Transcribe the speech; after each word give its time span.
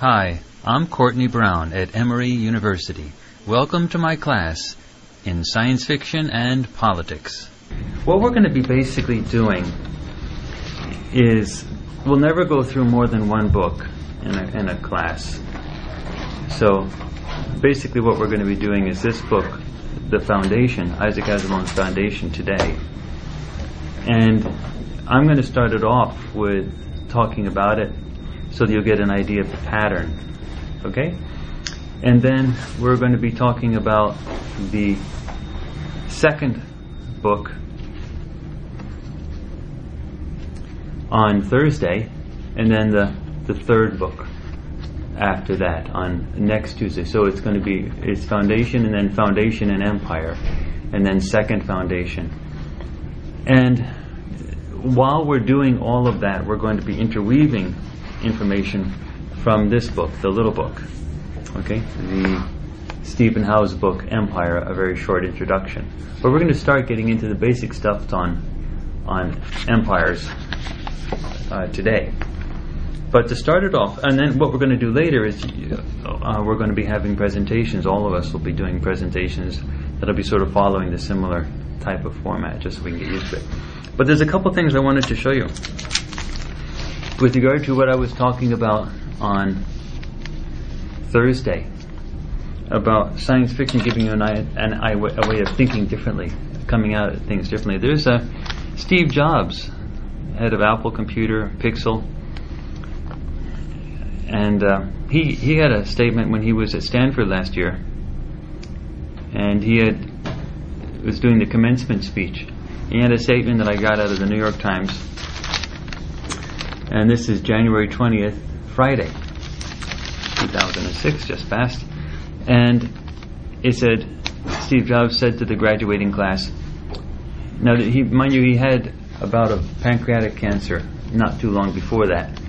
Hi, 0.00 0.40
I'm 0.64 0.86
Courtney 0.86 1.26
Brown 1.26 1.74
at 1.74 1.94
Emory 1.94 2.30
University. 2.30 3.12
Welcome 3.46 3.86
to 3.88 3.98
my 3.98 4.16
class 4.16 4.74
in 5.26 5.44
science 5.44 5.84
fiction 5.84 6.30
and 6.30 6.74
politics. 6.76 7.48
What 8.06 8.22
we're 8.22 8.30
going 8.30 8.44
to 8.44 8.48
be 8.48 8.62
basically 8.62 9.20
doing 9.20 9.62
is 11.12 11.66
we'll 12.06 12.18
never 12.18 12.46
go 12.46 12.62
through 12.62 12.86
more 12.86 13.08
than 13.08 13.28
one 13.28 13.50
book 13.50 13.86
in 14.22 14.34
a, 14.34 14.58
in 14.58 14.68
a 14.70 14.78
class. 14.78 15.38
So 16.48 16.88
basically, 17.60 18.00
what 18.00 18.18
we're 18.18 18.28
going 18.28 18.40
to 18.40 18.46
be 18.46 18.56
doing 18.56 18.86
is 18.86 19.02
this 19.02 19.20
book, 19.20 19.60
The 20.08 20.20
Foundation, 20.20 20.92
Isaac 20.92 21.24
Asimov's 21.24 21.72
Foundation 21.72 22.30
today. 22.30 22.74
And 24.08 24.46
I'm 25.06 25.24
going 25.24 25.36
to 25.36 25.42
start 25.42 25.74
it 25.74 25.84
off 25.84 26.34
with 26.34 27.10
talking 27.10 27.48
about 27.48 27.78
it 27.78 27.92
so 28.50 28.64
that 28.64 28.72
you'll 28.72 28.82
get 28.82 29.00
an 29.00 29.10
idea 29.10 29.40
of 29.40 29.50
the 29.50 29.56
pattern. 29.58 30.18
Okay? 30.84 31.16
And 32.02 32.22
then 32.22 32.54
we're 32.80 32.96
going 32.96 33.12
to 33.12 33.18
be 33.18 33.30
talking 33.30 33.76
about 33.76 34.16
the 34.70 34.96
second 36.08 36.62
book 37.22 37.52
on 41.10 41.42
Thursday, 41.42 42.08
and 42.56 42.70
then 42.70 42.90
the, 42.90 43.14
the 43.46 43.54
third 43.54 43.98
book 43.98 44.26
after 45.18 45.56
that 45.56 45.90
on 45.90 46.32
next 46.36 46.78
Tuesday. 46.78 47.04
So 47.04 47.26
it's 47.26 47.40
going 47.40 47.56
to 47.56 47.62
be 47.62 47.90
it's 48.02 48.24
foundation 48.24 48.86
and 48.86 48.94
then 48.94 49.12
foundation 49.12 49.70
and 49.70 49.82
empire, 49.82 50.36
and 50.92 51.04
then 51.04 51.20
second 51.20 51.66
foundation. 51.66 52.30
And 53.46 53.80
while 54.82 55.26
we're 55.26 55.44
doing 55.44 55.78
all 55.78 56.08
of 56.08 56.20
that, 56.20 56.46
we're 56.46 56.56
going 56.56 56.78
to 56.78 56.84
be 56.84 56.98
interweaving 56.98 57.74
information 58.22 58.92
from 59.42 59.68
this 59.68 59.88
book, 59.88 60.10
the 60.20 60.28
little 60.28 60.52
book. 60.52 60.82
Okay, 61.56 61.78
the 61.78 62.46
Stephen 63.02 63.42
Howe's 63.42 63.74
book 63.74 64.04
Empire, 64.10 64.56
a 64.58 64.74
very 64.74 64.96
short 64.96 65.24
introduction. 65.24 65.90
But 66.22 66.30
we're 66.30 66.38
going 66.38 66.52
to 66.52 66.58
start 66.58 66.86
getting 66.86 67.08
into 67.08 67.28
the 67.28 67.34
basic 67.34 67.72
stuff 67.72 68.12
on 68.12 68.42
on 69.06 69.40
empires 69.68 70.28
uh, 71.50 71.66
today. 71.72 72.12
But 73.10 73.26
to 73.28 73.34
start 73.34 73.64
it 73.64 73.74
off, 73.74 73.98
and 74.04 74.16
then 74.16 74.38
what 74.38 74.52
we're 74.52 74.58
going 74.58 74.70
to 74.70 74.76
do 74.76 74.92
later 74.92 75.26
is 75.26 75.42
uh, 75.44 76.42
we're 76.44 76.56
going 76.56 76.68
to 76.68 76.76
be 76.76 76.84
having 76.84 77.16
presentations. 77.16 77.86
All 77.86 78.06
of 78.06 78.14
us 78.14 78.32
will 78.32 78.40
be 78.40 78.52
doing 78.52 78.80
presentations 78.80 79.60
that'll 79.98 80.14
be 80.14 80.22
sort 80.22 80.42
of 80.42 80.52
following 80.52 80.92
the 80.92 80.98
similar 80.98 81.48
type 81.80 82.04
of 82.04 82.14
format, 82.18 82.60
just 82.60 82.76
so 82.78 82.84
we 82.84 82.92
can 82.92 83.00
get 83.00 83.08
used 83.08 83.30
to 83.30 83.36
it. 83.38 83.44
But 83.96 84.06
there's 84.06 84.20
a 84.20 84.26
couple 84.26 84.52
things 84.52 84.76
I 84.76 84.80
wanted 84.80 85.04
to 85.04 85.16
show 85.16 85.32
you 85.32 85.48
with 87.20 87.36
regard 87.36 87.64
to 87.64 87.74
what 87.74 87.90
I 87.90 87.96
was 87.96 88.12
talking 88.12 88.52
about 88.52 88.88
on 89.20 89.62
Thursday 91.10 91.66
about 92.70 93.18
science 93.18 93.52
fiction 93.52 93.80
giving 93.80 94.06
you 94.06 94.12
an, 94.12 94.22
an, 94.22 94.72
a 94.82 94.96
way 94.96 95.40
of 95.40 95.48
thinking 95.56 95.86
differently, 95.86 96.30
coming 96.66 96.94
out 96.94 97.12
at 97.12 97.20
things 97.22 97.48
differently. 97.48 97.78
There's 97.78 98.06
a 98.06 98.26
Steve 98.76 99.10
Jobs, 99.10 99.68
head 100.38 100.54
of 100.54 100.62
Apple 100.62 100.90
Computer, 100.92 101.50
Pixar, 101.58 102.02
and 104.28 104.62
uh, 104.62 104.86
he 105.10 105.34
he 105.34 105.56
had 105.56 105.72
a 105.72 105.84
statement 105.84 106.30
when 106.30 106.42
he 106.42 106.52
was 106.52 106.74
at 106.74 106.84
Stanford 106.84 107.28
last 107.28 107.56
year, 107.56 107.84
and 109.34 109.62
he 109.62 109.78
had 109.78 111.04
was 111.04 111.18
doing 111.18 111.38
the 111.38 111.46
commencement 111.46 112.04
speech. 112.04 112.46
He 112.90 113.00
had 113.00 113.12
a 113.12 113.18
statement 113.18 113.58
that 113.58 113.68
I 113.68 113.74
got 113.76 113.98
out 113.98 114.10
of 114.10 114.18
the 114.18 114.26
New 114.26 114.38
York 114.38 114.58
Times, 114.58 114.90
and 116.90 117.08
this 117.08 117.28
is 117.28 117.40
January 117.40 117.88
twentieth, 117.88 118.36
Friday, 118.74 119.06
two 119.06 120.48
thousand 120.48 120.86
and 120.86 120.94
six, 120.94 121.26
just 121.26 121.48
passed, 121.48 121.84
and 122.46 122.88
it 123.62 123.74
said 123.76 124.06
Steve 124.60 124.86
Jobs 124.86 125.18
said 125.18 125.38
to 125.38 125.44
the 125.44 125.54
graduating 125.54 126.12
class. 126.12 126.50
Now, 127.60 127.76
he 127.76 128.02
mind 128.02 128.32
you, 128.32 128.42
he 128.42 128.56
had 128.56 128.92
about 129.20 129.50
a 129.50 129.62
pancreatic 129.82 130.36
cancer 130.36 130.82
not 131.12 131.40
too 131.40 131.50
long 131.50 131.72
before 131.74 132.06
that. 132.08 132.40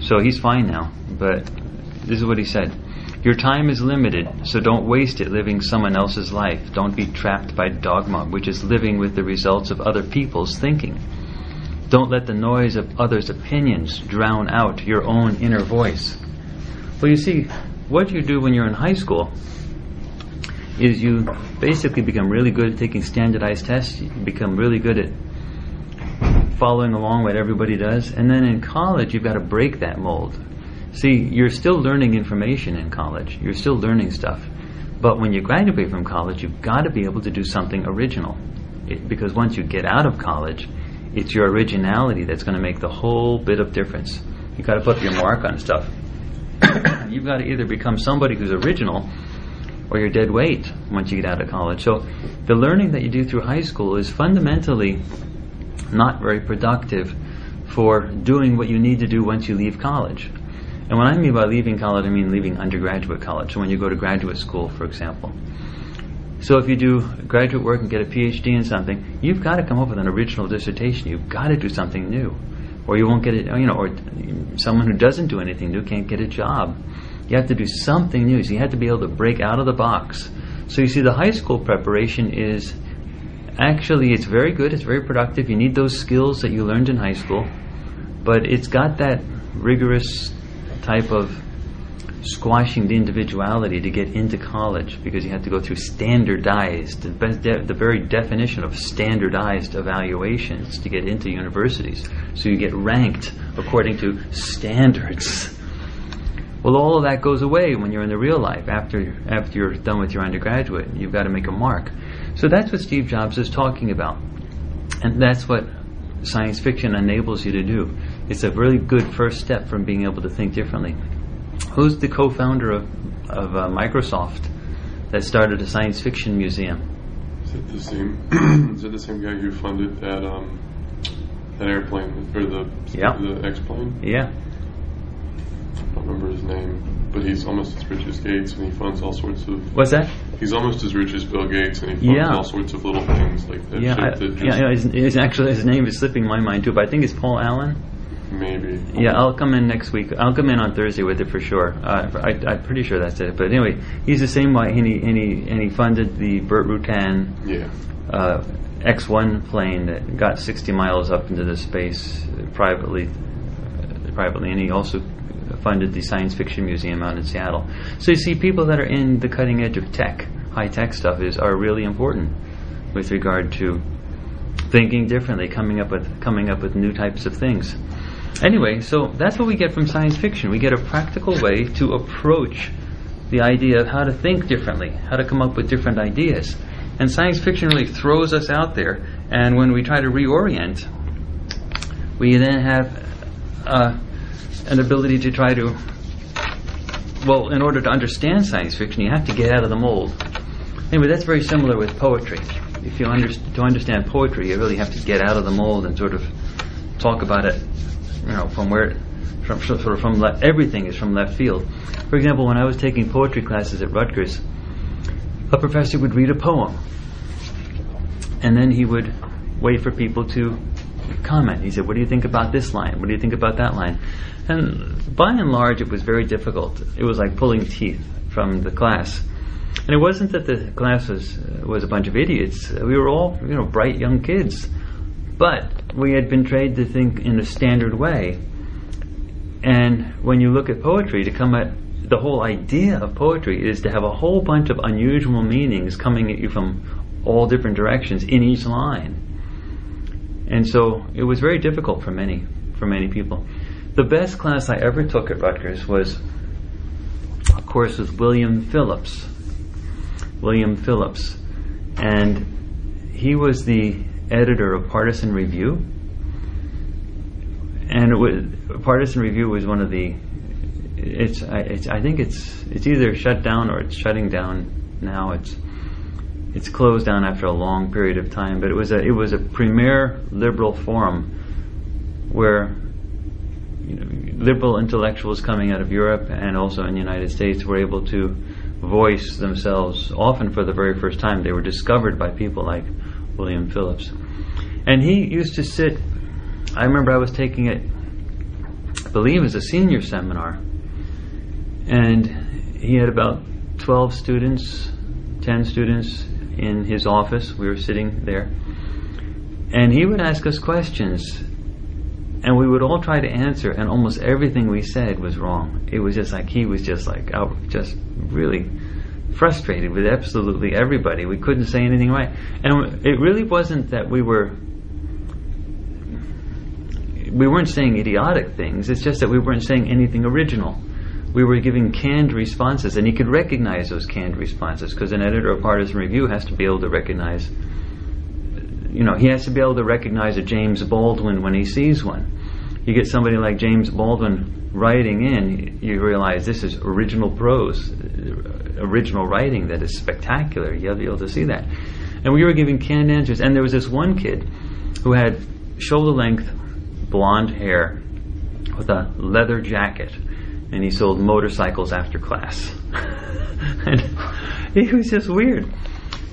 So 0.00 0.18
he's 0.20 0.38
fine 0.38 0.66
now, 0.66 0.92
but 1.10 1.44
this 2.06 2.18
is 2.18 2.24
what 2.24 2.38
he 2.38 2.44
said. 2.44 2.72
Your 3.22 3.34
time 3.34 3.68
is 3.68 3.82
limited, 3.82 4.46
so 4.46 4.60
don't 4.60 4.86
waste 4.86 5.20
it 5.20 5.28
living 5.28 5.60
someone 5.60 5.94
else's 5.94 6.32
life. 6.32 6.72
Don't 6.72 6.96
be 6.96 7.06
trapped 7.06 7.54
by 7.54 7.68
dogma, 7.68 8.24
which 8.24 8.48
is 8.48 8.64
living 8.64 8.98
with 8.98 9.14
the 9.14 9.22
results 9.22 9.70
of 9.70 9.80
other 9.80 10.02
people's 10.02 10.58
thinking. 10.58 10.98
Don't 11.90 12.08
let 12.08 12.24
the 12.24 12.34
noise 12.34 12.76
of 12.76 13.00
others' 13.00 13.30
opinions 13.30 13.98
drown 13.98 14.48
out 14.48 14.84
your 14.84 15.04
own 15.04 15.36
inner 15.36 15.64
voice. 15.64 16.16
Well, 17.02 17.10
you 17.10 17.16
see, 17.16 17.48
what 17.88 18.12
you 18.12 18.22
do 18.22 18.40
when 18.40 18.54
you're 18.54 18.68
in 18.68 18.74
high 18.74 18.94
school 18.94 19.32
is 20.78 21.02
you 21.02 21.26
basically 21.58 22.02
become 22.02 22.30
really 22.30 22.52
good 22.52 22.74
at 22.74 22.78
taking 22.78 23.02
standardized 23.02 23.66
tests. 23.66 24.00
You 24.00 24.08
become 24.08 24.56
really 24.56 24.78
good 24.78 24.98
at 24.98 26.58
following 26.58 26.92
along 26.92 27.24
what 27.24 27.36
everybody 27.36 27.76
does. 27.76 28.12
And 28.12 28.30
then 28.30 28.44
in 28.44 28.60
college, 28.60 29.12
you've 29.12 29.24
got 29.24 29.32
to 29.32 29.40
break 29.40 29.80
that 29.80 29.98
mold. 29.98 30.38
See, 30.92 31.10
you're 31.10 31.50
still 31.50 31.80
learning 31.80 32.14
information 32.14 32.76
in 32.76 32.90
college, 32.90 33.38
you're 33.42 33.54
still 33.54 33.76
learning 33.76 34.12
stuff. 34.12 34.44
But 35.00 35.18
when 35.18 35.32
you 35.32 35.40
graduate 35.40 35.90
from 35.90 36.04
college, 36.04 36.42
you've 36.42 36.62
got 36.62 36.82
to 36.82 36.90
be 36.90 37.04
able 37.04 37.22
to 37.22 37.30
do 37.30 37.42
something 37.42 37.84
original. 37.86 38.36
It, 38.86 39.08
because 39.08 39.32
once 39.32 39.56
you 39.56 39.64
get 39.64 39.84
out 39.84 40.06
of 40.06 40.18
college, 40.18 40.68
it's 41.14 41.34
your 41.34 41.50
originality 41.50 42.24
that's 42.24 42.42
going 42.42 42.56
to 42.56 42.62
make 42.62 42.80
the 42.80 42.88
whole 42.88 43.38
bit 43.38 43.60
of 43.60 43.72
difference. 43.72 44.20
You've 44.56 44.66
got 44.66 44.74
to 44.74 44.80
put 44.80 45.02
your 45.02 45.14
mark 45.14 45.44
on 45.44 45.58
stuff. 45.58 45.88
you've 47.08 47.24
got 47.24 47.38
to 47.38 47.44
either 47.44 47.64
become 47.64 47.98
somebody 47.98 48.36
who's 48.36 48.52
original 48.52 49.08
or 49.90 49.98
you're 49.98 50.10
dead 50.10 50.30
weight 50.30 50.70
once 50.90 51.10
you 51.10 51.20
get 51.20 51.30
out 51.30 51.40
of 51.40 51.48
college. 51.48 51.82
So 51.82 52.06
the 52.46 52.54
learning 52.54 52.92
that 52.92 53.02
you 53.02 53.08
do 53.08 53.24
through 53.24 53.42
high 53.42 53.62
school 53.62 53.96
is 53.96 54.08
fundamentally 54.08 55.00
not 55.92 56.20
very 56.20 56.40
productive 56.40 57.14
for 57.66 58.02
doing 58.02 58.56
what 58.56 58.68
you 58.68 58.78
need 58.78 59.00
to 59.00 59.06
do 59.06 59.24
once 59.24 59.48
you 59.48 59.56
leave 59.56 59.78
college. 59.78 60.30
And 60.88 60.98
what 60.98 61.06
I 61.06 61.16
mean 61.16 61.32
by 61.32 61.44
leaving 61.44 61.78
college, 61.78 62.04
I 62.04 62.08
mean 62.08 62.30
leaving 62.30 62.58
undergraduate 62.58 63.20
college. 63.20 63.54
So 63.54 63.60
when 63.60 63.70
you 63.70 63.78
go 63.78 63.88
to 63.88 63.96
graduate 63.96 64.36
school, 64.36 64.68
for 64.68 64.84
example. 64.84 65.32
So 66.40 66.56
if 66.58 66.68
you 66.68 66.76
do 66.76 67.02
graduate 67.26 67.62
work 67.62 67.80
and 67.80 67.90
get 67.90 68.00
a 68.00 68.06
PhD 68.06 68.56
in 68.56 68.64
something, 68.64 69.18
you've 69.20 69.42
got 69.42 69.56
to 69.56 69.62
come 69.62 69.78
up 69.78 69.88
with 69.88 69.98
an 69.98 70.08
original 70.08 70.46
dissertation. 70.46 71.08
You've 71.08 71.28
got 71.28 71.48
to 71.48 71.56
do 71.56 71.68
something 71.68 72.08
new, 72.08 72.34
or 72.86 72.96
you 72.96 73.06
won't 73.06 73.22
get 73.22 73.34
it. 73.34 73.46
You 73.46 73.66
know, 73.66 73.74
or 73.74 73.90
someone 74.56 74.86
who 74.86 74.96
doesn't 74.96 75.26
do 75.26 75.40
anything 75.40 75.70
new 75.70 75.82
can't 75.82 76.06
get 76.06 76.20
a 76.20 76.26
job. 76.26 76.82
You 77.28 77.36
have 77.36 77.48
to 77.48 77.54
do 77.54 77.66
something 77.66 78.24
new. 78.24 78.42
So 78.42 78.54
you 78.54 78.58
have 78.58 78.70
to 78.70 78.78
be 78.78 78.86
able 78.86 79.00
to 79.00 79.08
break 79.08 79.40
out 79.40 79.60
of 79.60 79.66
the 79.66 79.74
box. 79.74 80.30
So 80.68 80.80
you 80.80 80.88
see, 80.88 81.02
the 81.02 81.12
high 81.12 81.30
school 81.32 81.58
preparation 81.58 82.32
is 82.32 82.72
actually 83.58 84.12
it's 84.12 84.24
very 84.24 84.52
good. 84.52 84.72
It's 84.72 84.82
very 84.82 85.04
productive. 85.04 85.50
You 85.50 85.56
need 85.56 85.74
those 85.74 85.98
skills 85.98 86.40
that 86.40 86.52
you 86.52 86.64
learned 86.64 86.88
in 86.88 86.96
high 86.96 87.12
school, 87.12 87.46
but 88.24 88.46
it's 88.46 88.66
got 88.66 88.96
that 88.98 89.20
rigorous 89.54 90.32
type 90.82 91.10
of 91.12 91.36
squashing 92.22 92.86
the 92.86 92.96
individuality 92.96 93.80
to 93.80 93.90
get 93.90 94.08
into 94.08 94.36
college 94.36 95.02
because 95.02 95.24
you 95.24 95.30
have 95.30 95.44
to 95.44 95.50
go 95.50 95.60
through 95.60 95.76
standardized, 95.76 97.02
the, 97.02 97.62
the 97.64 97.74
very 97.74 98.00
definition 98.00 98.62
of 98.64 98.78
standardized 98.78 99.74
evaluations 99.74 100.78
to 100.78 100.88
get 100.88 101.06
into 101.06 101.30
universities. 101.30 102.08
So 102.34 102.48
you 102.48 102.56
get 102.56 102.74
ranked 102.74 103.32
according 103.56 103.98
to 103.98 104.20
standards. 104.32 105.56
Well, 106.62 106.76
all 106.76 106.98
of 106.98 107.04
that 107.04 107.22
goes 107.22 107.40
away 107.40 107.74
when 107.74 107.90
you're 107.90 108.02
in 108.02 108.10
the 108.10 108.18
real 108.18 108.38
life. 108.38 108.68
After 108.68 109.16
after 109.28 109.58
you're 109.58 109.74
done 109.74 109.98
with 109.98 110.12
your 110.12 110.22
undergraduate, 110.22 110.94
you've 110.94 111.12
got 111.12 111.22
to 111.22 111.30
make 111.30 111.46
a 111.46 111.52
mark. 111.52 111.90
So 112.34 112.48
that's 112.48 112.70
what 112.70 112.82
Steve 112.82 113.06
Jobs 113.06 113.38
is 113.38 113.48
talking 113.48 113.90
about, 113.90 114.18
and 115.02 115.20
that's 115.20 115.48
what 115.48 115.64
science 116.22 116.60
fiction 116.60 116.94
enables 116.94 117.46
you 117.46 117.52
to 117.52 117.62
do. 117.62 117.96
It's 118.28 118.44
a 118.44 118.50
really 118.50 118.76
good 118.76 119.14
first 119.14 119.40
step 119.40 119.68
from 119.68 119.84
being 119.84 120.04
able 120.04 120.20
to 120.20 120.28
think 120.28 120.52
differently. 120.52 120.94
Who's 121.72 121.98
the 121.98 122.08
co-founder 122.08 122.70
of 122.72 122.84
of 123.30 123.54
uh, 123.54 123.68
Microsoft 123.68 124.40
that 125.12 125.22
started 125.22 125.60
a 125.62 125.66
science 125.66 126.00
fiction 126.00 126.36
museum? 126.36 126.82
Is 127.44 127.54
it 127.54 127.68
the 127.68 127.80
same? 127.80 128.18
is 128.74 128.84
it 128.84 128.92
the 128.92 128.98
same 128.98 129.22
guy 129.22 129.34
who 129.34 129.52
funded 129.52 130.00
that 130.00 130.24
um, 130.24 130.58
that 131.58 131.68
airplane 131.68 132.30
or 132.34 132.44
the 132.44 132.70
Yeah. 132.92 133.16
the 133.18 133.46
X 133.46 133.60
plane? 133.60 134.00
Yeah, 134.02 134.30
I 134.30 135.94
don't 135.94 136.06
remember 136.06 136.32
his 136.32 136.42
name, 136.42 137.08
but 137.12 137.22
he's 137.22 137.46
almost 137.46 137.76
as 137.76 137.88
rich 137.88 138.04
as 138.06 138.18
Gates, 138.18 138.52
and 138.54 138.64
he 138.64 138.70
funds 138.76 139.00
all 139.02 139.12
sorts 139.12 139.46
of. 139.46 139.74
what's 139.76 139.90
that? 139.92 140.08
He's 140.40 140.52
almost 140.52 140.82
as 140.82 140.94
rich 140.94 141.12
as 141.14 141.24
Bill 141.24 141.46
Gates, 141.46 141.82
and 141.82 141.90
he 141.98 142.06
funds 142.06 142.16
Yeah. 142.28 142.34
all 142.36 142.44
sorts 142.44 142.72
of 142.72 142.84
little 142.84 143.04
things 143.06 143.48
like 143.48 143.68
that. 143.70 143.80
Yeah, 143.80 143.94
I, 143.96 144.16
yeah, 144.18 144.56
yeah 144.60 144.70
his, 144.70 144.84
his 144.84 145.16
actually 145.16 145.54
his 145.54 145.64
name 145.64 145.86
is 145.86 145.98
slipping 145.98 146.24
my 146.26 146.40
mind 146.40 146.64
too, 146.64 146.72
but 146.72 146.86
I 146.86 146.90
think 146.90 147.04
it's 147.04 147.12
Paul 147.12 147.38
Allen. 147.38 147.76
Maybe. 148.30 148.82
Yeah, 148.94 149.12
I'll 149.18 149.34
come 149.34 149.54
in 149.54 149.66
next 149.66 149.92
week. 149.92 150.12
I'll 150.18 150.34
come 150.34 150.48
in 150.50 150.58
on 150.60 150.74
Thursday 150.74 151.02
with 151.02 151.20
it 151.20 151.30
for 151.30 151.40
sure. 151.40 151.74
Uh, 151.82 152.10
I, 152.22 152.30
I'm 152.52 152.62
pretty 152.62 152.82
sure 152.82 152.98
that's 152.98 153.20
it. 153.20 153.36
But 153.36 153.46
anyway, 153.52 153.80
he's 154.06 154.20
the 154.20 154.28
same 154.28 154.52
way, 154.54 154.68
and 154.70 154.86
he 154.86 154.94
and 155.00 155.16
he, 155.16 155.50
and 155.50 155.60
he 155.62 155.68
funded 155.70 156.16
the 156.16 156.40
Burt 156.40 156.66
Rutan 156.66 157.28
Yeah. 157.46 157.70
uh, 158.12 158.44
X-1 158.84 159.46
plane 159.48 159.86
that 159.86 160.16
got 160.16 160.38
60 160.38 160.72
miles 160.72 161.10
up 161.10 161.28
into 161.30 161.44
the 161.44 161.56
space 161.56 162.26
privately, 162.54 163.08
uh, 163.08 164.10
privately, 164.14 164.50
and 164.50 164.58
he 164.60 164.70
also 164.70 165.00
funded 165.62 165.92
the 165.92 166.00
Science 166.00 166.34
Fiction 166.34 166.64
Museum 166.64 167.02
out 167.02 167.16
in 167.18 167.24
Seattle. 167.24 167.66
So 167.98 168.12
you 168.12 168.16
see, 168.16 168.34
people 168.34 168.64
that 168.66 168.80
are 168.80 168.86
in 168.86 169.18
the 169.18 169.28
cutting 169.28 169.62
edge 169.62 169.76
of 169.76 169.92
tech, 169.92 170.26
high 170.52 170.68
tech 170.68 170.94
stuff, 170.94 171.20
is 171.20 171.36
are 171.38 171.54
really 171.56 171.84
important 171.84 172.32
with 172.94 173.10
regard 173.10 173.52
to 173.52 173.80
thinking 174.70 175.06
differently, 175.06 175.48
coming 175.48 175.80
up 175.80 175.90
with 175.90 176.20
coming 176.20 176.48
up 176.50 176.60
with 176.62 176.74
new 176.74 176.92
types 176.92 177.26
of 177.26 177.36
things. 177.36 177.74
Anyway, 178.42 178.80
so 178.80 179.08
that's 179.16 179.38
what 179.38 179.46
we 179.46 179.56
get 179.56 179.72
from 179.72 179.86
science 179.86 180.16
fiction. 180.16 180.50
We 180.50 180.58
get 180.58 180.72
a 180.72 180.82
practical 180.82 181.34
way 181.40 181.64
to 181.74 181.92
approach 181.92 182.70
the 183.30 183.42
idea 183.42 183.80
of 183.80 183.86
how 183.86 184.02
to 184.02 184.12
think 184.12 184.46
differently, 184.46 184.90
how 184.90 185.16
to 185.16 185.24
come 185.24 185.42
up 185.42 185.56
with 185.56 185.68
different 185.68 185.98
ideas. 185.98 186.56
And 186.98 187.10
science 187.10 187.38
fiction 187.38 187.68
really 187.68 187.86
throws 187.86 188.34
us 188.34 188.50
out 188.50 188.74
there, 188.74 189.06
and 189.30 189.56
when 189.56 189.72
we 189.72 189.82
try 189.82 190.00
to 190.00 190.08
reorient, 190.08 190.86
we 192.18 192.36
then 192.36 192.60
have 192.60 193.04
uh, 193.66 193.98
an 194.66 194.80
ability 194.80 195.18
to 195.20 195.30
try 195.30 195.54
to, 195.54 195.76
well, 197.26 197.50
in 197.50 197.62
order 197.62 197.80
to 197.80 197.88
understand 197.88 198.46
science 198.46 198.76
fiction, 198.76 199.02
you 199.02 199.10
have 199.10 199.26
to 199.26 199.34
get 199.34 199.52
out 199.52 199.64
of 199.64 199.70
the 199.70 199.76
mold. 199.76 200.12
Anyway, 200.92 201.08
that's 201.08 201.24
very 201.24 201.42
similar 201.42 201.78
with 201.78 201.96
poetry. 201.98 202.38
If 202.82 202.98
you 202.98 203.06
to 203.06 203.62
understand 203.62 204.06
poetry, 204.06 204.48
you 204.48 204.58
really 204.58 204.76
have 204.76 204.92
to 204.92 205.00
get 205.00 205.20
out 205.22 205.36
of 205.36 205.44
the 205.44 205.50
mold 205.50 205.86
and 205.86 205.96
sort 205.96 206.14
of 206.14 206.26
talk 206.98 207.22
about 207.22 207.44
it, 207.44 207.62
you 208.22 208.32
know, 208.32 208.48
from 208.48 208.70
where, 208.70 208.94
from 209.44 209.60
sort 209.60 209.80
of 209.80 210.00
from 210.00 210.20
le- 210.20 210.38
everything 210.42 210.86
is 210.86 210.96
from 210.96 211.14
left 211.14 211.34
field. 211.34 211.66
For 212.08 212.16
example, 212.16 212.46
when 212.46 212.56
I 212.56 212.64
was 212.64 212.76
taking 212.76 213.10
poetry 213.10 213.42
classes 213.42 213.82
at 213.82 213.90
Rutgers, 213.90 214.40
a 215.52 215.58
professor 215.58 215.98
would 215.98 216.14
read 216.14 216.30
a 216.30 216.34
poem, 216.34 216.78
and 218.42 218.56
then 218.56 218.70
he 218.70 218.84
would 218.84 219.12
wait 219.60 219.80
for 219.82 219.90
people 219.90 220.24
to 220.30 220.58
comment. 221.22 221.62
He 221.62 221.70
said, 221.70 221.86
"What 221.86 221.94
do 221.94 222.00
you 222.00 222.06
think 222.06 222.24
about 222.24 222.52
this 222.52 222.72
line? 222.74 223.00
What 223.00 223.08
do 223.08 223.14
you 223.14 223.20
think 223.20 223.32
about 223.32 223.56
that 223.56 223.74
line?" 223.74 223.98
And 224.48 225.14
by 225.14 225.30
and 225.30 225.50
large, 225.50 225.80
it 225.80 225.88
was 225.88 226.02
very 226.02 226.24
difficult. 226.24 226.80
It 226.96 227.04
was 227.04 227.18
like 227.18 227.36
pulling 227.36 227.66
teeth 227.66 228.00
from 228.30 228.62
the 228.62 228.70
class. 228.70 229.20
And 229.86 229.90
it 229.90 229.98
wasn't 229.98 230.32
that 230.32 230.46
the 230.46 230.72
class 230.74 231.08
was 231.08 231.38
was 231.64 231.84
a 231.84 231.86
bunch 231.86 232.08
of 232.08 232.16
idiots. 232.16 232.70
We 232.70 232.96
were 232.96 233.08
all, 233.08 233.38
you 233.42 233.54
know, 233.54 233.64
bright 233.64 233.98
young 233.98 234.22
kids. 234.22 234.68
But 235.38 235.79
we 235.94 236.12
had 236.12 236.28
been 236.28 236.44
trained 236.44 236.76
to 236.76 236.84
think 236.84 237.20
in 237.20 237.38
a 237.38 237.44
standard 237.44 237.94
way. 237.94 238.38
And 239.62 240.14
when 240.24 240.40
you 240.40 240.52
look 240.52 240.68
at 240.68 240.82
poetry, 240.82 241.24
to 241.24 241.30
come 241.30 241.54
at 241.54 241.72
the 242.08 242.18
whole 242.18 242.42
idea 242.42 242.98
of 242.98 243.14
poetry 243.14 243.68
is 243.68 243.82
to 243.82 243.90
have 243.90 244.02
a 244.02 244.10
whole 244.10 244.40
bunch 244.40 244.70
of 244.70 244.78
unusual 244.82 245.42
meanings 245.42 245.96
coming 245.96 246.30
at 246.30 246.38
you 246.38 246.48
from 246.48 247.22
all 247.24 247.46
different 247.46 247.76
directions 247.76 248.24
in 248.24 248.42
each 248.42 248.64
line. 248.64 250.46
And 250.50 250.66
so 250.66 251.06
it 251.14 251.22
was 251.22 251.38
very 251.40 251.58
difficult 251.58 252.02
for 252.02 252.10
many 252.10 252.46
for 252.78 252.86
many 252.86 253.08
people. 253.08 253.46
The 253.94 254.04
best 254.04 254.38
class 254.38 254.68
I 254.68 254.76
ever 254.76 255.04
took 255.04 255.30
at 255.30 255.40
Rutgers 255.40 255.86
was 255.86 256.18
a 257.56 257.62
course 257.62 257.98
with 257.98 258.18
William 258.18 258.64
Phillips. 258.70 259.26
William 260.40 260.76
Phillips. 260.76 261.36
And 261.96 263.12
he 263.12 263.34
was 263.34 263.64
the 263.64 264.02
editor 264.30 264.74
of 264.74 264.88
Partisan 264.88 265.32
Review. 265.32 265.84
And 267.88 268.18
was, 268.18 268.82
Partisan 268.82 269.20
Review 269.22 269.48
was 269.48 269.66
one 269.66 269.80
of 269.80 269.90
the 269.90 270.14
it's, 270.96 271.42
it's 271.42 271.88
I 271.88 272.00
think 272.00 272.20
it's 272.20 272.62
it's 272.64 272.86
either 272.86 273.14
shut 273.14 273.42
down 273.42 273.70
or 273.70 273.80
it's 273.80 273.96
shutting 273.96 274.28
down 274.28 274.98
now. 275.00 275.32
It's 275.32 275.56
it's 276.54 276.68
closed 276.68 277.06
down 277.06 277.24
after 277.24 277.46
a 277.46 277.52
long 277.52 277.92
period 277.92 278.18
of 278.18 278.30
time, 278.30 278.60
but 278.60 278.70
it 278.70 278.74
was 278.74 278.92
a 278.92 278.98
it 278.98 279.10
was 279.10 279.32
a 279.32 279.38
premier 279.38 280.20
liberal 280.30 280.72
forum 280.72 282.28
where 282.32 282.76
you 283.84 283.96
know, 283.96 284.44
liberal 284.44 284.78
intellectuals 284.78 285.40
coming 285.40 285.72
out 285.72 285.80
of 285.80 285.90
Europe 285.90 286.28
and 286.30 286.56
also 286.56 286.84
in 286.84 286.92
the 286.92 287.00
United 287.00 287.30
States 287.30 287.64
were 287.64 287.78
able 287.78 288.04
to 288.06 288.28
voice 288.80 289.36
themselves 289.36 290.12
often 290.12 290.52
for 290.52 290.64
the 290.64 290.72
very 290.72 290.98
first 290.98 291.18
time. 291.18 291.42
They 291.42 291.52
were 291.52 291.62
discovered 291.62 292.18
by 292.18 292.30
people 292.30 292.64
like 292.64 292.84
William 293.40 293.70
Phillips. 293.70 294.10
And 294.86 295.02
he 295.02 295.24
used 295.26 295.54
to 295.54 295.64
sit, 295.64 295.98
I 296.76 296.84
remember 296.84 297.12
I 297.12 297.16
was 297.16 297.30
taking 297.32 297.66
it, 297.66 297.82
I 299.06 299.08
believe, 299.08 299.42
as 299.42 299.54
a 299.54 299.60
senior 299.60 300.02
seminar. 300.02 300.60
And 301.86 302.26
he 302.78 302.96
had 302.96 303.08
about 303.08 303.42
12 303.78 304.14
students, 304.14 304.90
10 305.42 305.64
students 305.64 306.24
in 306.58 306.84
his 306.84 307.06
office. 307.06 307.54
We 307.54 307.66
were 307.66 307.76
sitting 307.76 308.24
there. 308.24 308.50
And 309.72 309.92
he 309.92 310.04
would 310.04 310.20
ask 310.20 310.46
us 310.46 310.58
questions. 310.58 311.40
And 312.42 312.56
we 312.56 312.66
would 312.66 312.82
all 312.82 313.02
try 313.02 313.20
to 313.20 313.28
answer, 313.28 313.70
and 313.70 313.88
almost 313.88 314.18
everything 314.20 314.70
we 314.70 314.82
said 314.82 315.18
was 315.18 315.36
wrong. 315.36 315.88
It 315.92 315.98
was 315.98 316.14
just 316.14 316.32
like 316.32 316.48
he 316.48 316.64
was 316.64 316.82
just 316.82 317.06
like 317.06 317.34
out, 317.34 317.54
just 317.68 317.96
really 318.16 318.70
frustrated 319.34 319.90
with 319.90 320.06
absolutely 320.06 320.74
everybody. 320.74 321.26
We 321.26 321.38
couldn't 321.38 321.66
say 321.66 321.80
anything 321.80 322.10
right. 322.10 322.30
And 322.62 323.06
it 323.06 323.18
really 323.18 323.44
wasn't 323.44 323.90
that 323.90 324.08
we 324.08 324.22
were 324.22 324.56
we 327.30 327.46
weren't 327.46 327.68
saying 327.68 327.96
idiotic 327.98 328.56
things. 328.56 328.90
It's 328.90 329.02
just 329.02 329.20
that 329.20 329.28
we 329.28 329.38
weren't 329.38 329.62
saying 329.62 329.88
anything 329.88 330.24
original. 330.24 330.76
We 331.32 331.44
were 331.44 331.60
giving 331.60 331.92
canned 331.92 332.32
responses, 332.32 332.96
and 332.96 333.06
he 333.06 333.12
could 333.12 333.28
recognize 333.28 333.88
those 333.88 334.04
canned 334.04 334.36
responses 334.36 334.92
because 334.92 335.12
an 335.12 335.22
editor 335.22 335.52
of 335.52 335.62
Partisan 335.62 335.96
Review 335.96 336.26
has 336.26 336.44
to 336.46 336.54
be 336.54 336.64
able 336.64 336.80
to 336.80 336.88
recognize. 336.88 337.48
You 337.48 339.04
know, 339.04 339.14
he 339.16 339.28
has 339.28 339.44
to 339.44 339.52
be 339.52 339.60
able 339.60 339.76
to 339.76 339.84
recognize 339.84 340.36
a 340.36 340.42
James 340.42 340.82
Baldwin 340.82 341.42
when 341.42 341.54
he 341.54 341.64
sees 341.64 342.02
one. 342.02 342.36
You 342.84 342.94
get 342.94 343.06
somebody 343.06 343.36
like 343.36 343.58
James 343.58 343.90
Baldwin 343.90 344.70
writing 344.72 345.24
in, 345.24 345.78
you 345.82 346.00
realize 346.00 346.46
this 346.46 346.64
is 346.64 346.76
original 346.76 347.30
prose, 347.30 347.90
original 348.80 349.26
writing 349.26 349.68
that 349.68 349.82
is 349.82 349.96
spectacular. 349.96 350.74
You'll 350.74 350.96
be 350.96 351.04
able 351.04 351.18
to 351.18 351.28
see 351.28 351.44
that. 351.44 351.64
And 352.24 352.34
we 352.34 352.44
were 352.44 352.52
giving 352.52 352.78
canned 352.78 353.10
answers, 353.10 353.40
and 353.40 353.54
there 353.54 353.62
was 353.62 353.72
this 353.72 353.88
one 353.88 354.18
kid 354.18 354.42
who 355.02 355.12
had 355.12 355.40
shoulder 355.78 356.12
length 356.12 356.50
blonde 357.08 357.50
hair 357.50 358.02
with 358.76 358.90
a 358.90 359.12
leather 359.16 359.60
jacket, 359.60 360.12
and 360.72 360.82
he 360.82 360.90
sold 360.90 361.18
motorcycles 361.18 361.92
after 361.92 362.18
class. 362.18 362.72
and 363.86 364.00
he 364.74 364.92
was 364.94 365.08
just 365.08 365.28
weird. 365.28 365.72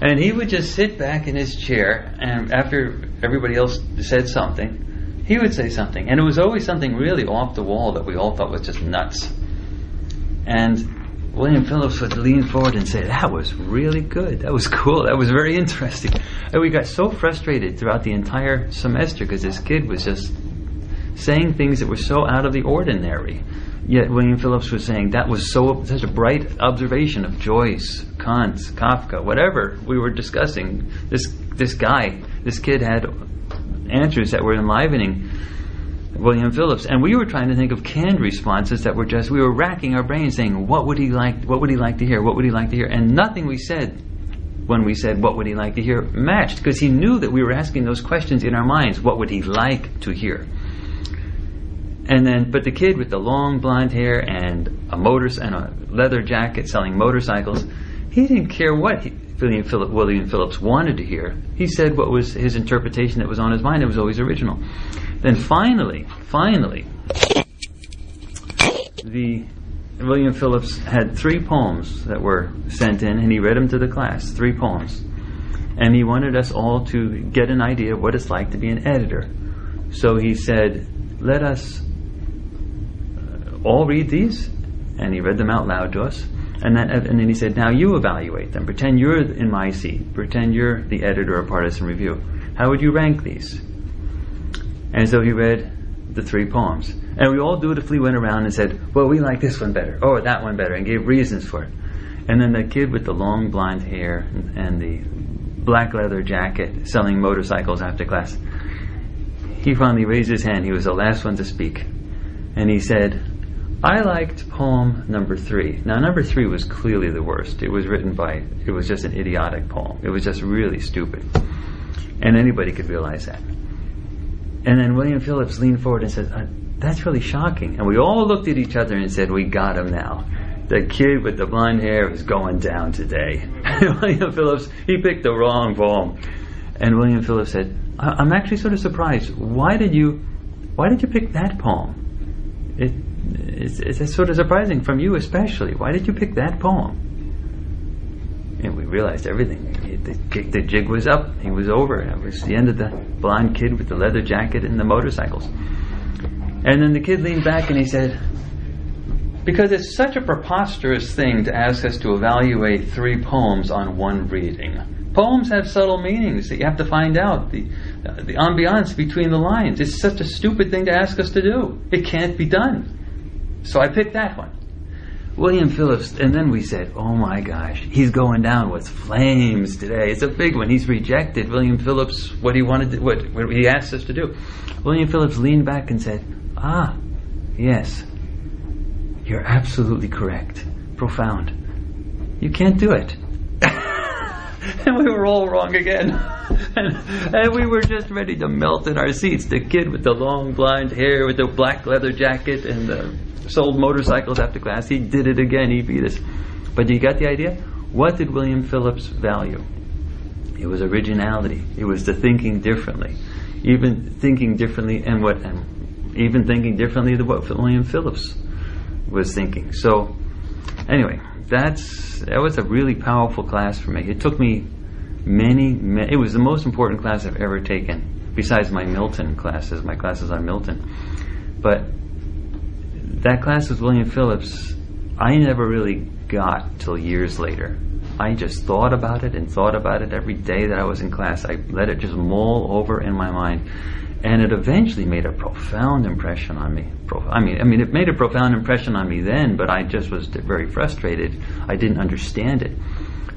And 0.02 0.20
he 0.20 0.32
would 0.32 0.50
just 0.50 0.76
sit 0.76 0.98
back 0.98 1.28
in 1.28 1.36
his 1.36 1.56
chair, 1.56 2.16
and 2.20 2.54
after 2.54 3.10
everybody 3.24 3.56
else 3.56 3.80
said 4.02 4.30
something, 4.30 5.24
he 5.26 5.38
would 5.38 5.54
say 5.54 5.70
something. 5.70 6.10
And 6.10 6.20
it 6.20 6.24
was 6.24 6.38
always 6.38 6.66
something 6.66 6.96
really 6.96 7.26
off 7.26 7.56
the 7.56 7.64
wall 7.64 7.94
that 7.94 8.06
we 8.06 8.16
all 8.16 8.36
thought 8.36 8.52
was 8.52 8.62
just 8.62 8.82
nuts. 8.82 9.32
And 10.46 11.07
William 11.38 11.66
Phillips 11.66 12.02
would 12.02 12.18
lean 12.18 12.44
forward 12.48 12.76
and 12.76 12.88
say, 12.88 13.04
That 13.04 13.32
was 13.32 13.54
really 13.54 14.02
good. 14.02 14.42
That 14.42 14.54
was 14.54 14.68
cool. 14.80 15.06
That 15.06 15.18
was 15.18 15.30
very 15.30 15.56
interesting. 15.56 16.14
And 16.52 16.62
we 16.62 16.70
got 16.70 16.88
so 16.88 17.10
frustrated 17.10 17.78
throughout 17.78 18.04
the 18.04 18.12
entire 18.12 18.72
semester 18.72 19.26
because 19.26 19.44
this 19.44 19.60
kid 19.60 19.88
was 19.88 20.04
just 20.04 20.34
saying 21.16 21.54
things 21.54 21.80
that 21.80 21.88
were 21.88 21.96
so 21.96 22.28
out 22.28 22.46
of 22.46 22.54
the 22.54 22.64
ordinary. 22.64 23.44
Yet 23.88 24.10
William 24.10 24.38
Phillips 24.38 24.72
was 24.72 24.86
saying 24.86 25.12
that 25.12 25.30
was 25.30 25.52
so 25.52 25.84
such 25.86 26.04
a 26.04 26.08
bright 26.08 26.60
observation 26.60 27.24
of 27.24 27.40
Joyce, 27.40 28.06
Kant, 28.20 28.58
Kafka, 28.76 29.24
whatever 29.24 29.80
we 29.86 29.98
were 29.98 30.10
discussing. 30.10 30.92
This 31.10 31.34
this 31.56 31.74
guy, 31.74 32.22
this 32.44 32.60
kid 32.60 32.82
had 32.82 33.06
answers 33.90 34.32
that 34.32 34.44
were 34.44 34.56
enlivening 34.56 35.30
William 36.16 36.52
Phillips, 36.52 36.86
and 36.86 37.02
we 37.02 37.16
were 37.16 37.26
trying 37.26 37.50
to 37.50 37.56
think 37.56 37.72
of 37.72 37.84
canned 37.84 38.20
responses 38.20 38.84
that 38.84 38.96
were 38.96 39.06
just 39.06 39.30
we 39.30 39.40
were 39.40 39.54
racking 39.54 39.96
our 39.96 40.04
brains 40.04 40.36
saying 40.36 40.68
what 40.68 40.88
would 40.88 40.98
he 40.98 41.10
like 41.10 41.44
what 41.44 41.62
would 41.62 41.70
he 41.70 41.76
like 41.76 41.98
to 42.00 42.06
hear 42.06 42.22
what 42.22 42.36
would 42.36 42.46
he 42.46 42.52
like 42.52 42.70
to 42.70 42.76
hear 42.76 42.86
and 42.86 43.14
nothing 43.14 43.46
we 43.46 43.58
said 43.58 44.02
when 44.66 44.84
we 44.84 44.94
said 44.94 45.22
what 45.22 45.38
would 45.38 45.46
he 45.46 45.56
like 45.56 45.76
to 45.76 45.82
hear 45.82 46.02
matched 46.02 46.58
because 46.58 46.80
he 46.80 46.90
knew 46.90 47.20
that 47.20 47.32
we 47.32 47.44
were 47.44 47.54
asking 47.54 47.84
those 47.86 48.02
questions 48.02 48.44
in 48.44 48.56
our 48.56 48.66
minds 48.66 49.00
what 49.00 49.20
would 49.20 49.30
he 49.30 49.42
like 49.42 50.00
to 50.00 50.12
hear 50.12 50.48
and 52.10 52.26
then, 52.26 52.52
but 52.52 52.64
the 52.64 52.72
kid 52.72 52.98
with 52.98 53.10
the 53.10 53.20
long 53.20 53.60
blonde 53.60 53.92
hair 53.92 54.20
and 54.20 54.68
a 54.92 54.98
motor 54.98 55.28
and 55.42 55.54
a 55.54 55.74
leather 55.90 56.22
jacket 56.22 56.70
selling 56.70 56.98
motorcycles, 56.98 57.66
he 58.12 58.26
didn't 58.28 58.48
care 58.48 58.74
what 58.74 59.04
he, 59.04 59.14
William, 59.42 59.64
Phillip, 59.64 59.92
William 59.92 60.30
Phillips 60.30 60.62
wanted 60.62 60.98
to 60.98 61.06
hear. 61.06 61.36
He 61.56 61.68
said 61.68 61.98
what 61.98 62.10
was 62.10 62.34
his 62.34 62.56
interpretation 62.56 63.20
that 63.20 63.28
was 63.28 63.40
on 63.40 63.52
his 63.52 63.62
mind. 63.62 63.84
It 63.84 63.88
was 63.88 63.98
always 63.98 64.20
original. 64.20 64.58
Then 65.22 65.36
finally, 65.36 66.06
finally, 66.28 66.86
the 69.04 69.46
William 70.00 70.34
Phillips 70.34 70.78
had 70.78 71.18
three 71.18 71.44
poems 71.44 72.06
that 72.06 72.22
were 72.22 72.52
sent 72.70 73.02
in, 73.02 73.18
and 73.20 73.32
he 73.32 73.40
read 73.40 73.58
them 73.58 73.68
to 73.70 73.80
the 73.80 73.88
class. 73.88 74.32
Three 74.32 74.54
poems, 74.54 75.00
and 75.78 75.96
he 75.96 76.04
wanted 76.04 76.36
us 76.36 76.52
all 76.52 76.86
to 76.88 77.22
get 77.32 77.50
an 77.50 77.62
idea 77.62 77.96
of 77.96 78.02
what 78.02 78.16
it's 78.16 78.30
like 78.30 78.52
to 78.52 78.58
be 78.58 78.70
an 78.70 78.88
editor. 78.88 79.30
So 79.92 80.18
he 80.18 80.36
said, 80.36 80.88
"Let 81.20 81.44
us 81.44 81.82
uh, 81.82 83.58
all 83.64 83.86
read 83.86 84.10
these? 84.10 84.50
And 85.00 85.14
he 85.14 85.22
read 85.22 85.38
them 85.38 85.50
out 85.50 85.68
loud 85.68 85.94
to 85.94 86.02
us. 86.02 86.26
And 86.64 86.78
and 86.78 87.20
then 87.20 87.28
he 87.28 87.36
said, 87.36 87.56
Now 87.56 87.70
you 87.70 87.96
evaluate 87.96 88.52
them. 88.52 88.66
Pretend 88.66 89.00
you're 89.00 89.22
in 89.22 89.52
my 89.52 89.70
seat. 89.70 90.14
Pretend 90.14 90.56
you're 90.56 90.82
the 90.82 91.04
editor 91.04 91.40
of 91.40 91.48
Partisan 91.48 91.86
Review. 91.86 92.20
How 92.56 92.70
would 92.70 92.82
you 92.82 92.92
rank 92.92 93.24
these? 93.24 93.62
And 94.98 95.08
so 95.08 95.22
he 95.22 95.32
read 95.32 96.16
the 96.16 96.24
three 96.24 96.50
poems. 96.50 96.90
And 96.90 97.32
we 97.32 97.38
all 97.38 97.58
dutifully 97.58 98.00
went 98.00 98.16
around 98.16 98.46
and 98.46 98.54
said, 98.54 98.96
well, 98.96 99.06
we 99.06 99.20
like 99.20 99.40
this 99.40 99.62
one 99.62 99.72
better, 99.72 100.00
or 100.02 100.22
that 100.22 100.42
one 100.42 100.58
better, 100.58 100.74
and 100.74 100.88
gave 100.88 101.06
reasons 101.06 101.48
for 101.48 101.66
it. 101.66 101.70
And 102.28 102.42
then 102.42 102.52
the 102.52 102.64
kid 102.64 102.92
with 102.92 103.06
the 103.06 103.14
long 103.14 103.52
blonde 103.52 103.84
hair 103.84 104.28
and, 104.34 104.58
and 104.58 104.82
the 104.82 105.02
black 105.64 105.94
leather 105.94 106.24
jacket 106.24 106.88
selling 106.88 107.22
motorcycles 107.22 107.84
after 107.84 108.06
class, 108.06 108.36
he 109.62 109.76
finally 109.76 110.06
raised 110.06 110.32
his 110.32 110.42
hand. 110.42 110.66
He 110.66 110.72
was 110.72 110.86
the 110.86 110.94
last 110.94 111.24
one 111.24 111.36
to 111.36 111.46
speak. 111.46 111.86
And 112.56 112.68
he 112.68 112.80
said, 112.80 113.22
I 113.84 114.02
liked 114.02 114.50
poem 114.50 115.06
number 115.08 115.38
three. 115.38 115.80
Now, 115.86 116.00
number 116.00 116.24
three 116.24 116.48
was 116.48 116.64
clearly 116.64 117.12
the 117.12 117.22
worst. 117.22 117.62
It 117.62 117.70
was 117.70 117.86
written 117.86 118.16
by, 118.16 118.42
it 118.66 118.72
was 118.72 118.88
just 118.88 119.06
an 119.06 119.16
idiotic 119.16 119.70
poem. 119.70 120.00
It 120.02 120.10
was 120.10 120.24
just 120.24 120.42
really 120.42 120.80
stupid. 120.80 121.24
And 122.24 122.36
anybody 122.36 122.72
could 122.72 122.90
realize 122.90 123.28
that. 123.28 123.42
And 124.68 124.82
then 124.82 124.98
William 124.98 125.22
Phillips 125.22 125.60
leaned 125.60 125.82
forward 125.82 126.04
and 126.04 126.12
said, 126.12 126.30
uh, 126.30 126.46
That's 126.78 127.06
really 127.06 127.22
shocking. 127.22 127.78
And 127.78 127.88
we 127.88 127.98
all 127.98 128.28
looked 128.28 128.50
at 128.50 128.58
each 128.58 128.76
other 128.76 128.98
and 128.98 129.10
said, 129.10 129.32
We 129.32 129.46
got 129.46 129.78
him 129.78 129.92
now. 129.92 130.26
The 130.68 130.86
kid 130.86 131.24
with 131.24 131.38
the 131.38 131.46
blonde 131.46 131.82
hair 131.82 132.12
is 132.12 132.24
going 132.24 132.60
down 132.60 132.92
today. 132.92 133.48
William 133.82 134.34
Phillips, 134.34 134.68
he 134.86 135.02
picked 135.02 135.24
the 135.24 135.32
wrong 135.32 135.74
poem. 135.74 136.20
And 136.82 136.98
William 136.98 137.24
Phillips 137.24 137.54
said, 137.54 137.80
I'm 137.98 138.34
actually 138.34 138.58
sort 138.58 138.74
of 138.74 138.82
surprised. 138.82 139.34
Why 139.34 139.78
did 139.78 139.96
you, 139.96 140.26
why 140.76 140.90
did 140.90 141.02
you 141.02 141.08
pick 141.08 141.32
that 141.32 141.58
poem? 141.60 142.76
It, 142.78 142.92
it's, 143.62 143.80
it's 143.80 144.14
sort 144.14 144.30
of 144.30 144.36
surprising 144.36 144.82
from 144.82 145.00
you 145.00 145.16
especially. 145.16 145.76
Why 145.76 145.94
did 145.94 146.08
you 146.08 146.14
pick 146.14 146.36
that 146.36 146.60
poem? 146.60 148.60
And 148.62 148.76
we 148.76 148.84
realized 148.84 149.28
everything. 149.28 149.77
The, 150.08 150.42
the 150.42 150.62
jig 150.62 150.88
was 150.88 151.06
up. 151.06 151.38
He 151.42 151.52
was 151.52 151.68
over. 151.68 152.02
It 152.02 152.18
was 152.22 152.42
the 152.42 152.56
end 152.56 152.70
of 152.70 152.78
the 152.78 152.90
blonde 153.20 153.58
kid 153.58 153.78
with 153.78 153.90
the 153.90 153.96
leather 153.96 154.22
jacket 154.22 154.64
and 154.64 154.80
the 154.80 154.86
motorcycles. 154.86 155.46
And 155.46 156.82
then 156.82 156.94
the 156.94 157.02
kid 157.02 157.22
leaned 157.22 157.44
back 157.44 157.70
and 157.70 157.78
he 157.78 157.86
said, 157.86 158.18
Because 159.44 159.74
it's 159.74 159.98
such 159.98 160.16
a 160.16 160.22
preposterous 160.22 161.14
thing 161.14 161.44
to 161.44 161.54
ask 161.54 161.84
us 161.84 161.98
to 162.00 162.14
evaluate 162.14 162.90
three 162.90 163.22
poems 163.22 163.70
on 163.70 163.98
one 163.98 164.30
reading. 164.30 165.12
Poems 165.14 165.50
have 165.50 165.70
subtle 165.70 166.02
meanings 166.02 166.48
that 166.50 166.58
you 166.58 166.66
have 166.66 166.78
to 166.78 166.86
find 166.86 167.18
out. 167.18 167.52
The, 167.52 167.70
uh, 168.06 168.22
the 168.24 168.36
ambiance 168.36 168.96
between 168.96 169.30
the 169.30 169.38
lines. 169.38 169.82
It's 169.82 170.00
such 170.00 170.22
a 170.22 170.26
stupid 170.26 170.72
thing 170.72 170.86
to 170.86 170.94
ask 170.94 171.20
us 171.20 171.32
to 171.32 171.42
do. 171.42 171.82
It 171.92 172.06
can't 172.06 172.38
be 172.38 172.46
done. 172.46 173.62
So 173.64 173.82
I 173.82 173.90
picked 173.90 174.14
that 174.14 174.38
one. 174.38 174.57
William 175.38 175.70
Phillips, 175.70 176.18
and 176.18 176.34
then 176.34 176.50
we 176.50 176.64
said, 176.64 176.94
oh 176.96 177.14
my 177.14 177.42
gosh, 177.42 177.80
he's 177.92 178.10
going 178.10 178.42
down 178.42 178.72
with 178.72 178.88
flames 178.88 179.78
today. 179.78 180.10
It's 180.10 180.24
a 180.24 180.28
big 180.28 180.56
one. 180.56 180.68
He's 180.68 180.90
rejected 180.90 181.50
William 181.50 181.78
Phillips, 181.78 182.34
what 182.42 182.56
he 182.56 182.64
wanted, 182.64 182.92
to, 182.92 183.00
what, 183.00 183.22
what 183.34 183.52
he 183.52 183.68
asked 183.68 183.94
us 183.94 184.04
to 184.06 184.14
do. 184.14 184.36
William 184.84 185.08
Phillips 185.08 185.38
leaned 185.38 185.64
back 185.64 185.92
and 185.92 186.02
said, 186.02 186.26
ah, 186.58 186.98
yes, 187.56 188.04
you're 189.26 189.46
absolutely 189.46 190.08
correct. 190.08 190.66
Profound. 190.96 192.38
You 192.42 192.50
can't 192.50 192.80
do 192.80 192.92
it. 192.94 193.16
and 194.86 194.98
we 194.98 195.06
were 195.06 195.26
all 195.26 195.48
wrong 195.48 195.76
again. 195.76 196.12
and, 196.76 196.98
and, 197.36 197.54
we 197.54 197.66
were 197.66 197.82
just 197.82 198.10
ready 198.10 198.36
to 198.36 198.48
melt 198.48 198.88
in 198.88 198.98
our 198.98 199.14
seats. 199.14 199.46
The 199.46 199.60
kid 199.60 199.90
with 199.90 200.04
the 200.04 200.12
long 200.12 200.54
blonde 200.54 200.92
hair, 200.92 201.26
with 201.26 201.38
the 201.38 201.48
black 201.48 201.86
leather 201.86 202.12
jacket, 202.12 202.66
and 202.66 202.88
the 202.88 203.18
sold 203.50 203.80
motorcycles 203.80 204.40
after 204.40 204.60
class. 204.60 204.88
He 204.90 205.00
did 205.00 205.28
it 205.28 205.40
again. 205.40 205.72
He 205.72 205.82
beat 205.82 206.04
us. 206.04 206.18
But 206.76 206.88
do 206.88 206.94
you 206.94 207.00
got 207.00 207.18
the 207.18 207.28
idea? 207.28 207.56
What 207.92 208.18
did 208.18 208.30
William 208.30 208.64
Phillips 208.64 209.08
value? 209.08 209.64
It 210.60 210.68
was 210.68 210.82
originality. 210.82 211.64
It 211.78 211.86
was 211.86 212.06
the 212.06 212.14
thinking 212.14 212.60
differently, 212.60 213.16
even 213.64 214.10
thinking 214.20 214.58
differently, 214.58 215.04
and 215.04 215.24
what, 215.24 215.38
and 215.38 216.18
even 216.18 216.46
thinking 216.46 216.76
differently 216.76 217.16
than 217.16 217.28
what 217.28 217.48
William 217.50 217.84
Phillips 217.84 218.36
was 219.10 219.34
thinking. 219.34 219.72
So, 219.72 220.16
anyway, 220.90 221.20
that's 221.50 222.20
that 222.20 222.40
was 222.40 222.58
a 222.58 222.64
really 222.64 222.96
powerful 222.96 223.44
class 223.44 223.80
for 223.80 223.92
me. 223.92 224.10
It 224.10 224.22
took 224.22 224.40
me 224.40 224.68
many, 225.26 225.74
many 225.74 226.14
it 226.14 226.18
was 226.18 226.34
the 226.34 226.40
most 226.40 226.66
important 226.66 227.02
class 227.02 227.26
I've 227.26 227.38
ever 227.38 227.60
taken, 227.60 228.32
besides 228.36 228.72
my 228.72 228.84
Milton 228.84 229.36
classes, 229.36 229.84
my 229.84 229.96
classes 229.96 230.32
on 230.32 230.46
Milton. 230.46 230.84
But 231.62 231.86
that 233.24 233.42
class 233.42 233.70
with 233.70 233.82
William 233.82 234.10
Phillips, 234.10 234.76
I 235.18 235.38
never 235.38 235.68
really 235.68 236.10
got 236.28 236.80
till 236.80 236.98
years 236.98 237.40
later. 237.40 237.78
I 238.20 238.34
just 238.34 238.64
thought 238.64 238.94
about 238.94 239.24
it 239.24 239.36
and 239.36 239.52
thought 239.52 239.76
about 239.76 240.02
it 240.02 240.12
every 240.12 240.34
day 240.34 240.68
that 240.68 240.80
I 240.80 240.84
was 240.84 241.02
in 241.02 241.12
class. 241.12 241.46
I 241.46 241.58
let 241.70 241.90
it 241.90 242.00
just 242.00 242.14
mull 242.14 242.68
over 242.72 243.00
in 243.02 243.14
my 243.14 243.30
mind. 243.30 243.70
And 244.24 244.42
it 244.42 244.52
eventually 244.52 245.06
made 245.06 245.26
a 245.28 245.32
profound 245.32 246.08
impression 246.08 246.58
on 246.58 246.74
me. 246.74 246.90
I 247.30 247.40
mean, 247.40 247.62
I 247.62 247.64
mean, 247.64 247.80
it 247.80 247.94
made 247.94 248.10
a 248.10 248.14
profound 248.14 248.56
impression 248.56 248.96
on 248.96 249.08
me 249.08 249.22
then, 249.22 249.56
but 249.56 249.70
I 249.70 249.84
just 249.84 250.10
was 250.10 250.28
very 250.28 250.68
frustrated. 250.68 251.40
I 251.68 251.76
didn't 251.76 252.00
understand 252.00 252.64
it. 252.64 252.72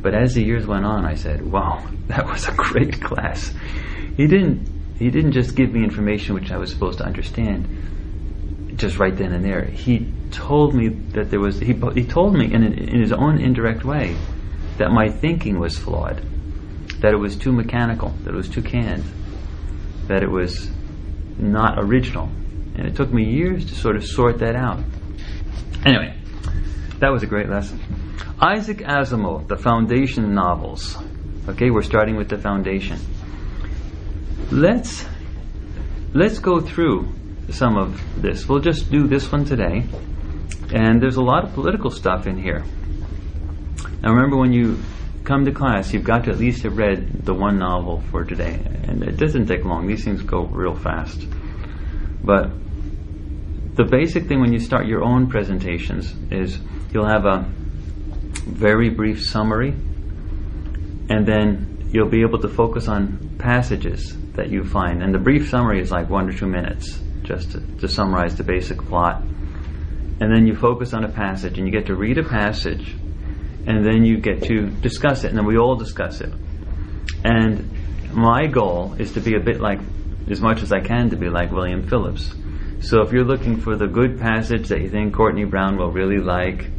But 0.00 0.14
as 0.14 0.32
the 0.32 0.42
years 0.42 0.66
went 0.66 0.86
on, 0.86 1.04
I 1.04 1.14
said, 1.14 1.42
"Wow, 1.42 1.86
that 2.06 2.26
was 2.26 2.48
a 2.48 2.52
great 2.52 3.02
class." 3.02 3.52
He 4.16 4.26
didn't. 4.26 4.66
He 4.98 5.10
didn't 5.10 5.32
just 5.32 5.54
give 5.54 5.72
me 5.72 5.84
information 5.84 6.34
which 6.34 6.50
I 6.50 6.56
was 6.56 6.70
supposed 6.70 6.98
to 6.98 7.04
understand 7.04 7.68
just 8.76 8.98
right 8.98 9.14
then 9.14 9.32
and 9.32 9.44
there. 9.44 9.64
He 9.64 10.10
told 10.30 10.74
me 10.74 10.88
that 10.88 11.30
there 11.30 11.40
was. 11.40 11.58
He, 11.60 11.74
he 11.94 12.04
told 12.04 12.34
me 12.34 12.52
in, 12.52 12.62
in 12.64 13.00
his 13.00 13.12
own 13.12 13.38
indirect 13.38 13.84
way 13.84 14.16
that 14.80 14.90
my 14.90 15.10
thinking 15.10 15.58
was 15.58 15.78
flawed, 15.78 16.22
that 17.02 17.12
it 17.12 17.18
was 17.18 17.36
too 17.36 17.52
mechanical, 17.52 18.08
that 18.24 18.30
it 18.30 18.34
was 18.34 18.48
too 18.48 18.62
canned, 18.62 19.04
that 20.06 20.22
it 20.22 20.30
was 20.30 20.70
not 21.36 21.78
original. 21.78 22.30
And 22.76 22.86
it 22.86 22.96
took 22.96 23.12
me 23.12 23.24
years 23.24 23.66
to 23.66 23.74
sort 23.74 23.94
of 23.96 24.06
sort 24.06 24.38
that 24.38 24.56
out. 24.56 24.82
Anyway, 25.84 26.16
that 26.98 27.10
was 27.10 27.22
a 27.22 27.26
great 27.26 27.50
lesson. 27.50 27.78
Isaac 28.40 28.78
Asimov, 28.78 29.48
the 29.48 29.58
foundation 29.58 30.34
novels. 30.34 30.96
Okay, 31.46 31.68
we're 31.68 31.82
starting 31.82 32.16
with 32.16 32.30
the 32.30 32.38
foundation. 32.38 32.98
Let's 34.50 35.04
let's 36.14 36.38
go 36.38 36.58
through 36.58 37.12
some 37.50 37.76
of 37.76 38.00
this. 38.22 38.48
We'll 38.48 38.60
just 38.60 38.90
do 38.90 39.06
this 39.06 39.30
one 39.30 39.44
today. 39.44 39.84
And 40.72 41.02
there's 41.02 41.16
a 41.16 41.22
lot 41.22 41.44
of 41.44 41.52
political 41.52 41.90
stuff 41.90 42.26
in 42.26 42.38
here. 42.38 42.64
Now 44.02 44.12
remember 44.12 44.36
when 44.36 44.52
you 44.52 44.78
come 45.24 45.44
to 45.44 45.52
class, 45.52 45.92
you've 45.92 46.04
got 46.04 46.24
to 46.24 46.30
at 46.30 46.38
least 46.38 46.62
have 46.62 46.76
read 46.76 47.24
the 47.24 47.34
one 47.34 47.58
novel 47.58 48.02
for 48.10 48.24
today. 48.24 48.60
And 48.84 49.02
it 49.02 49.16
doesn't 49.16 49.46
take 49.46 49.64
long. 49.64 49.86
These 49.86 50.04
things 50.04 50.22
go 50.22 50.44
real 50.44 50.74
fast. 50.74 51.26
But 52.24 52.50
the 53.74 53.84
basic 53.84 54.26
thing 54.26 54.40
when 54.40 54.52
you 54.52 54.58
start 54.58 54.86
your 54.86 55.02
own 55.02 55.28
presentations 55.28 56.14
is 56.30 56.58
you'll 56.92 57.08
have 57.08 57.26
a 57.26 57.46
very 58.46 58.90
brief 58.90 59.24
summary 59.24 59.70
and 59.70 61.26
then 61.26 61.88
you'll 61.92 62.08
be 62.08 62.22
able 62.22 62.40
to 62.40 62.48
focus 62.48 62.88
on 62.88 63.36
passages 63.38 64.16
that 64.32 64.48
you 64.48 64.64
find. 64.64 65.02
And 65.02 65.14
the 65.14 65.18
brief 65.18 65.50
summary 65.50 65.80
is 65.80 65.90
like 65.90 66.08
one 66.08 66.28
or 66.28 66.32
two 66.32 66.46
minutes 66.46 66.98
just 67.22 67.52
to, 67.52 67.60
to 67.60 67.88
summarize 67.88 68.36
the 68.36 68.44
basic 68.44 68.78
plot. 68.78 69.22
And 69.22 70.34
then 70.34 70.46
you 70.46 70.54
focus 70.54 70.94
on 70.94 71.04
a 71.04 71.08
passage 71.08 71.58
and 71.58 71.66
you 71.66 71.72
get 71.72 71.86
to 71.86 71.94
read 71.94 72.18
a 72.18 72.24
passage 72.24 72.94
and 73.66 73.84
then 73.84 74.04
you 74.04 74.18
get 74.18 74.42
to 74.44 74.68
discuss 74.68 75.24
it 75.24 75.28
and 75.28 75.38
then 75.38 75.46
we 75.46 75.58
all 75.58 75.76
discuss 75.76 76.20
it. 76.20 76.32
And 77.24 77.70
my 78.12 78.46
goal 78.46 78.94
is 78.98 79.12
to 79.12 79.20
be 79.20 79.36
a 79.36 79.40
bit 79.40 79.60
like, 79.60 79.80
as 80.28 80.40
much 80.40 80.62
as 80.62 80.72
I 80.72 80.80
can, 80.80 81.10
to 81.10 81.16
be 81.16 81.28
like 81.28 81.50
William 81.50 81.86
Phillips. 81.88 82.34
So 82.80 83.02
if 83.02 83.12
you're 83.12 83.24
looking 83.24 83.60
for 83.60 83.76
the 83.76 83.86
good 83.86 84.18
passage 84.18 84.68
that 84.68 84.80
you 84.80 84.88
think 84.88 85.14
Courtney 85.14 85.44
Brown 85.44 85.76
will 85.76 85.90
really 85.90 86.18
like, 86.18 86.70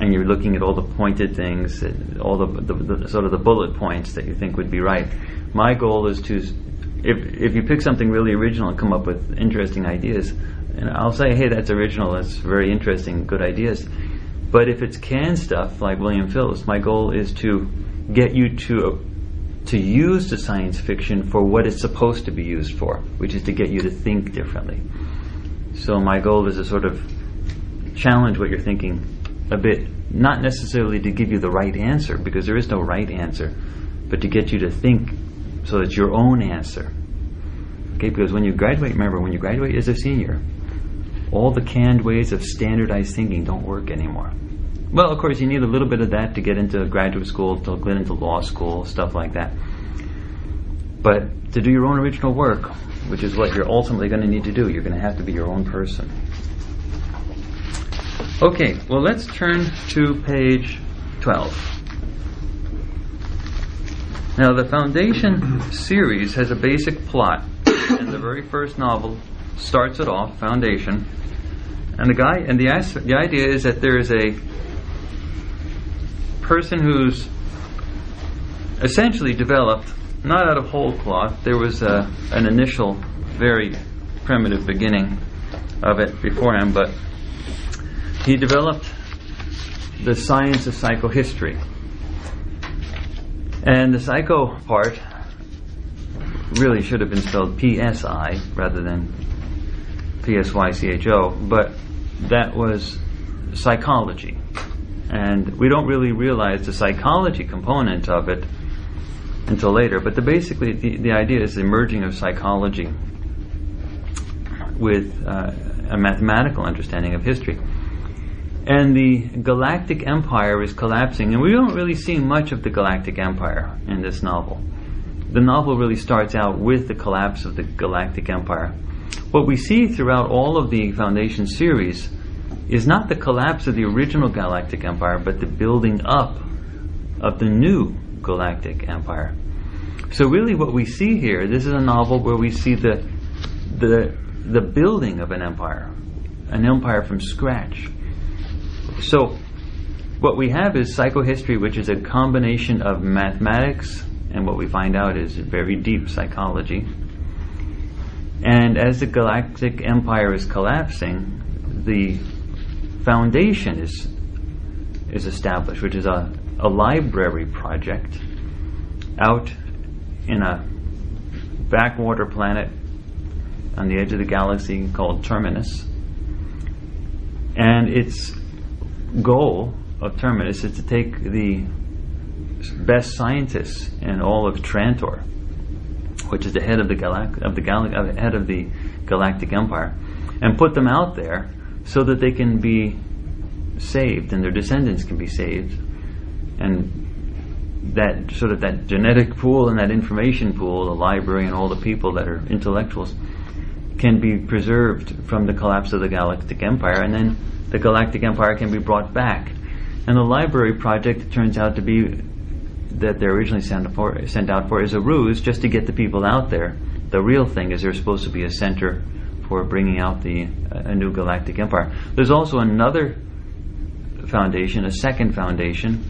and 0.00 0.12
you're 0.12 0.26
looking 0.26 0.54
at 0.54 0.62
all 0.62 0.74
the 0.74 0.82
pointed 0.82 1.34
things, 1.34 1.82
all 2.20 2.36
the, 2.36 2.60
the, 2.60 2.74
the, 2.74 3.08
sort 3.08 3.24
of 3.24 3.30
the 3.30 3.38
bullet 3.38 3.76
points 3.76 4.12
that 4.12 4.26
you 4.26 4.34
think 4.34 4.56
would 4.56 4.70
be 4.70 4.80
right, 4.80 5.08
my 5.54 5.72
goal 5.74 6.06
is 6.06 6.20
to 6.22 6.42
if 7.04 7.16
if 7.40 7.54
you 7.54 7.62
pick 7.62 7.80
something 7.80 8.10
really 8.10 8.32
original 8.32 8.68
and 8.68 8.78
come 8.78 8.92
up 8.92 9.06
with 9.06 9.38
interesting 9.38 9.86
ideas, 9.86 10.30
and 10.30 10.90
I'll 10.90 11.12
say, 11.12 11.34
hey, 11.34 11.48
that's 11.48 11.70
original, 11.70 12.12
that's 12.12 12.34
very 12.36 12.70
interesting, 12.70 13.26
good 13.26 13.40
ideas. 13.40 13.88
But 14.50 14.68
if 14.68 14.82
it's 14.82 14.96
canned 14.96 15.38
stuff 15.38 15.80
like 15.80 15.98
William 15.98 16.30
Phillips, 16.30 16.66
my 16.66 16.78
goal 16.78 17.10
is 17.10 17.32
to 17.34 17.70
get 18.12 18.34
you 18.34 18.56
to 18.56 18.86
uh, 18.86 18.98
to 19.66 19.78
use 19.78 20.30
the 20.30 20.38
science 20.38 20.80
fiction 20.80 21.28
for 21.30 21.42
what 21.42 21.66
it's 21.66 21.80
supposed 21.80 22.24
to 22.24 22.30
be 22.30 22.42
used 22.42 22.78
for, 22.78 23.00
which 23.18 23.34
is 23.34 23.42
to 23.42 23.52
get 23.52 23.68
you 23.68 23.82
to 23.82 23.90
think 23.90 24.32
differently. 24.32 24.80
So 25.74 26.00
my 26.00 26.20
goal 26.20 26.46
is 26.48 26.56
to 26.56 26.64
sort 26.64 26.86
of 26.86 26.98
challenge 27.94 28.38
what 28.38 28.48
you're 28.48 28.60
thinking 28.60 29.04
a 29.50 29.58
bit, 29.58 29.86
not 30.10 30.40
necessarily 30.40 31.00
to 31.00 31.10
give 31.10 31.30
you 31.30 31.38
the 31.38 31.50
right 31.50 31.76
answer, 31.76 32.16
because 32.16 32.46
there 32.46 32.56
is 32.56 32.68
no 32.68 32.80
right 32.80 33.10
answer, 33.10 33.54
but 34.08 34.22
to 34.22 34.28
get 34.28 34.52
you 34.52 34.60
to 34.60 34.70
think 34.70 35.10
so 35.64 35.80
it's 35.80 35.94
your 35.94 36.14
own 36.14 36.40
answer. 36.40 36.90
Okay, 37.96 38.08
because 38.08 38.32
when 38.32 38.44
you 38.44 38.52
graduate, 38.52 38.92
remember, 38.92 39.20
when 39.20 39.32
you 39.32 39.38
graduate 39.38 39.74
as 39.74 39.88
a 39.88 39.94
senior, 39.94 40.40
all 41.32 41.50
the 41.50 41.62
canned 41.62 42.04
ways 42.04 42.32
of 42.32 42.42
standardized 42.42 43.14
thinking 43.14 43.44
don't 43.44 43.64
work 43.64 43.90
anymore. 43.90 44.32
Well, 44.90 45.10
of 45.10 45.18
course, 45.18 45.38
you 45.40 45.46
need 45.46 45.62
a 45.62 45.66
little 45.66 45.88
bit 45.88 46.00
of 46.00 46.10
that 46.10 46.34
to 46.36 46.40
get 46.40 46.56
into 46.56 46.84
graduate 46.86 47.26
school, 47.26 47.60
to 47.60 47.76
get 47.76 47.96
into 47.96 48.14
law 48.14 48.40
school, 48.40 48.84
stuff 48.86 49.14
like 49.14 49.34
that. 49.34 49.52
But 51.02 51.52
to 51.52 51.60
do 51.60 51.70
your 51.70 51.86
own 51.86 51.98
original 51.98 52.32
work, 52.32 52.70
which 53.08 53.22
is 53.22 53.36
what 53.36 53.54
you're 53.54 53.68
ultimately 53.68 54.08
going 54.08 54.22
to 54.22 54.26
need 54.26 54.44
to 54.44 54.52
do. 54.52 54.68
You're 54.68 54.82
going 54.82 54.94
to 54.94 55.00
have 55.00 55.16
to 55.18 55.22
be 55.22 55.32
your 55.32 55.48
own 55.48 55.64
person. 55.64 56.10
Okay, 58.40 58.78
well, 58.88 59.02
let's 59.02 59.26
turn 59.26 59.70
to 59.88 60.22
page 60.22 60.78
12. 61.20 61.74
Now, 64.38 64.52
the 64.54 64.64
Foundation 64.64 65.60
series 65.72 66.34
has 66.34 66.50
a 66.50 66.54
basic 66.54 67.04
plot, 67.06 67.44
and 67.66 68.08
the 68.08 68.18
very 68.18 68.46
first 68.48 68.78
novel 68.78 69.18
starts 69.58 70.00
it 70.00 70.08
off, 70.08 70.38
Foundation. 70.38 71.06
And 71.98 72.08
the 72.08 72.14
guy, 72.14 72.38
and 72.46 72.58
the 72.58 72.66
the 73.04 73.14
idea 73.14 73.48
is 73.48 73.64
that 73.64 73.80
there 73.80 73.98
is 73.98 74.12
a 74.12 74.38
person 76.42 76.80
who's 76.80 77.28
essentially 78.80 79.34
developed, 79.34 79.92
not 80.24 80.48
out 80.48 80.56
of 80.56 80.70
whole 80.70 80.96
cloth. 80.98 81.42
There 81.44 81.58
was 81.58 81.82
a, 81.82 82.10
an 82.32 82.46
initial, 82.46 82.94
very 83.36 83.74
primitive 84.24 84.66
beginning 84.66 85.18
of 85.82 85.98
it 85.98 86.20
before 86.22 86.56
him, 86.56 86.72
but 86.72 86.90
he 88.24 88.36
developed 88.36 88.86
the 90.04 90.14
science 90.14 90.66
of 90.66 90.74
psychohistory. 90.74 91.60
And 93.64 93.92
the 93.92 94.00
psycho 94.00 94.58
part 94.60 94.98
really 96.52 96.82
should 96.82 97.00
have 97.00 97.10
been 97.10 97.22
spelled 97.22 97.60
PSI 97.60 98.40
rather 98.54 98.82
than 98.82 99.12
PSYCHO, 100.28 101.48
but 101.48 101.72
that 102.28 102.54
was 102.54 102.98
psychology. 103.54 104.36
And 105.10 105.58
we 105.58 105.68
don't 105.70 105.86
really 105.86 106.12
realize 106.12 106.66
the 106.66 106.72
psychology 106.72 107.44
component 107.44 108.08
of 108.10 108.28
it 108.28 108.44
until 109.46 109.72
later, 109.72 110.00
but 110.00 110.14
the, 110.14 110.20
basically 110.20 110.72
the, 110.72 110.98
the 110.98 111.12
idea 111.12 111.42
is 111.42 111.54
the 111.54 111.64
merging 111.64 112.04
of 112.04 112.14
psychology 112.14 112.92
with 114.76 115.26
uh, 115.26 115.50
a 115.88 115.96
mathematical 115.96 116.64
understanding 116.64 117.14
of 117.14 117.22
history. 117.22 117.58
And 118.66 118.94
the 118.94 119.20
Galactic 119.42 120.06
Empire 120.06 120.62
is 120.62 120.74
collapsing, 120.74 121.32
and 121.32 121.42
we 121.42 121.52
don't 121.52 121.74
really 121.74 121.94
see 121.94 122.18
much 122.18 122.52
of 122.52 122.62
the 122.62 122.68
Galactic 122.68 123.18
Empire 123.18 123.80
in 123.88 124.02
this 124.02 124.22
novel. 124.22 124.60
The 125.30 125.40
novel 125.40 125.78
really 125.78 125.96
starts 125.96 126.34
out 126.34 126.58
with 126.58 126.86
the 126.86 126.94
collapse 126.94 127.46
of 127.46 127.56
the 127.56 127.62
Galactic 127.62 128.28
Empire. 128.28 128.74
What 129.30 129.46
we 129.46 129.56
see 129.56 129.88
throughout 129.88 130.30
all 130.30 130.56
of 130.56 130.70
the 130.70 130.92
Foundation 130.92 131.46
series 131.46 132.08
is 132.68 132.86
not 132.86 133.08
the 133.08 133.16
collapse 133.16 133.66
of 133.66 133.74
the 133.74 133.84
original 133.84 134.28
Galactic 134.28 134.84
Empire, 134.84 135.18
but 135.18 135.38
the 135.40 135.46
building 135.46 136.00
up 136.06 136.36
of 137.20 137.38
the 137.38 137.46
new 137.46 137.94
Galactic 138.22 138.88
Empire. 138.88 139.34
So 140.12 140.28
really 140.28 140.54
what 140.54 140.72
we 140.72 140.86
see 140.86 141.18
here, 141.18 141.46
this 141.46 141.66
is 141.66 141.72
a 141.72 141.80
novel 141.80 142.22
where 142.22 142.36
we 142.36 142.50
see 142.50 142.74
the 142.74 143.06
the 143.76 144.16
the 144.46 144.62
building 144.62 145.20
of 145.20 145.30
an 145.30 145.42
empire, 145.42 145.90
an 146.50 146.64
empire 146.64 147.02
from 147.02 147.20
scratch. 147.20 147.86
So, 149.00 149.36
what 150.20 150.38
we 150.38 150.48
have 150.50 150.74
is 150.76 150.96
psychohistory, 150.96 151.60
which 151.60 151.76
is 151.76 151.90
a 151.90 151.96
combination 151.96 152.80
of 152.80 153.02
mathematics 153.02 154.02
and 154.32 154.46
what 154.46 154.56
we 154.56 154.66
find 154.66 154.96
out 154.96 155.16
is 155.16 155.36
very 155.36 155.76
deep 155.76 156.08
psychology. 156.08 156.86
And 158.44 158.78
as 158.78 159.00
the 159.00 159.06
galactic 159.06 159.82
empire 159.84 160.32
is 160.32 160.44
collapsing, 160.44 161.82
the 161.84 162.18
foundation 163.04 163.78
is 163.80 164.08
is 165.10 165.26
established, 165.26 165.80
which 165.82 165.94
is 165.94 166.06
a, 166.06 166.30
a 166.60 166.68
library 166.68 167.46
project 167.46 168.18
out 169.18 169.50
in 170.26 170.42
a 170.42 170.64
backwater 171.70 172.26
planet 172.26 172.70
on 173.76 173.88
the 173.88 173.98
edge 173.98 174.12
of 174.12 174.18
the 174.18 174.24
galaxy 174.24 174.88
called 174.92 175.24
Terminus. 175.24 175.84
And 177.56 177.88
its 177.88 178.32
goal 179.22 179.74
of 180.00 180.18
Terminus 180.20 180.64
is 180.64 180.76
to 180.76 180.82
take 180.82 181.22
the 181.22 181.64
best 182.84 183.14
scientists 183.14 183.90
in 184.00 184.20
all 184.20 184.46
of 184.46 184.56
Trantor, 184.56 185.22
which 186.30 186.46
is 186.46 186.52
the 186.52 186.62
head 186.62 186.80
of 186.80 186.88
the 186.88 186.94
galac- 186.94 187.40
of 187.42 187.54
the 187.54 187.60
gal- 187.60 187.94
uh, 187.94 188.12
head 188.14 188.34
of 188.34 188.46
the 188.46 188.68
galactic 189.06 189.52
empire, 189.52 189.94
and 190.40 190.58
put 190.58 190.74
them 190.74 190.86
out 190.86 191.16
there 191.16 191.50
so 191.84 192.02
that 192.04 192.20
they 192.20 192.32
can 192.32 192.58
be 192.58 192.96
saved 193.78 194.32
and 194.32 194.42
their 194.42 194.50
descendants 194.50 195.04
can 195.04 195.16
be 195.16 195.26
saved, 195.26 195.78
and 196.58 197.06
that 197.94 198.30
sort 198.32 198.52
of 198.52 198.60
that 198.60 198.86
genetic 198.86 199.36
pool 199.36 199.68
and 199.68 199.78
that 199.78 199.90
information 199.90 200.52
pool, 200.52 200.86
the 200.86 200.94
library 200.94 201.46
and 201.46 201.54
all 201.54 201.68
the 201.68 201.76
people 201.76 202.12
that 202.12 202.28
are 202.28 202.42
intellectuals, 202.50 203.14
can 203.98 204.20
be 204.20 204.38
preserved 204.38 205.14
from 205.26 205.46
the 205.46 205.54
collapse 205.54 205.92
of 205.92 206.00
the 206.00 206.08
galactic 206.08 206.62
empire, 206.62 207.02
and 207.02 207.14
then 207.14 207.36
the 207.70 207.78
Galactic 207.78 208.22
Empire 208.22 208.56
can 208.56 208.70
be 208.70 208.78
brought 208.78 209.12
back. 209.12 209.50
And 210.06 210.16
the 210.16 210.22
library 210.22 210.74
project 210.74 211.32
turns 211.32 211.58
out 211.58 211.76
to 211.76 211.82
be 211.82 212.22
that 212.90 213.18
they're 213.20 213.34
originally 213.34 213.62
sent, 213.62 213.94
for, 213.94 214.26
sent 214.26 214.50
out 214.50 214.68
for 214.68 214.82
is 214.82 214.94
a 214.94 215.00
ruse 215.00 215.40
just 215.40 215.62
to 215.62 215.68
get 215.68 215.86
the 215.86 215.92
people 215.92 216.24
out 216.24 216.50
there. 216.50 216.76
The 217.10 217.20
real 217.20 217.46
thing 217.46 217.72
is 217.72 217.82
there's 217.82 217.98
supposed 217.98 218.24
to 218.24 218.30
be 218.30 218.44
a 218.44 218.50
center 218.50 219.02
for 219.48 219.64
bringing 219.64 219.98
out 219.98 220.22
the 220.22 220.42
a 220.70 220.94
new 220.94 221.12
galactic 221.12 221.58
empire. 221.58 221.92
There's 222.14 222.30
also 222.30 222.58
another 222.58 223.16
foundation, 224.26 224.84
a 224.84 224.90
second 224.90 225.34
foundation 225.34 226.04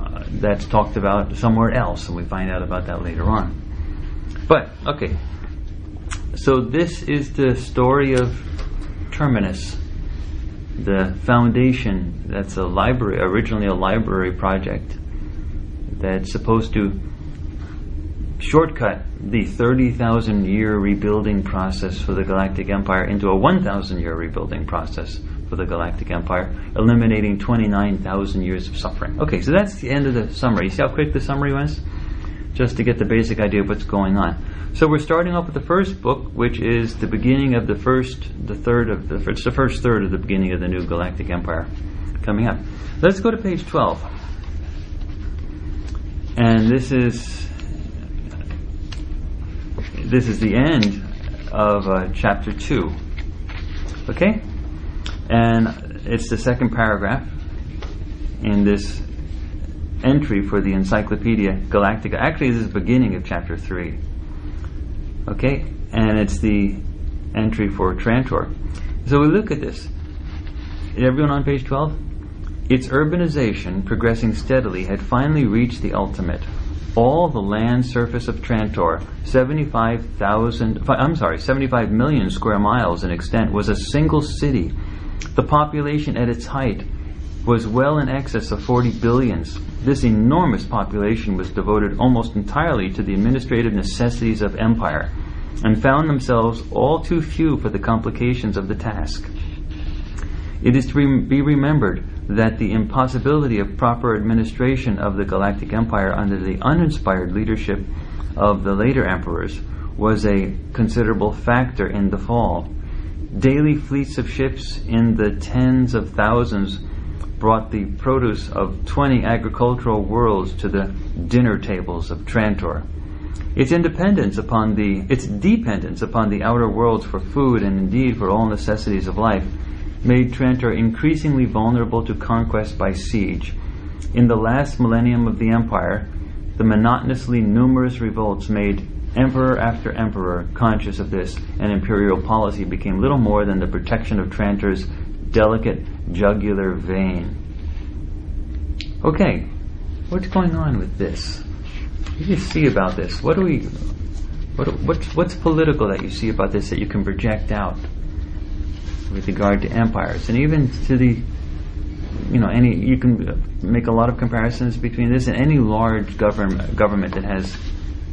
uh, 0.00 0.24
that's 0.28 0.66
talked 0.66 0.96
about 0.96 1.36
somewhere 1.36 1.72
else, 1.72 2.08
and 2.08 2.16
we 2.16 2.24
find 2.24 2.50
out 2.50 2.62
about 2.62 2.86
that 2.86 3.02
later 3.02 3.24
on. 3.24 3.54
But 4.48 4.70
okay, 4.84 5.16
so 6.34 6.60
this 6.60 7.04
is 7.04 7.32
the 7.34 7.54
story 7.54 8.14
of 8.14 8.36
Terminus 9.12 9.76
the 10.84 11.14
foundation 11.24 12.24
that's 12.26 12.56
a 12.56 12.64
library 12.64 13.20
originally 13.20 13.66
a 13.66 13.74
library 13.74 14.32
project 14.32 14.96
that's 16.00 16.32
supposed 16.32 16.72
to 16.74 17.00
shortcut 18.38 19.02
the 19.20 19.44
30,000 19.44 20.46
year 20.46 20.78
rebuilding 20.78 21.42
process 21.42 22.00
for 22.00 22.14
the 22.14 22.24
galactic 22.24 22.70
empire 22.70 23.04
into 23.04 23.28
a 23.28 23.36
1,000 23.36 24.00
year 24.00 24.14
rebuilding 24.14 24.66
process 24.66 25.20
for 25.48 25.56
the 25.56 25.64
galactic 25.66 26.10
empire 26.10 26.50
eliminating 26.76 27.38
29,000 27.38 28.42
years 28.42 28.68
of 28.68 28.76
suffering 28.78 29.20
okay 29.20 29.42
so 29.42 29.52
that's 29.52 29.74
the 29.76 29.90
end 29.90 30.06
of 30.06 30.14
the 30.14 30.32
summary 30.32 30.66
you 30.66 30.70
see 30.70 30.82
how 30.82 30.88
quick 30.88 31.12
the 31.12 31.20
summary 31.20 31.52
was 31.52 31.80
just 32.54 32.76
to 32.76 32.82
get 32.82 32.98
the 32.98 33.04
basic 33.04 33.40
idea 33.40 33.60
of 33.60 33.68
what's 33.68 33.84
going 33.84 34.16
on 34.16 34.42
so 34.72 34.86
we're 34.88 34.98
starting 34.98 35.34
off 35.34 35.46
with 35.46 35.54
the 35.54 35.60
first 35.60 36.00
book, 36.00 36.30
which 36.32 36.60
is 36.60 36.96
the 36.96 37.06
beginning 37.06 37.54
of 37.54 37.66
the 37.66 37.74
first, 37.74 38.30
the 38.46 38.54
third 38.54 38.88
of 38.88 39.08
the, 39.08 39.16
it's 39.28 39.44
the 39.44 39.50
first 39.50 39.82
third 39.82 40.04
of 40.04 40.10
the 40.10 40.18
beginning 40.18 40.52
of 40.52 40.60
the 40.60 40.68
new 40.68 40.86
galactic 40.86 41.28
empire 41.28 41.66
coming 42.22 42.46
up. 42.46 42.56
Let's 43.02 43.20
go 43.20 43.30
to 43.30 43.36
page 43.36 43.66
12. 43.66 44.19
And 46.42 46.70
this 46.70 46.90
is, 46.90 47.46
this 50.06 50.26
is 50.26 50.40
the 50.40 50.54
end 50.54 51.04
of 51.52 51.86
uh, 51.86 52.08
chapter 52.14 52.50
2. 52.50 52.90
Okay? 54.08 54.40
And 55.28 56.00
it's 56.06 56.30
the 56.30 56.38
second 56.38 56.70
paragraph 56.70 57.28
in 58.42 58.64
this 58.64 59.02
entry 60.02 60.40
for 60.48 60.62
the 60.62 60.72
Encyclopedia 60.72 61.60
Galactica. 61.68 62.14
Actually, 62.14 62.52
this 62.52 62.60
is 62.60 62.72
the 62.72 62.80
beginning 62.80 63.16
of 63.16 63.24
chapter 63.26 63.58
3. 63.58 63.98
Okay? 65.28 65.66
And 65.92 66.18
it's 66.18 66.38
the 66.38 66.74
entry 67.34 67.68
for 67.68 67.94
Trantor. 67.96 68.50
So 69.06 69.20
we 69.20 69.26
look 69.26 69.50
at 69.50 69.60
this. 69.60 69.86
Is 70.96 71.04
everyone 71.04 71.32
on 71.32 71.44
page 71.44 71.66
12? 71.66 72.09
Its 72.70 72.86
urbanization, 72.86 73.84
progressing 73.84 74.32
steadily, 74.32 74.84
had 74.84 75.02
finally 75.02 75.44
reached 75.44 75.82
the 75.82 75.92
ultimate. 75.92 76.40
All 76.94 77.28
the 77.28 77.40
land 77.40 77.84
surface 77.84 78.28
of 78.28 78.36
Trantor, 78.42 79.02
75,000, 79.24 80.88
I'm 80.88 81.16
sorry, 81.16 81.40
75 81.40 81.90
million 81.90 82.30
square 82.30 82.60
miles 82.60 83.02
in 83.02 83.10
extent, 83.10 83.52
was 83.52 83.68
a 83.68 83.74
single 83.74 84.22
city. 84.22 84.72
The 85.34 85.42
population 85.42 86.16
at 86.16 86.28
its 86.28 86.46
height 86.46 86.84
was 87.44 87.66
well 87.66 87.98
in 87.98 88.08
excess 88.08 88.52
of 88.52 88.62
40 88.62 89.00
billions. 89.00 89.58
This 89.82 90.04
enormous 90.04 90.64
population 90.64 91.36
was 91.36 91.50
devoted 91.50 91.98
almost 91.98 92.36
entirely 92.36 92.88
to 92.92 93.02
the 93.02 93.14
administrative 93.14 93.72
necessities 93.72 94.42
of 94.42 94.54
empire 94.54 95.10
and 95.64 95.82
found 95.82 96.08
themselves 96.08 96.62
all 96.70 97.00
too 97.00 97.20
few 97.20 97.58
for 97.58 97.68
the 97.68 97.80
complications 97.80 98.56
of 98.56 98.68
the 98.68 98.76
task. 98.76 99.28
It 100.62 100.76
is 100.76 100.86
to 100.86 101.22
be 101.22 101.42
remembered 101.42 102.04
that 102.36 102.58
the 102.58 102.72
impossibility 102.72 103.58
of 103.58 103.76
proper 103.76 104.14
administration 104.14 104.98
of 104.98 105.16
the 105.16 105.24
Galactic 105.24 105.72
Empire 105.72 106.12
under 106.12 106.38
the 106.38 106.60
uninspired 106.62 107.32
leadership 107.32 107.80
of 108.36 108.62
the 108.62 108.74
later 108.74 109.04
emperors 109.04 109.60
was 109.96 110.24
a 110.24 110.56
considerable 110.72 111.32
factor 111.32 111.88
in 111.88 112.10
the 112.10 112.18
fall. 112.18 112.72
Daily 113.36 113.74
fleets 113.74 114.16
of 114.16 114.30
ships 114.30 114.78
in 114.86 115.16
the 115.16 115.36
tens 115.36 115.94
of 115.94 116.10
thousands 116.10 116.78
brought 117.40 117.72
the 117.72 117.86
produce 117.86 118.48
of 118.50 118.86
20 118.86 119.24
agricultural 119.24 120.02
worlds 120.02 120.52
to 120.54 120.68
the 120.68 120.94
dinner 121.26 121.58
tables 121.58 122.12
of 122.12 122.20
Trantor. 122.20 122.86
Its 123.56 123.72
independence 123.72 124.38
upon 124.38 124.76
the 124.76 125.04
its 125.08 125.26
dependence 125.26 126.02
upon 126.02 126.30
the 126.30 126.44
outer 126.44 126.68
worlds 126.68 127.04
for 127.04 127.18
food 127.18 127.64
and 127.64 127.76
indeed 127.78 128.16
for 128.16 128.30
all 128.30 128.46
necessities 128.46 129.08
of 129.08 129.18
life 129.18 129.44
made 130.02 130.32
Trantor 130.32 130.76
increasingly 130.76 131.44
vulnerable 131.44 132.04
to 132.06 132.14
conquest 132.14 132.78
by 132.78 132.92
siege. 132.92 133.54
In 134.14 134.26
the 134.28 134.36
last 134.36 134.80
millennium 134.80 135.28
of 135.28 135.38
the 135.38 135.50
empire, 135.50 136.08
the 136.56 136.64
monotonously 136.64 137.40
numerous 137.40 138.00
revolts 138.00 138.48
made 138.48 138.86
emperor 139.16 139.58
after 139.58 139.92
emperor 139.92 140.48
conscious 140.54 140.98
of 140.98 141.10
this, 141.10 141.36
and 141.58 141.72
imperial 141.72 142.20
policy 142.22 142.64
became 142.64 143.00
little 143.00 143.18
more 143.18 143.44
than 143.44 143.58
the 143.58 143.66
protection 143.66 144.20
of 144.20 144.28
Trantor's 144.28 144.84
delicate 145.30 145.80
jugular 146.12 146.74
vein. 146.74 147.36
Okay, 149.04 149.48
what's 150.08 150.28
going 150.28 150.54
on 150.54 150.78
with 150.78 150.96
this? 150.96 151.38
What 151.38 152.18
do 152.18 152.24
you 152.24 152.36
see 152.36 152.66
about 152.66 152.96
this? 152.96 153.22
What 153.22 153.36
do 153.36 153.42
we, 153.42 153.60
what, 154.56 154.68
what's, 154.80 155.14
what's 155.14 155.34
political 155.34 155.88
that 155.88 156.02
you 156.02 156.10
see 156.10 156.28
about 156.28 156.52
this 156.52 156.70
that 156.70 156.78
you 156.78 156.86
can 156.86 157.04
project 157.04 157.52
out 157.52 157.76
with 159.12 159.26
regard 159.26 159.62
to 159.62 159.68
empires 159.70 160.28
and 160.28 160.38
even 160.38 160.70
to 160.86 160.96
the, 160.96 161.20
you 162.30 162.38
know, 162.38 162.48
any 162.48 162.74
you 162.76 162.96
can 162.98 163.42
make 163.62 163.86
a 163.86 163.92
lot 163.92 164.08
of 164.08 164.18
comparisons 164.18 164.76
between 164.76 165.12
this 165.12 165.26
and 165.26 165.36
any 165.36 165.58
large 165.58 166.16
government 166.16 166.76
government 166.76 167.14
that 167.14 167.24
has 167.24 167.56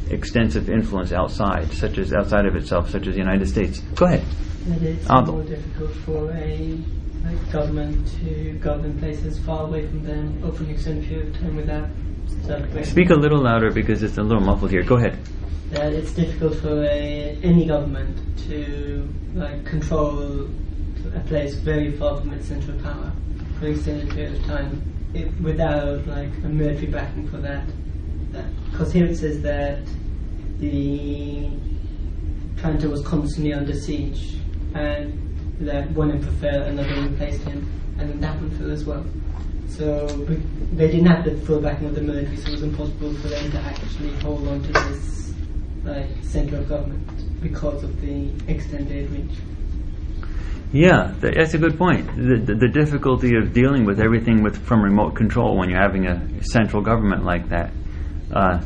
extensive 0.10 0.70
influence 0.70 1.12
outside, 1.12 1.72
such 1.74 1.98
as 1.98 2.14
outside 2.14 2.46
of 2.46 2.56
itself, 2.56 2.90
such 2.90 3.08
as 3.08 3.14
the 3.14 3.20
United 3.20 3.48
States. 3.48 3.80
Go 3.96 4.06
ahead. 4.06 4.24
That 4.66 4.82
it's 4.82 5.10
Aldo. 5.10 5.32
more 5.32 5.44
difficult 5.44 5.92
for 6.06 6.32
a 6.32 6.78
like, 7.24 7.52
government 7.52 8.08
to 8.20 8.54
govern 8.60 8.98
places 9.00 9.40
far 9.40 9.66
away 9.66 9.88
from 9.88 10.04
them 10.04 10.44
over 10.44 10.64
an 10.64 10.72
extended 10.72 11.08
period 11.08 11.36
of 11.36 11.42
time 11.42 11.56
without. 11.56 11.90
Speak 12.86 13.10
a 13.10 13.16
little 13.16 13.42
louder 13.42 13.72
because 13.72 14.04
it's 14.04 14.18
a 14.18 14.22
little 14.22 14.44
muffled 14.44 14.72
here. 14.72 14.84
Go 14.84 14.96
ahead. 14.96 15.18
That 15.72 15.94
it's 15.94 16.14
difficult 16.14 16.56
for 16.56 16.84
a, 16.84 17.38
any 17.44 17.66
government 17.66 18.18
to 18.48 19.08
like 19.34 19.66
control 19.66 20.48
a 21.16 21.20
place 21.28 21.56
very 21.56 21.92
far 21.92 22.20
from 22.20 22.34
its 22.34 22.48
central 22.48 22.80
power 22.82 23.12
for 23.60 23.68
an 23.68 23.74
extended 23.74 24.10
period 24.10 24.36
of 24.36 24.46
time 24.46 24.82
it, 25.14 25.32
without 25.42 26.06
like 26.08 26.30
a 26.44 26.50
military 26.50 26.88
backing 26.88 27.28
for 27.28 27.38
that. 27.38 27.66
Because 28.72 28.92
here 28.92 29.06
it 29.06 29.18
says 29.18 29.42
that 29.42 29.80
the 30.60 31.50
Trantor 32.58 32.90
was 32.90 33.06
constantly 33.06 33.54
under 33.54 33.74
siege 33.74 34.38
and 34.74 35.24
that 35.60 35.90
one 35.92 36.12
emperor 36.12 36.32
fell, 36.34 36.64
another 36.64 37.02
replaced 37.02 37.42
him, 37.44 37.72
and 37.98 38.10
then 38.10 38.20
that 38.20 38.36
one 38.36 38.52
fell 38.52 38.72
as 38.72 38.86
well. 38.86 39.06
So 39.68 40.08
they 40.74 40.88
didn't 40.88 41.08
have 41.08 41.26
the 41.26 41.36
full 41.46 41.62
backing 41.62 41.88
of 41.88 41.96
the 41.96 42.02
military, 42.02 42.38
so 42.38 42.50
it 42.50 42.52
was 42.54 42.64
impossible 42.64 43.14
for 43.16 43.28
them 43.28 43.52
to 43.52 43.60
actually 43.60 44.14
hold 44.22 44.48
on 44.48 44.62
to 44.64 44.72
this 44.72 45.34
like 45.84 46.10
center 46.22 46.58
of 46.58 46.70
government 46.70 47.42
because 47.42 47.84
of 47.84 48.02
the 48.02 48.30
extended 48.48 49.10
reach. 49.12 49.38
Yeah, 50.72 51.14
that's 51.20 51.54
a 51.54 51.58
good 51.58 51.78
point. 51.78 52.08
The, 52.16 52.38
the, 52.38 52.56
the 52.56 52.68
difficulty 52.68 53.36
of 53.38 53.54
dealing 53.54 53.86
with 53.86 54.02
everything 54.02 54.44
with 54.44 54.58
from 54.66 54.84
remote 54.84 55.16
control 55.16 55.58
when 55.58 55.70
you're 55.70 55.82
having 55.82 56.08
a 56.08 56.44
central 56.44 56.82
government 56.82 57.24
like 57.24 57.50
that. 57.50 57.72
Uh, 58.32 58.62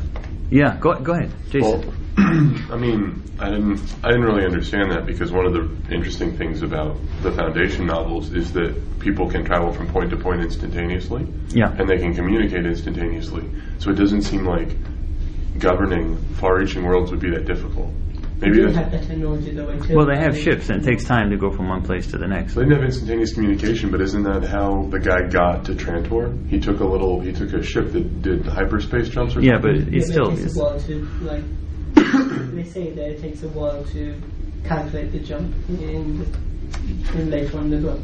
yeah, 0.50 0.76
go 0.80 0.94
go 0.98 1.12
ahead, 1.12 1.30
Jason. 1.50 1.62
Well, 1.62 1.94
I 2.18 2.76
mean, 2.76 3.22
I 3.38 3.50
didn't, 3.50 3.80
I 4.04 4.08
didn't 4.08 4.24
really 4.24 4.44
understand 4.44 4.90
that 4.92 5.06
because 5.06 5.32
one 5.32 5.46
of 5.46 5.52
the 5.54 5.94
interesting 5.94 6.36
things 6.36 6.62
about 6.62 6.98
the 7.22 7.32
Foundation 7.32 7.86
novels 7.86 8.32
is 8.34 8.52
that 8.52 8.98
people 8.98 9.30
can 9.30 9.44
travel 9.44 9.72
from 9.72 9.88
point 9.88 10.10
to 10.10 10.16
point 10.16 10.42
instantaneously, 10.42 11.26
yeah, 11.48 11.74
and 11.78 11.88
they 11.88 11.98
can 11.98 12.14
communicate 12.14 12.66
instantaneously. 12.66 13.48
So 13.78 13.90
it 13.90 13.94
doesn't 13.94 14.22
seem 14.22 14.44
like 14.44 14.76
governing 15.58 16.16
far-reaching 16.34 16.84
worlds 16.84 17.10
would 17.12 17.20
be 17.20 17.30
that 17.30 17.46
difficult. 17.46 17.90
Maybe 18.42 18.56
they 18.56 18.62
do 18.62 18.72
that's, 18.72 18.76
have 18.76 18.92
that 18.92 19.06
technology 19.08 19.50
though. 19.52 19.68
until- 19.68 19.96
well, 19.96 20.06
they 20.06 20.16
have 20.18 20.36
ships, 20.36 20.68
and 20.68 20.82
it 20.82 20.84
takes 20.84 21.04
time 21.04 21.30
to 21.30 21.36
go 21.36 21.50
from 21.50 21.68
one 21.68 21.82
place 21.82 22.08
to 22.08 22.18
the 22.18 22.26
next. 22.26 22.54
they 22.54 22.62
didn't 22.62 22.74
have 22.76 22.84
instantaneous 22.84 23.32
communication, 23.32 23.90
but 23.90 24.00
isn't 24.00 24.22
that 24.24 24.44
how 24.44 24.86
the 24.90 24.98
guy 24.98 25.22
got 25.28 25.64
to 25.66 25.74
Trantor? 25.74 26.48
He 26.48 26.58
took 26.58 26.80
a 26.80 26.84
little, 26.84 27.20
he 27.20 27.32
took 27.32 27.52
a 27.52 27.62
ship 27.62 27.92
that 27.92 28.22
did 28.22 28.44
hyperspace 28.46 29.08
jumps 29.08 29.36
or 29.36 29.40
Yeah, 29.40 29.52
something. 29.54 29.84
but 29.84 29.92
Yeah, 29.92 29.98
it's 29.98 30.08
still 30.10 30.28
it 30.32 30.36
takes 30.36 30.44
it's, 30.44 30.56
a 30.58 30.62
while 30.62 30.80
to 30.80 31.08
like. 31.22 31.44
they 32.54 32.64
say 32.64 32.90
that 32.90 33.10
it 33.12 33.20
takes 33.20 33.42
a 33.42 33.48
while 33.48 33.84
to 33.84 34.20
calculate 34.64 35.12
the 35.12 35.18
jump 35.20 35.54
in, 35.68 36.18
the, 36.18 37.18
in 37.18 37.30
later 37.30 37.58
on 37.58 37.64
in 37.72 37.82
the 37.82 37.88
book. 37.88 38.00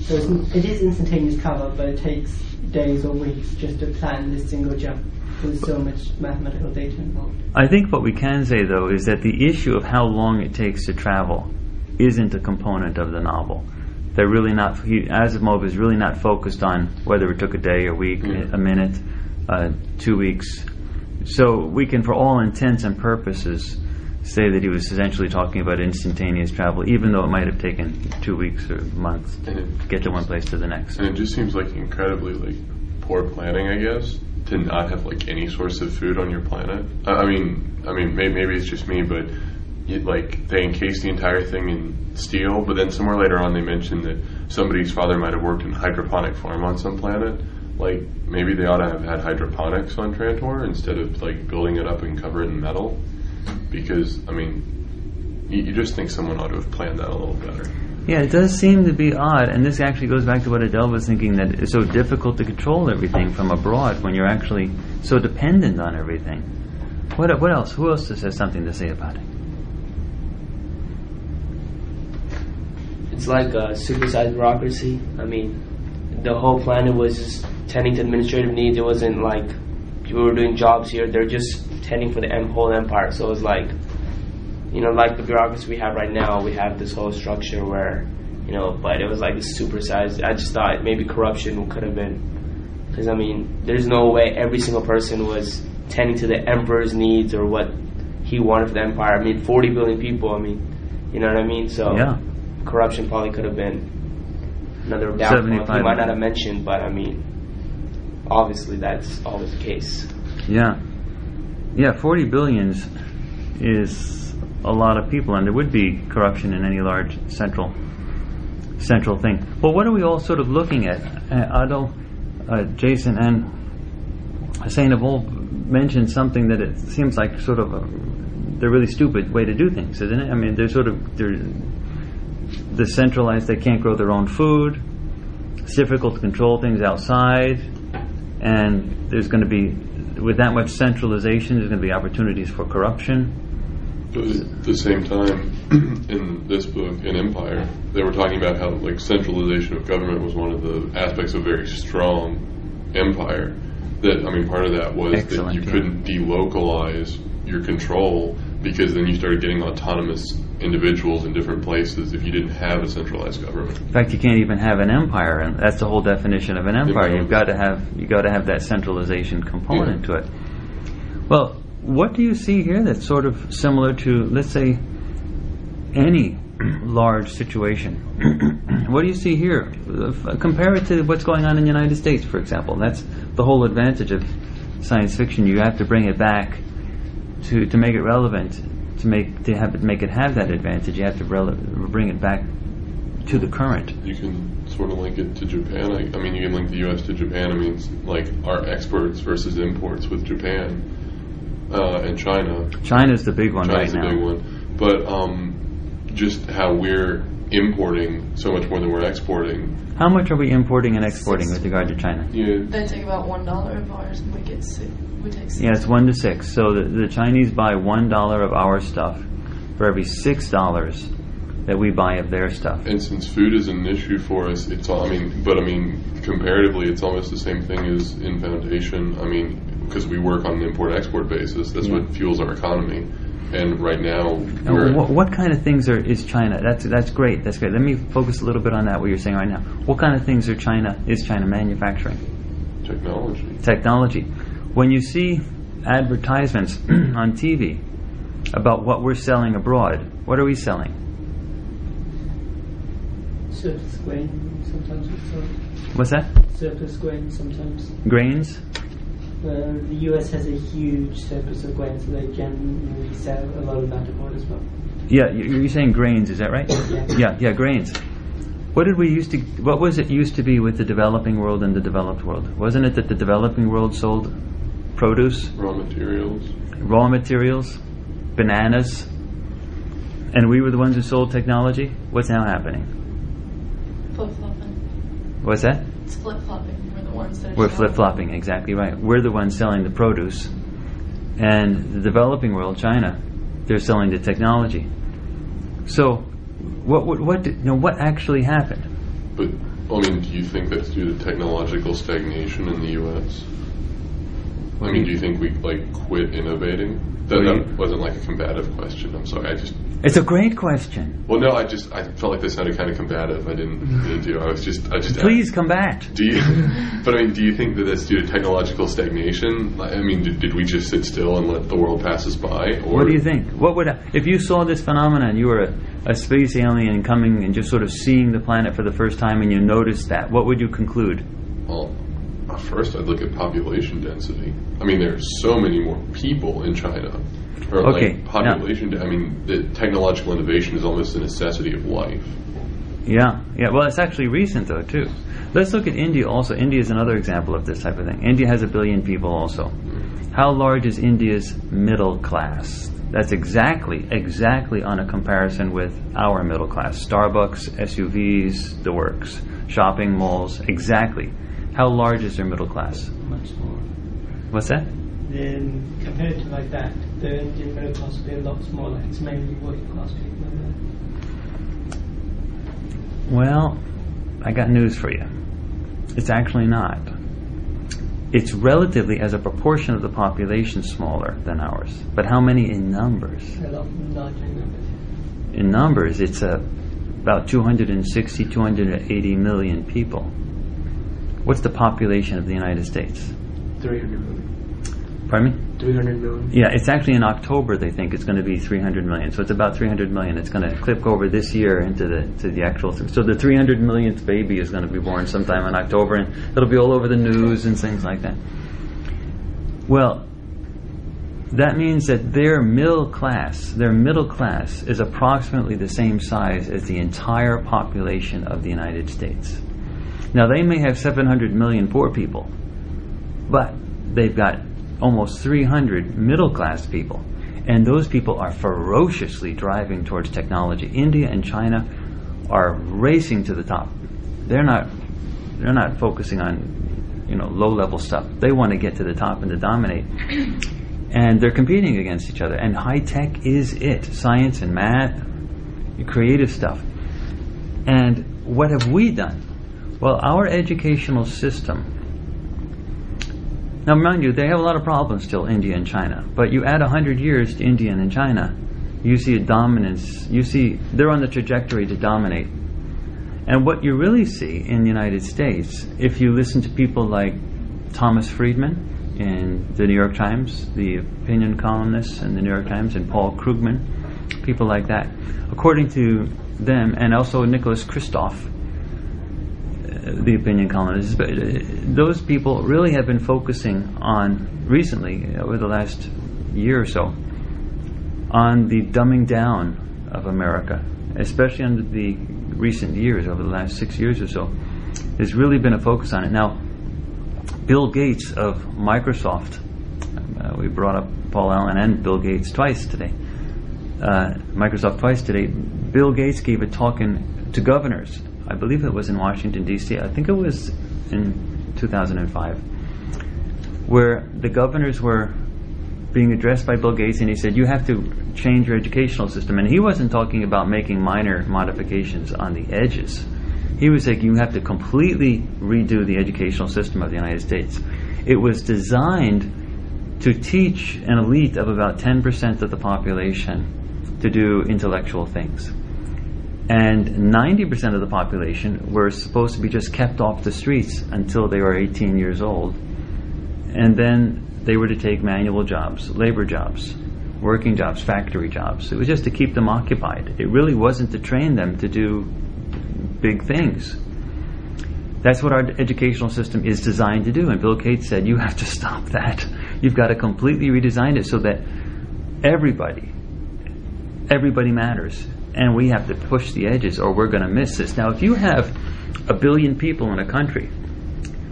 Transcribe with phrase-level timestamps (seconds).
[0.00, 2.30] So it's, it is instantaneous cover, but it takes
[2.70, 5.02] days or weeks just to plan this single jump.
[5.42, 7.40] There's so much mathematical data involved.
[7.54, 10.54] I think what we can say though is that the issue of how long it
[10.54, 11.48] takes to travel
[11.98, 13.64] isn't a component of the novel.
[14.14, 14.80] They're really not.
[14.84, 18.52] He, Asimov is really not focused on whether it took a day, a week, Mm.
[18.52, 18.98] a minute,
[19.48, 20.64] uh, two weeks.
[21.24, 23.76] So we can, for all intents and purposes,
[24.22, 27.92] say that he was essentially talking about instantaneous travel, even though it might have taken
[28.22, 30.98] two weeks or months to And it- get to one place to the next.
[30.98, 32.56] And it just seems like incredibly like
[33.02, 34.18] poor planning, I guess,
[34.48, 36.84] to not have like any source of food on your planet.
[37.06, 39.26] I mean, I mean, maybe, maybe it's just me, but
[39.88, 42.64] like they encase the entire thing in steel.
[42.64, 46.36] But then somewhere later on, they mentioned that somebody's father might have worked in hydroponic
[46.36, 47.40] farm on some planet.
[47.78, 51.86] Like maybe they ought to have had hydroponics on Trantor instead of like building it
[51.86, 52.98] up and covering it in metal.
[53.70, 57.70] Because I mean, you just think someone ought to have planned that a little better.
[58.08, 60.88] Yeah, it does seem to be odd, and this actually goes back to what Adele
[60.88, 64.70] was thinking that it's so difficult to control everything from abroad when you're actually
[65.02, 66.40] so dependent on everything.
[67.16, 67.70] What what else?
[67.72, 69.22] Who else has something to say about it?
[73.12, 74.98] It's like uh, a supersized bureaucracy.
[75.18, 78.78] I mean, the whole planet was just tending to administrative needs.
[78.78, 79.50] It wasn't like
[80.04, 81.10] people were doing jobs here.
[81.10, 83.10] They're just tending for the whole empire.
[83.10, 83.68] So it was like,
[84.72, 86.42] you know, like the bureaucracy we have right now.
[86.42, 88.06] We have this whole structure where,
[88.46, 90.22] you know, but it was like a supersized.
[90.22, 94.58] I just thought maybe corruption could have been, because I mean, there's no way every
[94.60, 97.70] single person was tending to the emperor's needs or what
[98.24, 99.18] he wanted for the empire.
[99.18, 100.34] I mean, 40 billion people.
[100.34, 101.68] I mean, you know what I mean?
[101.68, 102.18] So Yeah.
[102.66, 103.90] corruption probably could have been
[104.84, 105.76] another downfall.
[105.76, 107.24] He might not have mentioned, but I mean,
[108.30, 110.06] obviously that's always the case.
[110.46, 110.78] Yeah,
[111.74, 111.92] yeah.
[111.92, 112.86] Forty billions
[113.60, 117.72] is a lot of people, and there would be corruption in any large central
[118.78, 119.44] central thing.
[119.60, 121.00] But what are we all sort of looking at?
[121.32, 121.92] Uh, Adel,
[122.48, 128.68] uh, Jason, and Hussein have all mentioned something that it seems like sort of a
[128.68, 130.30] really stupid way to do things, isn't it?
[130.30, 131.36] I mean, they're sort of they're
[132.72, 133.46] the centralized.
[133.46, 134.80] They can't grow their own food.
[135.58, 137.60] It's difficult to control things outside,
[138.40, 139.74] and there's going to be
[140.18, 143.47] with that much centralization, there's going to be opportunities for corruption.
[144.12, 145.52] But at the same time,
[146.08, 150.34] in this book, in Empire, they were talking about how like centralization of government was
[150.34, 153.54] one of the aspects of a very strong empire.
[154.00, 155.70] That I mean, part of that was Excellent, that you yeah.
[155.72, 160.24] couldn't delocalize your control because then you started getting autonomous
[160.60, 163.78] individuals in different places if you didn't have a centralized government.
[163.78, 166.76] In fact, you can't even have an empire, and that's the whole definition of an
[166.76, 167.16] empire.
[167.16, 170.06] You've got to have you got to have that centralization component Yeah.
[170.06, 170.30] to it.
[171.28, 174.78] Well, what do you see here that's sort of similar to, let's say,
[175.94, 176.38] any
[176.82, 178.86] large situation?
[178.88, 179.72] what do you see here?
[179.88, 182.76] Uh, Compare it to what's going on in the United States, for example.
[182.76, 183.02] That's
[183.34, 184.24] the whole advantage of
[184.82, 185.46] science fiction.
[185.46, 186.58] You have to bring it back
[187.44, 188.60] to to make it relevant.
[189.00, 191.56] To make to have it make it have that advantage, you have to rele-
[191.90, 192.42] bring it back
[193.28, 193.90] to the current.
[194.04, 195.92] You can sort of link it to Japan.
[195.92, 197.02] I, I mean, you can link the U.S.
[197.02, 197.52] to Japan.
[197.52, 200.97] I mean, like our exports versus imports with Japan
[201.72, 202.68] uh, and China.
[202.82, 204.14] China's the big one China's right the now.
[204.14, 204.74] big one.
[204.76, 209.74] But um, just how we're importing so much more than we're exporting.
[209.98, 212.28] How much are we importing and exporting with regard to China?
[212.32, 214.90] Yeah, They take about one dollar of ours, and we get six.
[215.24, 215.60] We take six.
[215.60, 216.52] Yeah, it's one to six.
[216.54, 219.20] So the, the Chinese buy one dollar of our stuff
[219.76, 221.08] for every six dollars
[221.66, 222.86] that we buy of their stuff.
[222.86, 225.04] and since food is an issue for us, it's all.
[225.06, 229.18] I mean, but I mean, comparatively, it's almost the same thing as in foundation.
[229.20, 233.10] I mean, because we work on an import-export basis, that's what fuels our economy.
[233.52, 236.60] And right now, And we're what, what kind of things are is China?
[236.62, 237.44] That's that's great.
[237.44, 237.72] That's great.
[237.72, 239.00] Let me focus a little bit on that.
[239.00, 239.60] What you're saying right now.
[239.86, 242.18] What kind of things are China is China manufacturing?
[242.88, 243.58] technology.
[243.62, 244.22] Technology.
[244.74, 245.40] When you see
[245.86, 247.80] advertisements on TV
[248.54, 250.94] about what we're selling abroad, what are we selling?
[253.50, 255.42] Surplus grain sometimes we sell.
[255.96, 256.26] What's that?
[256.54, 257.90] Surplus grain sometimes.
[258.08, 258.58] Grains.
[259.42, 263.90] The US has a huge surplus of grain, so they generally sell a lot of
[263.90, 264.60] that abroad as well.
[265.08, 266.68] Yeah, you- you're saying grains, is that right?
[266.90, 267.06] Yeah.
[267.16, 267.92] Yeah, yeah, grains.
[268.74, 269.38] What did we used to?
[269.62, 272.48] What was it used to be with the developing world and the developed world?
[272.58, 274.32] Wasn't it that the developing world sold
[274.96, 276.42] produce, Raw materials.
[276.80, 277.78] raw materials,
[278.36, 279.06] bananas,
[280.34, 281.90] and we were the ones who sold technology?
[282.10, 282.84] What's now happening?
[284.14, 284.74] Flip flopping.
[285.42, 285.82] What's that?
[286.04, 286.87] It's flip flopping.
[287.18, 287.54] We're ones that are.
[287.56, 288.96] We're flip flopping, exactly right.
[288.96, 290.46] We're the ones selling the produce,
[291.38, 293.20] and the developing world, China,
[293.66, 294.86] they're selling the technology.
[295.86, 296.16] So,
[296.84, 298.84] what what what did, you know, what actually happened?
[299.36, 299.48] But
[299.94, 303.44] I mean, do you think that's due to technological stagnation in the U.S.?
[304.80, 307.00] I mean, do you think we like quit innovating?
[307.26, 309.14] That, that wasn't like a combative question.
[309.14, 309.50] I'm sorry.
[309.50, 309.74] I just
[310.04, 311.24] It's a great question.
[311.26, 311.56] well, no.
[311.56, 313.48] I just I felt like this sounded kind of combative.
[313.48, 314.08] I didn't mm-hmm.
[314.08, 314.38] mean to.
[314.38, 316.04] I was just I just Please come back.
[316.14, 316.40] Do you?
[317.04, 319.80] But I mean, do you think that that's due to technological stagnation?
[319.80, 322.80] I mean, did, did we just sit still and let the world pass us by?
[322.84, 323.50] Or What do you think?
[323.52, 325.36] What would if you saw this phenomenon?
[325.36, 325.74] You were a,
[326.06, 329.42] a space alien coming and just sort of seeing the planet for the first time,
[329.42, 330.30] and you noticed that.
[330.30, 331.24] What would you conclude?
[331.66, 331.94] Well,
[332.58, 334.52] first I'd look at population density.
[334.80, 337.20] I mean, there are so many more people in China.
[337.72, 338.90] Or Okay, like population.
[338.90, 342.24] de- I mean, the technological innovation is almost a necessity of life.
[343.04, 343.70] Yeah, yeah.
[343.72, 345.06] Well, it's actually recent though too.
[345.54, 346.54] Let's look at India also.
[346.54, 348.22] India is another example of this type of thing.
[348.22, 349.72] India has a billion people also.
[350.32, 352.90] How large is India's middle class?
[353.10, 357.02] That's exactly, exactly on a comparison with our middle class.
[357.04, 361.32] Starbucks, SUVs, the works, shopping malls, exactly.
[361.74, 363.08] How large is their middle class?
[363.08, 363.78] Much more.
[364.50, 364.84] What's that?
[365.30, 369.00] Then compared to like that, the Indian middle class would be a lot smaller.
[369.08, 370.38] It's mainly working class people.
[373.30, 373.78] Well,
[374.42, 375.24] I got news for you.
[376.16, 376.98] It's actually not.
[378.32, 381.92] It's relatively, as a proportion of the population, smaller than ours.
[382.14, 383.42] But how many in numbers?
[383.56, 384.84] A lot larger numbers.
[385.52, 386.60] In numbers, it's uh,
[387.22, 390.22] about 260, 280 million people.
[391.44, 393.20] What's the population of the United States?
[393.80, 395.26] 300 million.
[395.28, 395.67] Pardon me?
[395.78, 396.50] 300 million.
[396.52, 397.76] Yeah, it's actually in October.
[397.76, 399.30] They think it's going to be 300 million.
[399.32, 400.36] So it's about 300 million.
[400.36, 402.92] It's going to clip over this year into the to the actual.
[402.92, 406.68] So the 300 millionth baby is going to be born sometime in October, and it'll
[406.68, 408.36] be all over the news and things like that.
[409.88, 410.26] Well,
[411.52, 416.84] that means that their middle class, their middle class, is approximately the same size as
[416.84, 419.58] the entire population of the United States.
[420.34, 422.50] Now they may have 700 million poor people,
[423.48, 423.72] but
[424.14, 424.60] they've got
[425.00, 427.22] almost 300 middle class people.
[427.66, 430.86] And those people are ferociously driving towards technology.
[430.86, 431.86] India and China
[432.48, 433.88] are racing to the top.
[434.46, 434.88] They're not
[435.58, 438.26] they're not focusing on you know low level stuff.
[438.38, 440.04] They want to get to the top and to dominate.
[441.10, 442.54] And they're competing against each other.
[442.54, 444.04] And high tech is it.
[444.04, 445.22] Science and math,
[446.06, 446.80] creative stuff.
[447.86, 449.98] And what have we done?
[450.00, 451.97] Well, our educational system
[453.88, 456.22] Now, mind you, they have a lot of problems still, India and China.
[456.34, 458.54] But you add 100 years to India and China,
[459.02, 460.26] you see a dominance.
[460.26, 462.48] You see they're on the trajectory to dominate.
[463.46, 467.32] And what you really see in the United States, if you listen to people like
[467.94, 472.94] Thomas Friedman in the New York Times, the opinion columnists in the New York Times,
[472.94, 475.08] and Paul Krugman, people like that,
[475.50, 476.26] according to
[476.60, 478.36] them, and also Nicholas Kristof,
[480.12, 481.60] the opinion columnists, but, uh,
[481.94, 486.08] those people really have been focusing on recently, over the last
[486.54, 487.14] year or so,
[488.30, 490.84] on the dumbing down of America,
[491.16, 492.16] especially under the
[492.56, 494.50] recent years, over the last six years or so.
[495.16, 496.32] There's really been a focus on it.
[496.32, 496.58] Now,
[497.66, 499.58] Bill Gates of Microsoft,
[500.40, 503.12] uh, we brought up Paul Allen and Bill Gates twice today,
[504.02, 505.46] uh, Microsoft twice today.
[505.46, 508.20] Bill Gates gave a talk in, to governors.
[508.50, 509.98] I believe it was in Washington, D.C.
[509.98, 510.70] I think it was
[511.12, 512.58] in 2005,
[513.86, 515.34] where the governors were
[516.12, 519.58] being addressed by Bill Gates, and he said, You have to change your educational system.
[519.58, 523.24] And he wasn't talking about making minor modifications on the edges.
[523.78, 527.78] He was saying you have to completely redo the educational system of the United States.
[528.26, 534.62] It was designed to teach an elite of about 10% of the population to do
[534.62, 535.70] intellectual things.
[536.70, 541.48] And 90% of the population were supposed to be just kept off the streets until
[541.48, 542.74] they were 18 years old.
[542.74, 546.94] And then they were to take manual jobs, labor jobs,
[547.40, 548.92] working jobs, factory jobs.
[548.92, 550.36] It was just to keep them occupied.
[550.38, 552.24] It really wasn't to train them to do
[553.20, 553.96] big things.
[555.22, 557.48] That's what our educational system is designed to do.
[557.48, 559.46] And Bill Gates said, you have to stop that.
[559.80, 561.62] You've got to completely redesign it so that
[562.44, 563.10] everybody,
[564.30, 565.26] everybody matters.
[565.58, 567.96] And we have to push the edges or we're going to miss this.
[567.96, 568.74] Now, if you have
[569.28, 570.70] a billion people in a country,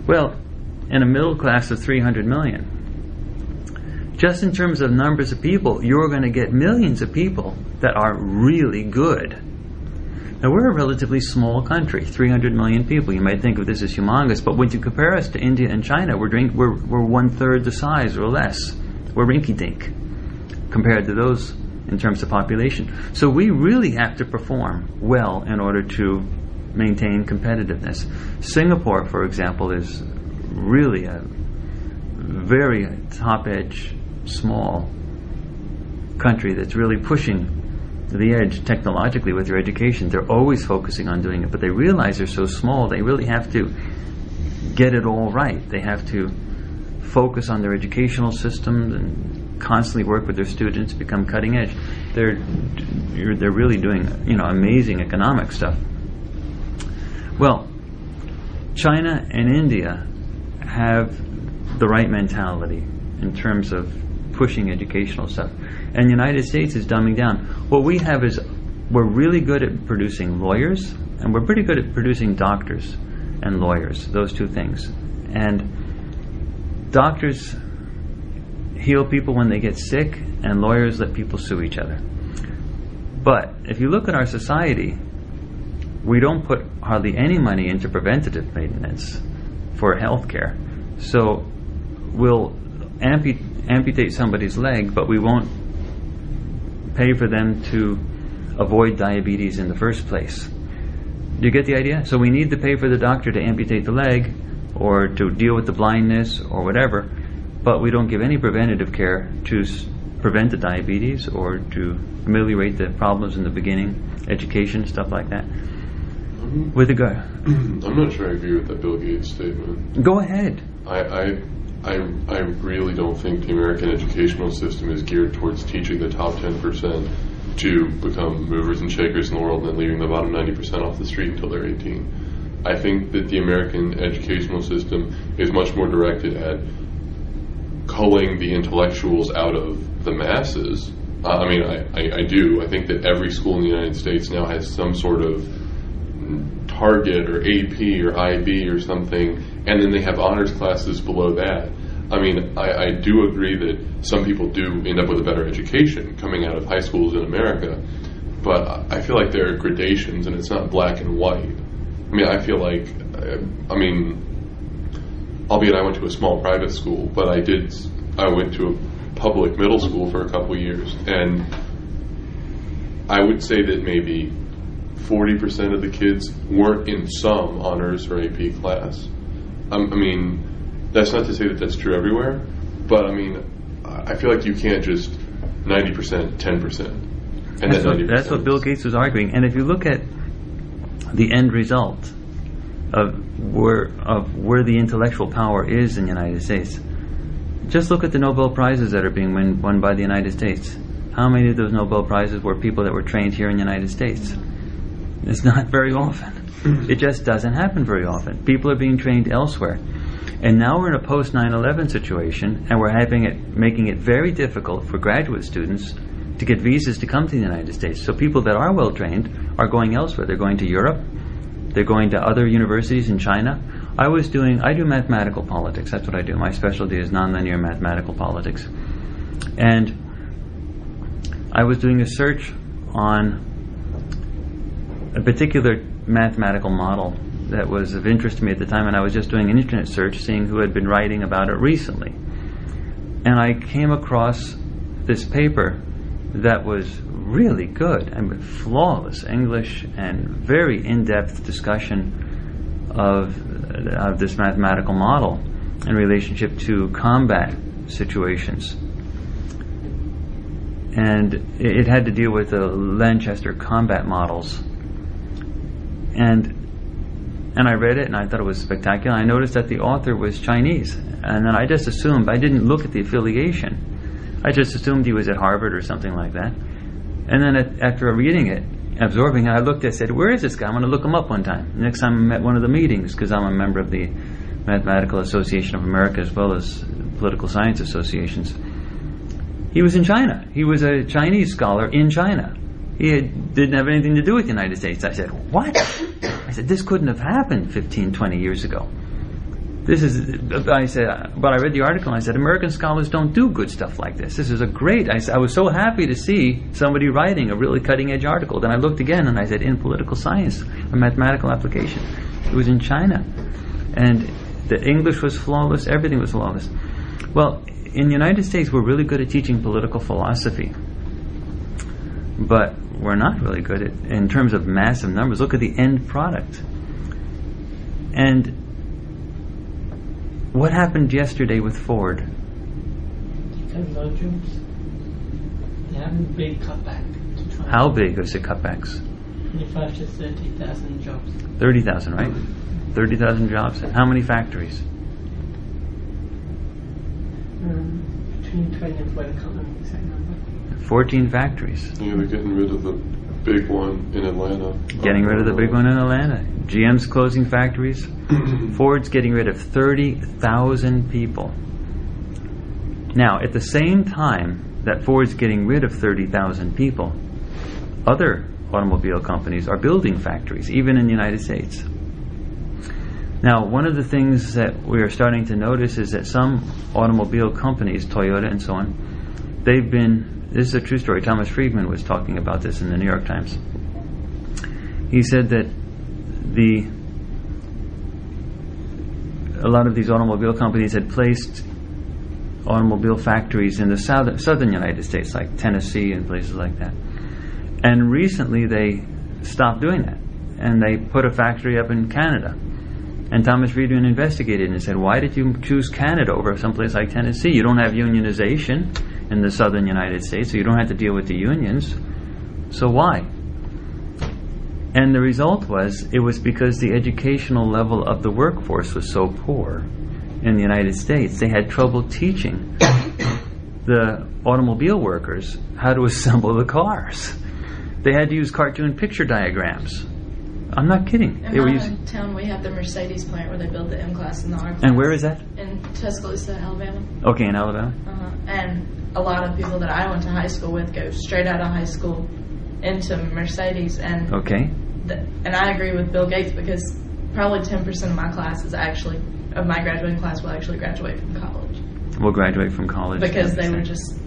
[0.06, 0.36] well,
[0.88, 6.08] in a middle class of 300 million, just in terms of numbers of people, you're
[6.08, 9.42] going to get millions of people that are really good.
[10.40, 13.12] Now, we're a relatively small country, 300 million people.
[13.12, 15.82] You might think of this as humongous, but when you compare us to India and
[15.82, 18.72] China, we're, drink, we're, we're one third the size or less.
[19.14, 19.90] We're rinky dink
[20.70, 21.54] compared to those
[21.88, 22.92] in terms of population.
[23.14, 26.20] So we really have to perform well in order to
[26.74, 28.06] maintain competitiveness.
[28.44, 30.02] Singapore, for example, is
[30.50, 31.22] really a
[32.16, 33.94] very top edge
[34.24, 34.90] small
[36.18, 37.62] country that's really pushing
[38.08, 40.08] the edge technologically with their education.
[40.08, 43.52] They're always focusing on doing it, but they realize they're so small, they really have
[43.52, 43.72] to
[44.74, 45.66] get it all right.
[45.68, 46.30] They have to
[47.02, 51.72] focus on their educational systems and constantly work with their students become cutting edge.
[52.14, 52.36] They're
[53.34, 55.76] they're really doing you know amazing economic stuff.
[57.38, 57.68] Well,
[58.74, 60.06] China and India
[60.60, 62.84] have the right mentality
[63.20, 63.92] in terms of
[64.32, 65.50] pushing educational stuff.
[65.94, 67.46] And the United States is dumbing down.
[67.68, 68.38] What we have is
[68.90, 72.94] we're really good at producing lawyers, and we're pretty good at producing doctors
[73.42, 74.86] and lawyers, those two things.
[75.32, 77.56] And doctors
[78.78, 81.98] heal people when they get sick, and lawyers let people sue each other.
[83.22, 84.96] But if you look at our society,
[86.04, 89.20] we don't put hardly any money into preventative maintenance
[89.74, 90.56] for health care.
[90.98, 91.44] So
[92.12, 92.54] we'll
[93.00, 95.48] amputate somebody's leg, but we won't
[96.94, 97.98] pay for them to
[98.58, 100.46] avoid diabetes in the first place.
[100.46, 102.06] Do you get the idea?
[102.06, 104.32] So we need to pay for the doctor to amputate the leg
[104.74, 107.10] or to deal with the blindness or whatever,
[107.66, 109.84] but we don't give any preventative care to s-
[110.22, 113.90] prevent the diabetes or to ameliorate the problems in the beginning,
[114.28, 115.44] education, stuff like that.
[115.44, 116.72] Mm-hmm.
[116.74, 117.06] With the go,
[117.46, 120.00] I'm not sure I agree with that Bill Gates statement.
[120.00, 120.62] go ahead.
[120.86, 121.22] I, I,
[121.82, 121.94] I,
[122.28, 127.10] I really don't think the American educational system is geared towards teaching the top 10%
[127.56, 130.98] to become movers and shakers in the world and then leaving the bottom 90% off
[130.98, 132.62] the street until they're 18.
[132.64, 136.60] I think that the American educational system is much more directed at
[137.86, 140.92] culling the intellectuals out of the masses.
[141.24, 142.62] Uh, I mean, I, I, I do.
[142.62, 145.46] I think that every school in the United States now has some sort of
[146.68, 149.36] Target or AP or IB or something,
[149.66, 151.70] and then they have honors classes below that.
[152.10, 155.46] I mean, I, I do agree that some people do end up with a better
[155.46, 157.82] education coming out of high schools in America,
[158.42, 161.40] but I feel like there are gradations and it's not black and white.
[161.48, 162.86] I mean, I feel like,
[163.16, 163.38] uh,
[163.72, 164.35] I mean,
[165.50, 167.74] albeit I went to a small private school, but I did,
[168.18, 171.44] I went to a public middle school for a couple years, and
[173.08, 174.32] I would say that maybe
[175.06, 179.06] 40% of the kids weren't in some honors or AP class.
[179.70, 182.40] Um, I mean, that's not to say that that's true everywhere,
[182.88, 183.44] but I mean,
[183.84, 187.06] I feel like you can't just 90%, 10%.
[187.62, 188.08] And That's then what, 90%.
[188.08, 189.34] that's what Bill Gates was arguing.
[189.34, 190.00] And if you look at
[191.14, 192.12] the end result
[192.92, 196.78] of where of where the intellectual power is in the United States,
[197.68, 200.76] just look at the Nobel prizes that are being win, won by the United States.
[201.12, 203.90] How many of those Nobel prizes were people that were trained here in the United
[203.90, 204.34] States?
[205.24, 206.44] It's not very often.
[206.90, 208.44] It just doesn't happen very often.
[208.44, 209.78] People are being trained elsewhere.
[210.42, 214.32] And now we're in a post 9/11 situation, and we're having it making it very
[214.32, 215.94] difficult for graduate students
[216.38, 218.02] to get visas to come to the United States.
[218.02, 220.26] So people that are well trained are going elsewhere.
[220.26, 221.00] They're going to Europe.
[221.76, 223.60] They're going to other universities in China.
[223.98, 225.90] I was doing I do mathematical politics.
[225.90, 226.34] That's what I do.
[226.34, 228.66] My specialty is nonlinear mathematical politics.
[229.58, 229.92] And
[231.52, 232.50] I was doing a search
[232.94, 233.42] on
[235.14, 237.14] a particular mathematical model
[237.50, 239.58] that was of interest to me at the time, and I was just doing an
[239.58, 242.14] internet search, seeing who had been writing about it recently.
[243.26, 244.56] And I came across
[245.04, 245.78] this paper
[246.36, 246.88] that was
[247.26, 253.36] really good and flawless English and very in-depth discussion of,
[253.92, 255.40] of this mathematical model
[255.86, 257.54] in relationship to combat
[257.88, 258.74] situations.
[260.96, 264.58] And it it had to deal with the Lanchester combat models.
[266.14, 266.54] And
[267.56, 269.14] and I read it and I thought it was spectacular.
[269.16, 272.84] I noticed that the author was Chinese, and then I just assumed I didn't look
[272.84, 274.40] at the affiliation.
[274.42, 276.52] I just assumed he was at Harvard or something like that.
[277.28, 278.62] And then at, after reading it,
[279.00, 279.84] absorbing it, I looked.
[279.84, 280.66] I said, "Where is this guy?
[280.66, 282.68] I'm going to look him up one time." Next time I'm at one of the
[282.68, 284.06] meetings, because I'm a member of the
[284.66, 286.84] Mathematical Association of America as well as
[287.18, 288.54] political science associations.
[289.72, 290.46] He was in China.
[290.52, 292.56] He was a Chinese scholar in China.
[292.98, 295.04] He had, didn't have anything to do with the United States.
[295.04, 295.76] I said, What?
[295.76, 298.88] I said, This couldn't have happened 15, 20 years ago.
[299.86, 300.18] This is,
[300.68, 301.06] I said,
[301.36, 304.16] but I read the article and I said, American scholars don't do good stuff like
[304.16, 304.34] this.
[304.36, 307.78] This is a great, I, I was so happy to see somebody writing a really
[307.78, 308.58] cutting edge article.
[308.58, 312.02] Then I looked again and I said, in political science, a mathematical application.
[312.46, 313.24] It was in China.
[313.94, 314.28] And
[314.66, 316.68] the English was flawless, everything was flawless.
[317.32, 317.62] Well,
[317.94, 320.72] in the United States, we're really good at teaching political philosophy,
[322.38, 325.40] but we're not really good at, in terms of massive numbers.
[325.40, 326.60] Look at the end product.
[328.12, 328.65] And
[330.56, 332.18] what happened yesterday with Ford?
[333.70, 334.58] Ten more jobs.
[335.90, 337.04] They have a big cutback
[337.36, 337.68] to try.
[337.68, 339.00] How big was the cutbacks?
[339.50, 341.32] 25 to 30,000 jobs.
[341.58, 342.32] 30,000, right?
[342.94, 343.80] 30,000 jobs.
[343.80, 344.80] How many factories?
[347.62, 348.02] Um,
[348.40, 350.78] between 20 and 40, I can't remember the exact number.
[350.86, 352.00] 14 factories.
[352.00, 352.92] Yeah, they're getting rid of the
[353.44, 354.72] big one in Atlanta.
[355.02, 356.55] Getting rid of the big one in Atlanta.
[356.66, 358.06] GM's closing factories.
[358.06, 358.74] Mm-hmm.
[358.74, 361.52] Ford's getting rid of 30,000 people.
[363.14, 367.12] Now, at the same time that Ford's getting rid of 30,000 people,
[368.06, 371.82] other automobile companies are building factories, even in the United States.
[373.42, 377.50] Now, one of the things that we are starting to notice is that some automobile
[377.50, 382.02] companies, Toyota and so on, they've been, this is a true story, Thomas Friedman was
[382.02, 383.56] talking about this in the New York Times.
[385.10, 385.66] He said that
[386.54, 386.86] the
[389.62, 391.64] a lot of these automobile companies had placed
[392.66, 396.92] automobile factories in the south, southern United States, like Tennessee and places like that.
[397.82, 399.04] And recently they
[399.42, 400.18] stopped doing that.
[400.58, 402.56] And they put a factory up in Canada.
[403.30, 407.50] And Thomas Friedman investigated and said, Why did you choose Canada over someplace like Tennessee?
[407.52, 411.14] You don't have unionization in the southern United States, so you don't have to deal
[411.14, 411.94] with the unions.
[412.70, 413.26] So why?
[414.98, 419.28] And the result was it was because the educational level of the workforce was so
[419.28, 419.80] poor
[420.42, 421.38] in the United States.
[421.38, 422.76] They had trouble teaching
[423.86, 427.34] the automobile workers how to assemble the cars.
[428.02, 430.06] They had to use cartoon picture diagrams.
[430.72, 431.44] I'm not kidding.
[431.44, 434.00] In They were my using, town, we have the Mercedes plant where they build the
[434.00, 434.82] M class and the R class.
[434.82, 435.42] and where is that?
[435.58, 437.02] In Tuscaloosa, Alabama.
[437.24, 437.92] Okay, in Alabama.
[438.06, 438.30] Uh-huh.
[438.46, 441.60] And a lot of people that I went to high school with go straight out
[441.60, 442.26] of high school
[442.82, 444.70] into Mercedes, and Okay.
[445.10, 446.82] And I agree with Bill Gates because
[447.34, 449.18] probably ten percent of my class is actually
[449.54, 451.78] of my graduating class will actually graduate from college
[452.20, 453.20] We'll graduate from college.
[453.20, 454.18] because they were just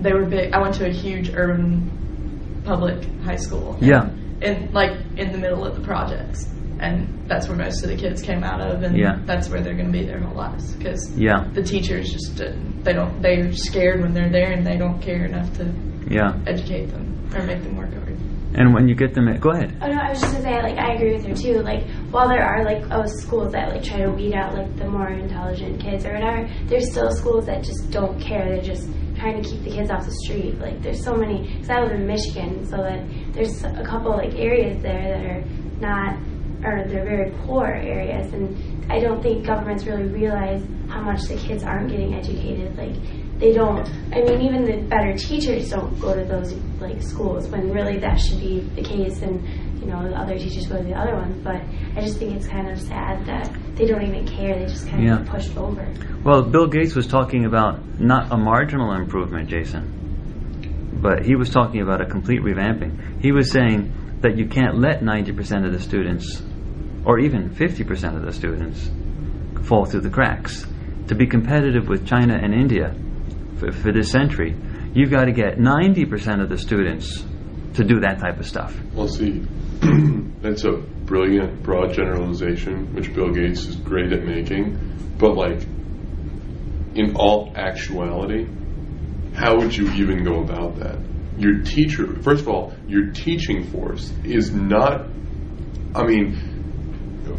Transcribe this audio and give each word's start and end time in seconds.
they 0.00 0.12
were 0.12 0.24
big. 0.26 0.52
I 0.54 0.60
went 0.60 0.74
to 0.76 0.86
a 0.86 0.92
huge 0.92 1.30
urban 1.34 2.62
public 2.64 3.04
high 3.24 3.36
school. 3.36 3.74
and- 3.74 3.82
Yeah. 3.86 4.08
in 4.40 4.72
like 4.72 4.92
in 5.16 5.32
the 5.32 5.38
middle 5.38 5.66
of 5.66 5.74
the 5.76 5.82
projects, 5.82 6.48
and 6.78 7.06
that's 7.26 7.48
where 7.48 7.58
most 7.58 7.82
of 7.82 7.90
the 7.90 7.96
kids 7.96 8.22
came 8.22 8.42
out 8.42 8.60
of, 8.60 8.82
and 8.82 8.96
Yeah. 8.96 9.18
that's 9.26 9.50
where 9.50 9.60
they're 9.60 9.74
going 9.74 9.92
to 9.92 9.98
be 9.98 10.04
their 10.06 10.18
whole 10.20 10.34
lives 10.36 10.74
because 10.76 11.12
Yeah. 11.18 11.44
the 11.52 11.62
teachers 11.62 12.10
just 12.10 12.40
uh, 12.40 12.52
they 12.82 12.92
don't 12.94 13.20
they're 13.20 13.52
scared 13.52 14.00
when 14.00 14.14
they're 14.14 14.30
there 14.30 14.52
and 14.52 14.66
they 14.66 14.76
don't 14.78 15.00
care 15.02 15.24
enough 15.26 15.52
to 15.58 15.66
Yeah. 16.08 16.32
educate 16.46 16.86
them 16.86 17.04
or 17.36 17.42
make 17.42 17.62
them 17.62 17.76
work 17.76 17.92
hard. 17.92 18.09
And 18.54 18.74
when 18.74 18.88
you 18.88 18.94
get 18.94 19.14
them, 19.14 19.28
at, 19.28 19.40
go 19.40 19.50
ahead. 19.50 19.78
Oh 19.80 19.86
no, 19.86 19.96
I 19.96 20.10
was 20.10 20.20
just 20.20 20.32
gonna 20.32 20.44
say 20.44 20.62
like 20.62 20.78
I 20.78 20.94
agree 20.94 21.14
with 21.14 21.24
her 21.26 21.34
too. 21.34 21.62
Like 21.62 21.86
while 22.10 22.28
there 22.28 22.42
are 22.42 22.64
like 22.64 22.82
oh 22.90 23.06
schools 23.06 23.52
that 23.52 23.68
like 23.70 23.82
try 23.82 23.98
to 23.98 24.10
weed 24.10 24.34
out 24.34 24.54
like 24.54 24.76
the 24.76 24.88
more 24.88 25.08
intelligent 25.08 25.80
kids 25.80 26.04
or 26.04 26.14
whatever, 26.14 26.48
there's 26.66 26.90
still 26.90 27.10
schools 27.12 27.46
that 27.46 27.62
just 27.62 27.90
don't 27.90 28.20
care. 28.20 28.44
They're 28.48 28.62
just 28.62 28.88
trying 29.16 29.42
to 29.42 29.48
keep 29.48 29.62
the 29.62 29.70
kids 29.70 29.90
off 29.90 30.04
the 30.04 30.14
street. 30.24 30.58
Like 30.58 30.82
there's 30.82 31.02
so 31.02 31.14
many. 31.14 31.46
Because 31.54 31.70
I 31.70 31.80
live 31.80 31.92
in 31.92 32.06
Michigan, 32.06 32.66
so 32.66 32.78
that 32.78 33.06
there's 33.32 33.62
a 33.62 33.84
couple 33.84 34.12
like 34.12 34.34
areas 34.34 34.82
there 34.82 35.16
that 35.16 35.24
are 35.26 35.44
not 35.78 36.18
or 36.64 36.84
they're 36.88 37.04
very 37.04 37.30
poor 37.46 37.66
areas, 37.66 38.32
and 38.32 38.92
I 38.92 39.00
don't 39.00 39.22
think 39.22 39.46
governments 39.46 39.84
really 39.84 40.04
realize 40.04 40.62
how 40.88 41.00
much 41.00 41.22
the 41.22 41.36
kids 41.36 41.62
aren't 41.62 41.90
getting 41.90 42.14
educated. 42.14 42.76
Like 42.76 42.96
they 43.40 43.52
don't. 43.52 43.88
I 44.12 44.20
mean, 44.22 44.42
even 44.42 44.64
the 44.64 44.86
better 44.86 45.16
teachers 45.16 45.70
don't 45.70 45.98
go 45.98 46.14
to 46.14 46.24
those 46.24 46.52
like 46.78 47.02
schools 47.02 47.48
when 47.48 47.70
really 47.72 47.98
that 47.98 48.16
should 48.16 48.38
be 48.38 48.60
the 48.76 48.82
case, 48.82 49.22
and 49.22 49.42
you 49.80 49.86
know 49.86 50.08
the 50.08 50.14
other 50.14 50.38
teachers 50.38 50.66
go 50.66 50.76
to 50.76 50.84
the 50.84 50.94
other 50.94 51.14
ones. 51.14 51.42
But 51.42 51.62
I 51.96 52.02
just 52.02 52.18
think 52.18 52.36
it's 52.36 52.46
kind 52.46 52.70
of 52.70 52.78
sad 52.78 53.24
that 53.26 53.50
they 53.76 53.86
don't 53.86 54.02
even 54.02 54.26
care. 54.26 54.58
They 54.58 54.66
just 54.66 54.86
kind 54.88 55.02
Yeah. 55.02 55.20
of 55.20 55.26
pushed 55.26 55.56
over. 55.56 55.86
Well, 56.22 56.42
Bill 56.42 56.66
Gates 56.66 56.94
was 56.94 57.06
talking 57.06 57.46
about 57.46 57.80
not 57.98 58.30
a 58.30 58.36
marginal 58.36 58.92
improvement, 58.92 59.48
Jason, 59.48 60.98
but 61.00 61.24
he 61.24 61.34
was 61.34 61.48
talking 61.48 61.80
about 61.80 62.02
a 62.02 62.06
complete 62.06 62.42
revamping. 62.42 63.22
He 63.22 63.32
was 63.32 63.50
saying 63.50 63.90
that 64.20 64.36
you 64.36 64.46
can't 64.46 64.78
let 64.78 65.00
90% 65.02 65.64
of 65.64 65.72
the 65.72 65.80
students, 65.80 66.42
or 67.06 67.18
even 67.18 67.48
50% 67.48 68.16
of 68.16 68.22
the 68.22 68.32
students, 68.32 68.90
fall 69.62 69.86
through 69.86 70.02
the 70.02 70.10
cracks. 70.10 70.66
To 71.06 71.14
be 71.14 71.26
competitive 71.26 71.88
with 71.88 72.06
China 72.06 72.34
and 72.40 72.54
India 72.54 72.94
for, 73.60 73.70
for 73.70 73.92
this 73.92 74.10
century, 74.10 74.56
you've 74.94 75.10
got 75.10 75.26
to 75.26 75.32
get 75.32 75.58
90% 75.58 76.42
of 76.42 76.48
the 76.48 76.58
students 76.58 77.22
to 77.74 77.84
do 77.84 78.00
that 78.00 78.18
type 78.18 78.38
of 78.38 78.46
stuff. 78.46 78.74
Well, 78.94 79.06
see, 79.06 79.42
that's 80.40 80.64
a 80.64 80.72
brilliant 80.72 81.62
broad 81.62 81.92
generalization, 81.92 82.92
which 82.94 83.14
Bill 83.14 83.30
Gates 83.30 83.66
is 83.66 83.76
great 83.76 84.12
at 84.12 84.24
making. 84.24 85.16
But, 85.18 85.36
like, 85.36 85.62
in 86.94 87.14
all 87.14 87.52
actuality, 87.54 88.48
how 89.34 89.56
would 89.58 89.76
you 89.76 89.90
even 89.92 90.24
go 90.24 90.40
about 90.40 90.76
that? 90.76 90.98
Your 91.38 91.60
teacher, 91.62 92.20
first 92.22 92.42
of 92.42 92.48
all, 92.48 92.74
your 92.88 93.12
teaching 93.12 93.70
force 93.70 94.12
is 94.24 94.50
not, 94.50 95.06
I 95.94 96.04
mean, 96.04 96.50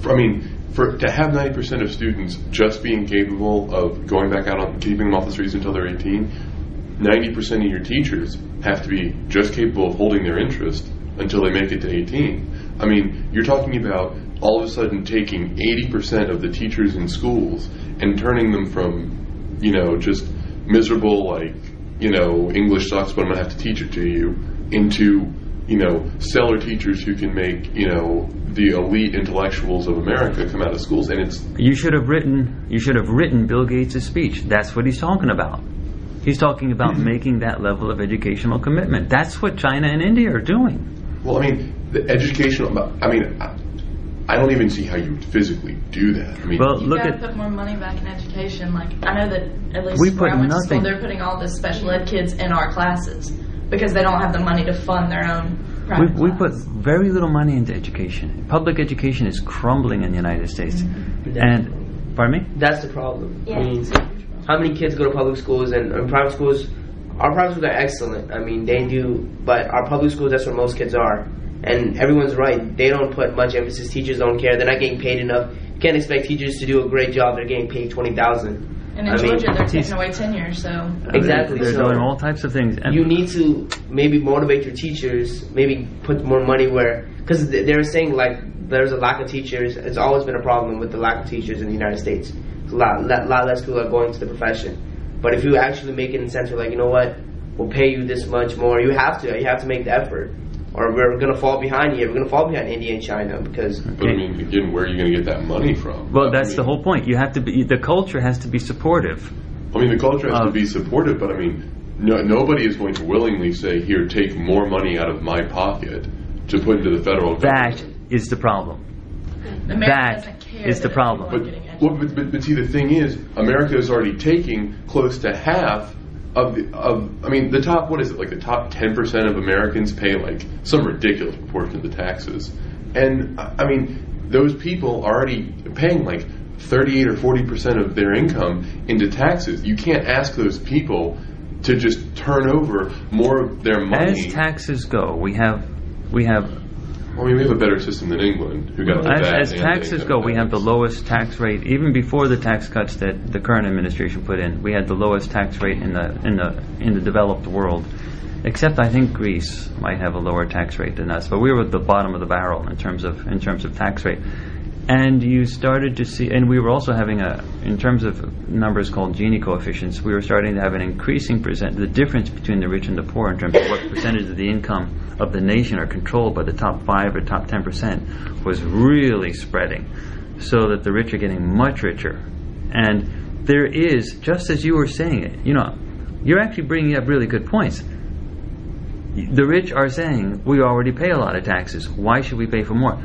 I 0.05 0.15
mean, 0.15 0.50
for 0.73 0.97
to 0.97 1.11
have 1.11 1.31
90% 1.31 1.83
of 1.83 1.91
students 1.91 2.35
just 2.49 2.81
being 2.81 3.05
capable 3.05 3.73
of 3.73 4.07
going 4.07 4.29
back 4.29 4.47
out 4.47 4.59
on 4.59 4.79
keeping 4.79 5.09
them 5.09 5.13
off 5.13 5.25
the 5.25 5.31
streets 5.31 5.53
until 5.53 5.73
they're 5.73 5.87
18, 5.87 6.97
90% 6.99 7.65
of 7.65 7.71
your 7.71 7.79
teachers 7.79 8.37
have 8.63 8.83
to 8.83 8.89
be 8.89 9.11
just 9.27 9.53
capable 9.53 9.89
of 9.89 9.95
holding 9.95 10.23
their 10.23 10.39
interest 10.39 10.87
until 11.17 11.43
they 11.43 11.51
make 11.51 11.71
it 11.71 11.81
to 11.81 11.89
18. 11.89 12.77
I 12.79 12.85
mean, 12.85 13.29
you're 13.33 13.43
talking 13.43 13.85
about 13.85 14.15
all 14.41 14.59
of 14.59 14.65
a 14.65 14.71
sudden 14.71 15.03
taking 15.03 15.55
80% 15.55 16.29
of 16.29 16.41
the 16.41 16.49
teachers 16.49 16.95
in 16.95 17.07
schools 17.07 17.67
and 17.99 18.17
turning 18.17 18.51
them 18.51 18.65
from, 18.65 19.57
you 19.61 19.71
know, 19.71 19.97
just 19.97 20.25
miserable, 20.65 21.27
like, 21.27 21.55
you 21.99 22.09
know, 22.09 22.49
English 22.51 22.89
sucks, 22.89 23.13
but 23.13 23.25
I'm 23.25 23.33
going 23.33 23.37
to 23.37 23.43
have 23.43 23.57
to 23.57 23.63
teach 23.63 23.81
it 23.81 23.91
to 23.93 24.07
you, 24.07 24.29
into, 24.71 25.31
you 25.67 25.77
know, 25.77 26.09
stellar 26.19 26.57
teachers 26.59 27.03
who 27.03 27.15
can 27.15 27.33
make, 27.35 27.75
you 27.75 27.89
know, 27.89 28.27
the 28.53 28.69
elite 28.69 29.15
intellectuals 29.15 29.87
of 29.87 29.97
America 29.97 30.47
come 30.49 30.61
out 30.61 30.73
of 30.73 30.81
schools. 30.81 31.09
And 31.09 31.19
it's, 31.21 31.43
You 31.57 31.75
should 31.75 31.93
have 31.93 32.07
written. 32.07 32.67
You 32.69 32.79
should 32.79 32.95
have 32.95 33.09
written 33.09 33.47
Bill 33.47 33.65
Gates' 33.65 34.05
speech. 34.05 34.41
That's 34.43 34.75
what 34.75 34.85
he's 34.85 34.99
talking 34.99 35.29
about. 35.29 35.61
He's 36.23 36.37
talking 36.37 36.71
about 36.71 36.95
hmm. 36.95 37.03
making 37.03 37.39
that 37.39 37.61
level 37.61 37.89
of 37.91 37.99
educational 37.99 38.59
commitment. 38.59 39.09
That's 39.09 39.41
what 39.41 39.57
China 39.57 39.87
and 39.87 40.01
India 40.01 40.29
are 40.29 40.41
doing. 40.41 41.21
well, 41.23 41.37
I 41.37 41.49
mean, 41.49 41.89
the 41.91 42.07
educational, 42.09 42.77
I 43.01 43.07
mean, 43.07 43.41
I, 43.41 43.57
I 44.29 44.35
don't 44.37 44.51
even 44.51 44.69
see 44.69 44.83
how 44.83 44.97
you 44.97 45.11
would 45.11 45.25
physically 45.25 45.75
do 45.89 46.13
that. 46.13 46.39
I 46.39 46.45
mean, 46.45 46.59
Well, 46.59 46.79
You 46.81 46.87
look 46.87 46.99
gotta 46.99 47.15
at 47.15 47.21
put 47.21 47.35
more 47.35 47.49
money 47.49 47.75
back 47.75 47.99
in 47.99 48.07
education. 48.07 48.73
Like 48.73 48.93
I 49.03 49.13
know 49.19 49.29
that 49.29 49.43
at 49.75 49.85
least 49.85 49.99
We 49.99 50.09
where 50.11 50.29
put 50.29 50.31
I 50.31 50.39
went 50.39 50.51
to 50.51 50.57
nothing- 50.57 50.79
school, 50.79 50.81
they're 50.81 51.01
putting 51.01 51.21
all 51.21 51.39
the 51.39 51.47
special 51.47 51.89
ed 51.91 52.07
kids 52.07 52.33
in 52.33 52.51
our 52.53 52.71
classes 52.71 53.31
because 53.69 53.93
they 53.93 54.03
don't 54.03 54.21
have 54.21 54.31
the 54.33 54.39
money 54.39 54.63
to 54.65 54.73
fund 54.73 55.11
their 55.11 55.25
own 55.33 55.57
we, 55.57 55.70
private 55.97 56.19
we 56.19 56.31
put 56.31 56.53
very 56.53 57.09
little 57.09 57.29
money 57.29 57.55
into 57.55 57.73
education. 57.73 58.45
Public 58.47 58.79
education 58.79 59.27
is 59.27 59.39
crumbling 59.39 60.03
in 60.03 60.11
the 60.11 60.17
United 60.17 60.49
States. 60.49 60.81
Mm-hmm. 60.81 61.37
And 61.37 62.15
pardon 62.15 62.41
me. 62.41 62.47
That's 62.57 62.81
the 62.81 62.89
problem. 62.89 63.43
Yeah. 63.47 63.57
I 63.57 63.63
mean, 63.63 63.85
how 64.47 64.57
many 64.59 64.75
kids 64.75 64.95
go 64.95 65.05
to 65.05 65.11
public 65.11 65.37
schools 65.37 65.71
and, 65.71 65.91
and 65.91 66.09
private 66.09 66.33
schools? 66.33 66.67
Our 67.19 67.33
private 67.33 67.53
schools 67.53 67.65
are 67.65 67.77
excellent. 67.85 68.31
I 68.31 68.39
mean, 68.39 68.65
they 68.65 68.85
do, 68.87 69.29
but 69.45 69.67
our 69.69 69.87
public 69.87 70.11
schools, 70.11 70.31
that's 70.31 70.45
where 70.45 70.55
most 70.55 70.77
kids 70.77 70.95
are. 70.95 71.27
And 71.63 71.99
everyone's 71.99 72.35
right. 72.35 72.75
They 72.75 72.89
don't 72.89 73.13
put 73.13 73.35
much 73.35 73.53
emphasis. 73.53 73.89
Teachers 73.89 74.17
don't 74.17 74.39
care. 74.39 74.57
They're 74.57 74.65
not 74.65 74.79
getting 74.79 74.99
paid 74.99 75.19
enough. 75.19 75.53
You 75.75 75.79
can't 75.79 75.95
expect 75.95 76.25
teachers 76.25 76.57
to 76.57 76.65
do 76.65 76.83
a 76.83 76.89
great 76.89 77.11
job. 77.13 77.35
They're 77.35 77.45
getting 77.45 77.69
paid 77.69 77.91
twenty 77.91 78.15
thousand. 78.15 78.80
And 78.97 79.07
in 79.07 79.13
I 79.13 79.21
mean, 79.21 79.39
Georgia, 79.39 79.47
they're 79.57 79.67
taking 79.67 79.93
away 79.93 80.11
tenure. 80.11 80.53
So 80.53 80.91
Exactly. 81.13 81.59
They're 81.59 81.73
so 81.73 81.85
doing 81.85 81.97
all 81.97 82.17
types 82.17 82.43
of 82.43 82.51
things. 82.51 82.77
And 82.81 82.93
you 82.93 83.05
need 83.05 83.29
to 83.29 83.67
maybe 83.89 84.19
motivate 84.19 84.65
your 84.65 84.75
teachers. 84.75 85.49
Maybe 85.51 85.87
put 86.03 86.23
more 86.25 86.43
money 86.45 86.67
where 86.67 87.07
because 87.17 87.49
they're 87.49 87.83
saying 87.83 88.13
like 88.13 88.37
there's 88.69 88.91
a 88.91 88.97
lack 88.97 89.21
of 89.21 89.29
teachers. 89.29 89.77
It's 89.77 89.97
always 89.97 90.25
been 90.25 90.35
a 90.35 90.41
problem 90.41 90.79
with 90.79 90.91
the 90.91 90.97
lack 90.97 91.23
of 91.23 91.29
teachers 91.29 91.61
in 91.61 91.67
the 91.67 91.73
United 91.73 91.99
States. 91.99 92.31
A 92.71 92.75
lot, 92.75 93.03
lot, 93.03 93.27
lot 93.27 93.45
less 93.45 93.61
people 93.61 93.79
are 93.79 93.89
going 93.89 94.13
to 94.13 94.19
the 94.19 94.25
profession. 94.25 95.19
But 95.21 95.33
if 95.35 95.43
you 95.43 95.57
actually 95.57 95.93
make 95.93 96.11
it 96.11 96.17
an 96.17 96.23
incentive, 96.23 96.57
like 96.57 96.71
you 96.71 96.77
know 96.77 96.87
what, 96.87 97.15
we'll 97.57 97.69
pay 97.69 97.89
you 97.89 98.05
this 98.05 98.25
much 98.25 98.57
more. 98.57 98.81
You 98.81 98.91
have 98.91 99.21
to. 99.21 99.37
You 99.37 99.45
have 99.45 99.61
to 99.61 99.67
make 99.67 99.85
the 99.85 99.91
effort, 99.91 100.31
or 100.73 100.93
we're 100.93 101.17
gonna 101.19 101.35
fall 101.35 101.59
behind 101.59 101.97
here. 101.97 102.07
We're 102.07 102.15
gonna 102.19 102.29
fall 102.29 102.49
behind 102.49 102.69
India 102.69 102.93
and 102.93 103.03
China 103.03 103.41
because 103.41 103.79
but 103.81 104.07
I 104.09 104.13
mean, 104.15 104.39
again, 104.39 104.71
where 104.71 104.85
are 104.85 104.87
you 104.87 104.97
going 104.97 105.11
to 105.11 105.17
get 105.17 105.25
that 105.25 105.43
money 105.45 105.73
from? 105.75 106.11
well, 106.13 106.27
I 106.27 106.31
that's 106.31 106.49
mean- 106.49 106.57
the 106.57 106.63
whole 106.63 106.83
point. 106.83 107.07
You 107.07 107.17
have 107.17 107.33
to 107.33 107.41
be. 107.41 107.63
The 107.63 107.77
culture 107.77 108.21
has 108.21 108.39
to 108.39 108.47
be 108.47 108.59
supportive. 108.59 109.31
I 109.75 109.79
mean, 109.79 109.89
the 109.91 109.99
culture 109.99 110.29
has 110.29 110.41
to 110.41 110.51
be 110.51 110.65
supportive, 110.65 111.19
but 111.19 111.31
I 111.31 111.37
mean, 111.37 111.95
no, 111.97 112.17
nobody 112.21 112.65
is 112.67 112.75
going 112.77 112.93
to 112.95 113.03
willingly 113.05 113.53
say, 113.53 113.81
"Here, 113.81 114.05
take 114.07 114.35
more 114.37 114.67
money 114.67 114.97
out 114.97 115.09
of 115.09 115.21
my 115.21 115.41
pocket 115.43 116.07
to 116.49 116.59
put 116.59 116.77
into 116.79 116.97
the 116.97 117.03
federal 117.03 117.37
That 117.37 117.75
government." 117.77 117.97
is 118.11 118.27
the 118.27 118.35
problem. 118.37 118.85
America 119.69 119.85
That 119.85 120.15
doesn't 120.17 120.39
care 120.41 120.67
is 120.67 120.79
the 120.81 120.87
that 120.89 120.93
problem. 120.93 121.29
But, 121.31 121.81
well, 121.81 121.95
but, 121.97 122.13
but, 122.15 122.31
but 122.31 122.43
see, 122.43 122.53
the 122.53 122.67
thing 122.67 122.91
is, 122.91 123.17
America 123.37 123.77
is 123.77 123.89
already 123.89 124.17
taking 124.17 124.75
close 124.87 125.17
to 125.19 125.35
half 125.35 125.95
of 126.35 126.55
the, 126.55 126.75
of. 126.75 127.25
I 127.25 127.29
mean, 127.29 127.51
the 127.51 127.61
top 127.61 127.89
what 127.89 128.01
is 128.01 128.11
it? 128.11 128.17
Like 128.19 128.29
the 128.29 128.39
top 128.39 128.71
ten 128.71 128.95
percent 128.95 129.27
of 129.27 129.37
Americans 129.37 129.91
pay 129.91 130.15
like 130.15 130.45
some 130.63 130.85
ridiculous 130.85 131.35
proportion 131.35 131.77
of 131.77 131.83
the 131.83 131.89
taxes, 131.89 132.49
and 132.95 133.39
I 133.39 133.65
mean, 133.65 134.29
those 134.29 134.55
people 134.55 135.03
are 135.03 135.13
already 135.13 135.51
paying 135.75 136.05
like 136.05 136.25
thirty-eight 136.59 137.07
or 137.07 137.17
forty 137.17 137.43
percent 137.43 137.79
of 137.79 137.95
their 137.95 138.13
income 138.13 138.85
into 138.87 139.09
taxes. 139.09 139.63
You 139.63 139.75
can't 139.75 140.07
ask 140.07 140.35
those 140.35 140.59
people 140.59 141.17
to 141.63 141.75
just 141.75 142.15
turn 142.15 142.49
over 142.49 142.91
more 143.11 143.43
of 143.43 143.63
their 143.63 143.85
money. 143.85 144.27
As 144.27 144.33
taxes 144.33 144.85
go, 144.85 145.15
we 145.15 145.33
have 145.35 145.67
we 146.11 146.25
have 146.25 146.49
I 147.17 147.23
mean, 147.23 147.35
we 147.35 147.41
have 147.43 147.51
a 147.51 147.55
better 147.55 147.79
system 147.79 148.09
than 148.09 148.21
England, 148.21 148.71
who 148.75 148.85
got 148.85 149.03
the 149.03 149.11
as, 149.11 149.33
as 149.33 149.51
and 149.51 149.61
taxes 149.61 150.01
income 150.01 150.21
go, 150.21 150.25
we 150.25 150.35
have 150.35 150.49
the 150.49 150.57
tax. 150.57 150.65
lowest 150.65 151.07
tax 151.07 151.39
rate. 151.39 151.67
Even 151.67 151.91
before 151.91 152.27
the 152.27 152.37
tax 152.37 152.69
cuts 152.69 152.95
that 152.97 153.31
the 153.31 153.39
current 153.39 153.67
administration 153.67 154.23
put 154.25 154.39
in, 154.39 154.61
we 154.63 154.71
had 154.71 154.87
the 154.87 154.93
lowest 154.93 155.29
tax 155.29 155.61
rate 155.61 155.81
in 155.81 155.93
the 155.93 156.11
in 156.25 156.37
the 156.37 156.63
in 156.79 156.93
the 156.93 157.01
developed 157.01 157.47
world. 157.47 157.85
Except 158.43 158.79
I 158.79 158.89
think 158.89 159.13
Greece 159.13 159.69
might 159.79 159.99
have 159.99 160.15
a 160.15 160.19
lower 160.19 160.45
tax 160.45 160.79
rate 160.79 160.95
than 160.95 161.11
us, 161.11 161.27
but 161.27 161.39
we 161.39 161.51
were 161.51 161.61
at 161.61 161.71
the 161.71 161.79
bottom 161.79 162.15
of 162.15 162.21
the 162.21 162.25
barrel 162.25 162.67
in 162.67 162.77
terms 162.77 163.03
of 163.03 163.27
in 163.27 163.39
terms 163.39 163.65
of 163.65 163.77
tax 163.77 164.05
rate. 164.05 164.19
And 164.91 165.23
you 165.23 165.45
started 165.45 165.95
to 165.95 166.05
see, 166.05 166.29
and 166.31 166.49
we 166.49 166.59
were 166.59 166.69
also 166.69 166.91
having 166.91 167.21
a, 167.21 167.41
in 167.63 167.77
terms 167.77 168.03
of 168.03 168.49
numbers 168.49 168.89
called 168.89 169.15
Gini 169.15 169.41
coefficients, 169.41 170.01
we 170.01 170.11
were 170.11 170.21
starting 170.21 170.55
to 170.55 170.59
have 170.59 170.73
an 170.73 170.81
increasing 170.81 171.41
percent, 171.41 171.77
the 171.77 171.87
difference 171.87 172.29
between 172.29 172.59
the 172.59 172.67
rich 172.67 172.89
and 172.89 172.97
the 172.97 173.03
poor 173.03 173.31
in 173.31 173.39
terms 173.39 173.55
of 173.55 173.69
what 173.69 173.89
percentage 173.89 174.29
of 174.29 174.35
the 174.35 174.49
income 174.49 175.15
of 175.17 175.31
the 175.31 175.39
nation 175.39 175.79
are 175.79 175.87
controlled 175.87 176.35
by 176.35 176.43
the 176.43 176.51
top 176.51 176.83
five 176.83 177.15
or 177.15 177.21
top 177.21 177.47
ten 177.47 177.63
percent 177.63 178.03
was 178.43 178.61
really 178.61 179.31
spreading, 179.31 179.89
so 180.41 180.67
that 180.67 180.83
the 180.83 180.91
rich 180.91 181.13
are 181.13 181.17
getting 181.17 181.55
much 181.55 181.83
richer. 181.83 182.21
And 182.73 183.47
there 183.47 183.65
is, 183.65 184.15
just 184.19 184.49
as 184.49 184.65
you 184.65 184.75
were 184.75 184.87
saying 184.87 185.23
it, 185.23 185.45
you 185.45 185.53
know, 185.53 185.73
you're 186.21 186.41
actually 186.41 186.67
bringing 186.67 186.97
up 186.97 187.07
really 187.07 187.27
good 187.27 187.45
points. 187.45 187.81
The 189.15 189.45
rich 189.45 189.71
are 189.71 189.87
saying, 189.87 190.43
we 190.43 190.59
already 190.59 190.91
pay 190.91 191.11
a 191.11 191.17
lot 191.17 191.37
of 191.37 191.45
taxes. 191.45 191.87
Why 191.87 192.19
should 192.19 192.37
we 192.37 192.47
pay 192.47 192.63
for 192.63 192.73
more? 192.73 193.01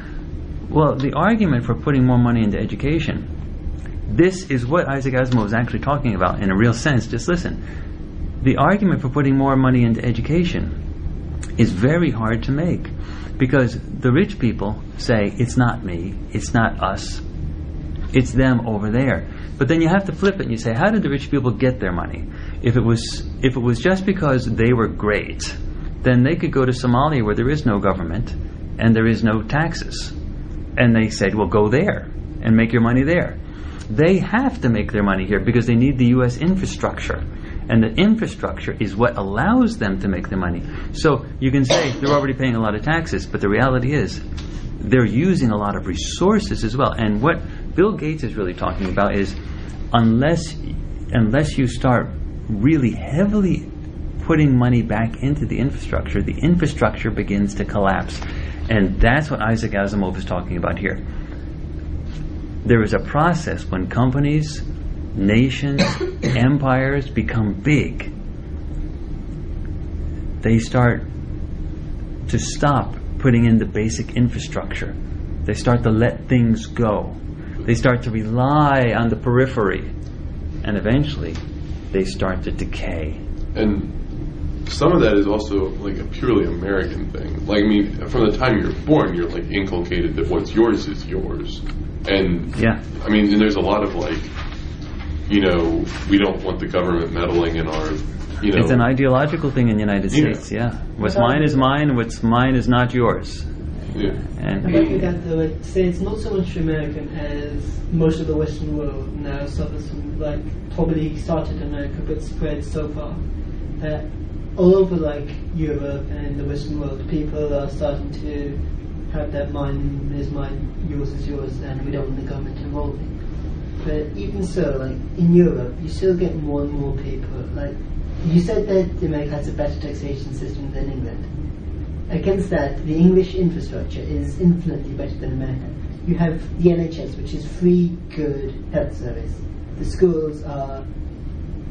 Well, 0.77 0.95
the 0.95 1.15
argument 1.15 1.65
for 1.65 1.75
putting 1.75 2.05
more 2.05 2.19
money 2.19 2.43
into 2.43 2.59
education, 2.59 4.11
this 4.11 4.51
is 4.51 4.67
what 4.67 4.87
Isaac 4.87 5.15
Asimov 5.15 5.47
is 5.47 5.55
actually 5.55 5.79
talking 5.79 6.15
about 6.15 6.43
in 6.43 6.51
a 6.51 6.55
real 6.55 6.75
sense. 6.75 7.07
Just 7.07 7.29
listen. 7.29 8.41
The 8.43 8.59
argument 8.59 9.01
for 9.01 9.09
putting 9.09 9.39
more 9.39 9.57
money 9.57 9.85
into 9.85 10.05
education 10.05 11.41
is 11.57 11.73
very 11.73 12.11
hard 12.11 12.43
to 12.43 12.53
make 12.53 12.91
because 13.39 13.81
the 13.81 14.13
rich 14.13 14.39
people 14.39 14.83
say, 14.99 15.33
it's 15.39 15.57
not 15.57 15.83
me, 15.83 16.15
it's 16.33 16.53
not 16.53 16.83
us, 16.83 17.23
it's 18.13 18.33
them 18.33 18.69
over 18.69 18.91
there. 18.91 19.27
But 19.57 19.69
then 19.69 19.81
you 19.81 19.89
have 19.89 20.05
to 20.05 20.13
flip 20.13 20.35
it 20.35 20.43
and 20.43 20.51
you 20.51 20.59
say, 20.59 20.75
how 20.75 20.91
did 20.91 21.03
the 21.03 21.09
rich 21.09 21.31
people 21.31 21.53
get 21.53 21.81
their 21.81 21.93
money? 21.93 22.29
If 22.61 22.77
it 22.77 22.85
was, 22.85 23.27
if 23.43 23.57
it 23.57 23.61
was 23.61 23.81
just 23.81 24.05
because 24.05 24.45
they 24.45 24.75
were 24.75 24.89
great, 24.89 25.57
then 26.03 26.23
they 26.23 26.37
could 26.37 26.53
go 26.53 26.67
to 26.67 26.73
Somalia 26.73 27.25
where 27.25 27.35
there 27.35 27.49
is 27.49 27.65
no 27.65 27.79
government 27.79 28.31
and 28.79 28.95
there 28.95 29.07
is 29.07 29.25
no 29.25 29.41
taxes. 29.41 30.13
And 30.77 30.95
they 30.95 31.11
said, 31.11 31.35
well, 31.35 31.49
go 31.49 31.69
there 31.69 32.11
and 32.43 32.57
make 32.57 32.73
your 32.73 32.83
money 32.83 33.03
there. 33.03 33.39
They 33.89 34.19
have 34.19 34.61
to 34.63 34.69
make 34.69 34.93
their 34.93 35.03
money 35.03 35.27
here 35.27 35.41
because 35.41 35.67
they 35.67 35.75
need 35.75 35.99
the 35.99 36.07
U.S. 36.07 36.39
infrastructure. 36.39 37.25
And 37.69 37.83
the 37.83 37.95
infrastructure 38.01 38.77
is 38.79 38.95
what 38.95 39.17
allows 39.17 39.79
them 39.79 40.01
to 40.01 40.09
make 40.09 40.29
the 40.29 40.37
money. 40.37 40.63
So 40.93 41.25
you 41.41 41.51
can 41.51 41.65
say 41.65 41.93
they're 41.93 42.15
already 42.15 42.35
paying 42.35 42.55
a 42.55 42.61
lot 42.61 42.75
of 42.75 42.83
taxes, 42.83 43.27
but 43.27 43.41
the 43.41 43.49
reality 43.49 43.93
is 43.93 44.21
they're 44.79 45.07
using 45.07 45.51
a 45.51 45.57
lot 45.57 45.77
of 45.77 45.87
resources 45.87 46.65
as 46.65 46.77
well. 46.77 46.93
And 46.93 47.23
what 47.23 47.41
Bill 47.75 47.93
Gates 47.93 48.23
is 48.23 48.35
really 48.35 48.55
talking 48.55 48.89
about 48.89 49.17
is 49.17 49.35
unless 49.93 50.55
unless 51.13 51.57
you 51.57 51.67
start 51.67 52.09
really 52.49 52.91
heavily 52.91 53.71
putting 54.27 54.57
money 54.59 54.83
back 54.83 55.23
into 55.23 55.47
the 55.47 55.59
infrastructure, 55.59 56.21
the 56.21 56.39
infrastructure 56.39 57.11
begins 57.11 57.55
to 57.55 57.65
collapse. 57.65 58.21
And 58.69 59.01
that's 59.01 59.31
what 59.31 59.41
Isaac 59.41 59.73
Asimov 59.73 60.17
is 60.17 60.25
talking 60.25 60.57
about 60.57 60.79
here. 60.79 61.05
There 62.65 62.83
is 62.83 62.95
a 62.95 62.99
process 62.99 63.65
when 63.65 63.89
companies, 63.89 64.63
nations, 65.15 65.83
empires 66.23 67.09
become 67.09 67.55
big. 67.55 68.13
They 70.43 70.59
start 70.59 71.03
to 72.29 72.39
stop 72.39 72.97
putting 73.19 73.47
in 73.47 73.59
the 73.59 73.67
basic 73.67 74.17
infrastructure. 74.17 74.95
They 75.45 75.55
start 75.55 75.85
to 75.85 75.91
let 75.91 76.29
things 76.29 76.67
go. 76.67 77.15
They 77.61 77.75
start 77.75 78.03
to 78.03 78.11
rely 78.11 78.93
on 78.97 79.09
the 79.09 79.17
periphery. 79.17 79.89
And 80.65 80.77
eventually, 80.77 81.35
they 81.93 82.05
start 82.05 82.43
to 82.45 82.51
decay. 82.51 83.21
And 83.55 84.06
some 84.67 84.93
of 84.93 85.01
that 85.01 85.17
is 85.17 85.27
also 85.27 85.69
like 85.87 85.99
a 85.99 86.05
purely 86.05 86.47
American 86.47 87.11
thing. 87.11 87.47
Like 87.47 87.63
I 87.65 87.67
mean, 87.67 88.07
from 88.09 88.31
the 88.31 88.37
time 88.37 88.59
you're 88.59 88.73
born, 88.85 89.15
you're 89.15 89.29
like 89.29 89.51
inculcated 89.51 90.15
that 90.17 90.29
what's 90.29 90.53
yours 90.55 90.87
is 90.89 91.07
yours. 91.07 91.61
And 92.09 92.55
Yeah. 92.57 92.83
I 93.05 93.09
mean, 93.09 93.33
and 93.33 93.41
there's 93.41 93.57
a 93.57 93.61
lot 93.61 93.83
of 93.83 93.95
like, 93.95 94.19
you 95.29 95.41
know, 95.41 95.85
we 96.11 96.19
don't 96.19 96.43
want 96.45 96.61
the 96.61 96.67
government 96.69 97.13
meddling 97.13 97.57
in 97.57 97.67
our, 97.69 97.91
you 98.43 98.53
know, 98.53 98.59
It's 98.59 98.71
an 98.71 98.81
ideological 98.81 99.51
thing 99.51 99.69
in 99.69 99.75
the 99.77 99.81
United 99.83 100.13
Yeah. 100.13 100.33
States, 100.33 100.53
yeah. 100.53 100.71
What's 100.97 101.17
mine 101.17 101.43
is 101.43 101.57
mine, 101.57 101.97
what's 101.97 102.23
mine 102.23 102.55
is 102.55 102.69
not 102.69 102.95
yours. 102.95 103.45
yeah. 103.97 104.11
And 104.41 104.67
I 104.67 104.85
think 104.85 105.01
that 105.01 105.25
though, 105.25 105.41
I'd 105.43 105.65
say 105.65 105.85
it's 105.85 106.01
not 106.01 106.19
so 106.19 106.31
much 106.37 106.57
American 106.57 107.09
as 107.17 107.81
most 107.93 108.21
of 108.21 108.27
the 108.27 108.37
Western 108.37 108.77
world 108.77 109.09
now 109.21 109.47
suffers 109.47 109.89
from, 109.89 110.19
like, 110.21 110.41
probably 110.75 111.17
started 111.17 111.57
in 111.57 111.69
America 111.69 112.01
but 112.07 112.23
spread 112.23 112.65
so 112.65 112.89
far 112.91 113.15
that 113.79 114.05
all 114.57 114.75
over, 114.77 114.97
like, 114.97 115.29
Europe 115.55 116.09
and 116.11 116.39
the 116.41 116.45
Western 116.45 116.81
world, 116.81 117.09
people 117.11 117.55
are 117.55 117.69
starting 117.71 118.11
to 118.13 118.59
have 119.13 119.33
that 119.33 119.53
mine 119.53 120.13
is 120.19 120.31
mine, 120.31 120.73
yours 120.89 121.11
is 121.13 121.29
yours, 121.29 121.61
and 121.61 121.85
we 121.85 121.93
don't 121.93 122.07
want 122.07 122.17
the 122.17 122.29
government 122.29 122.59
involving. 122.59 123.13
But 123.85 124.17
even 124.17 124.45
so, 124.45 124.79
like, 124.79 125.19
in 125.19 125.35
Europe, 125.35 125.75
you 125.83 125.89
still 125.89 126.17
get 126.17 126.35
more 126.37 126.63
and 126.63 126.73
more 126.73 126.97
people, 126.97 127.39
like, 127.55 127.75
you 128.25 128.41
said 128.41 128.67
that 128.69 129.07
America 129.07 129.33
has 129.33 129.49
a 129.49 129.53
better 129.53 129.79
taxation 129.81 130.35
system 130.35 130.73
than 130.73 130.91
England. 130.91 131.25
Against 132.11 132.51
that, 132.51 132.85
the 132.87 132.97
English 132.97 133.35
infrastructure 133.35 134.01
is 134.01 134.41
infinitely 134.41 134.95
better 134.95 135.15
than 135.17 135.33
America. 135.33 135.69
You 136.07 136.15
have 136.17 136.63
the 136.63 136.71
NHS, 136.71 137.17
which 137.17 137.35
is 137.35 137.47
free, 137.59 137.97
good 138.15 138.55
health 138.73 138.97
service. 138.97 139.35
The 139.79 139.85
schools 139.85 140.43
are 140.45 140.85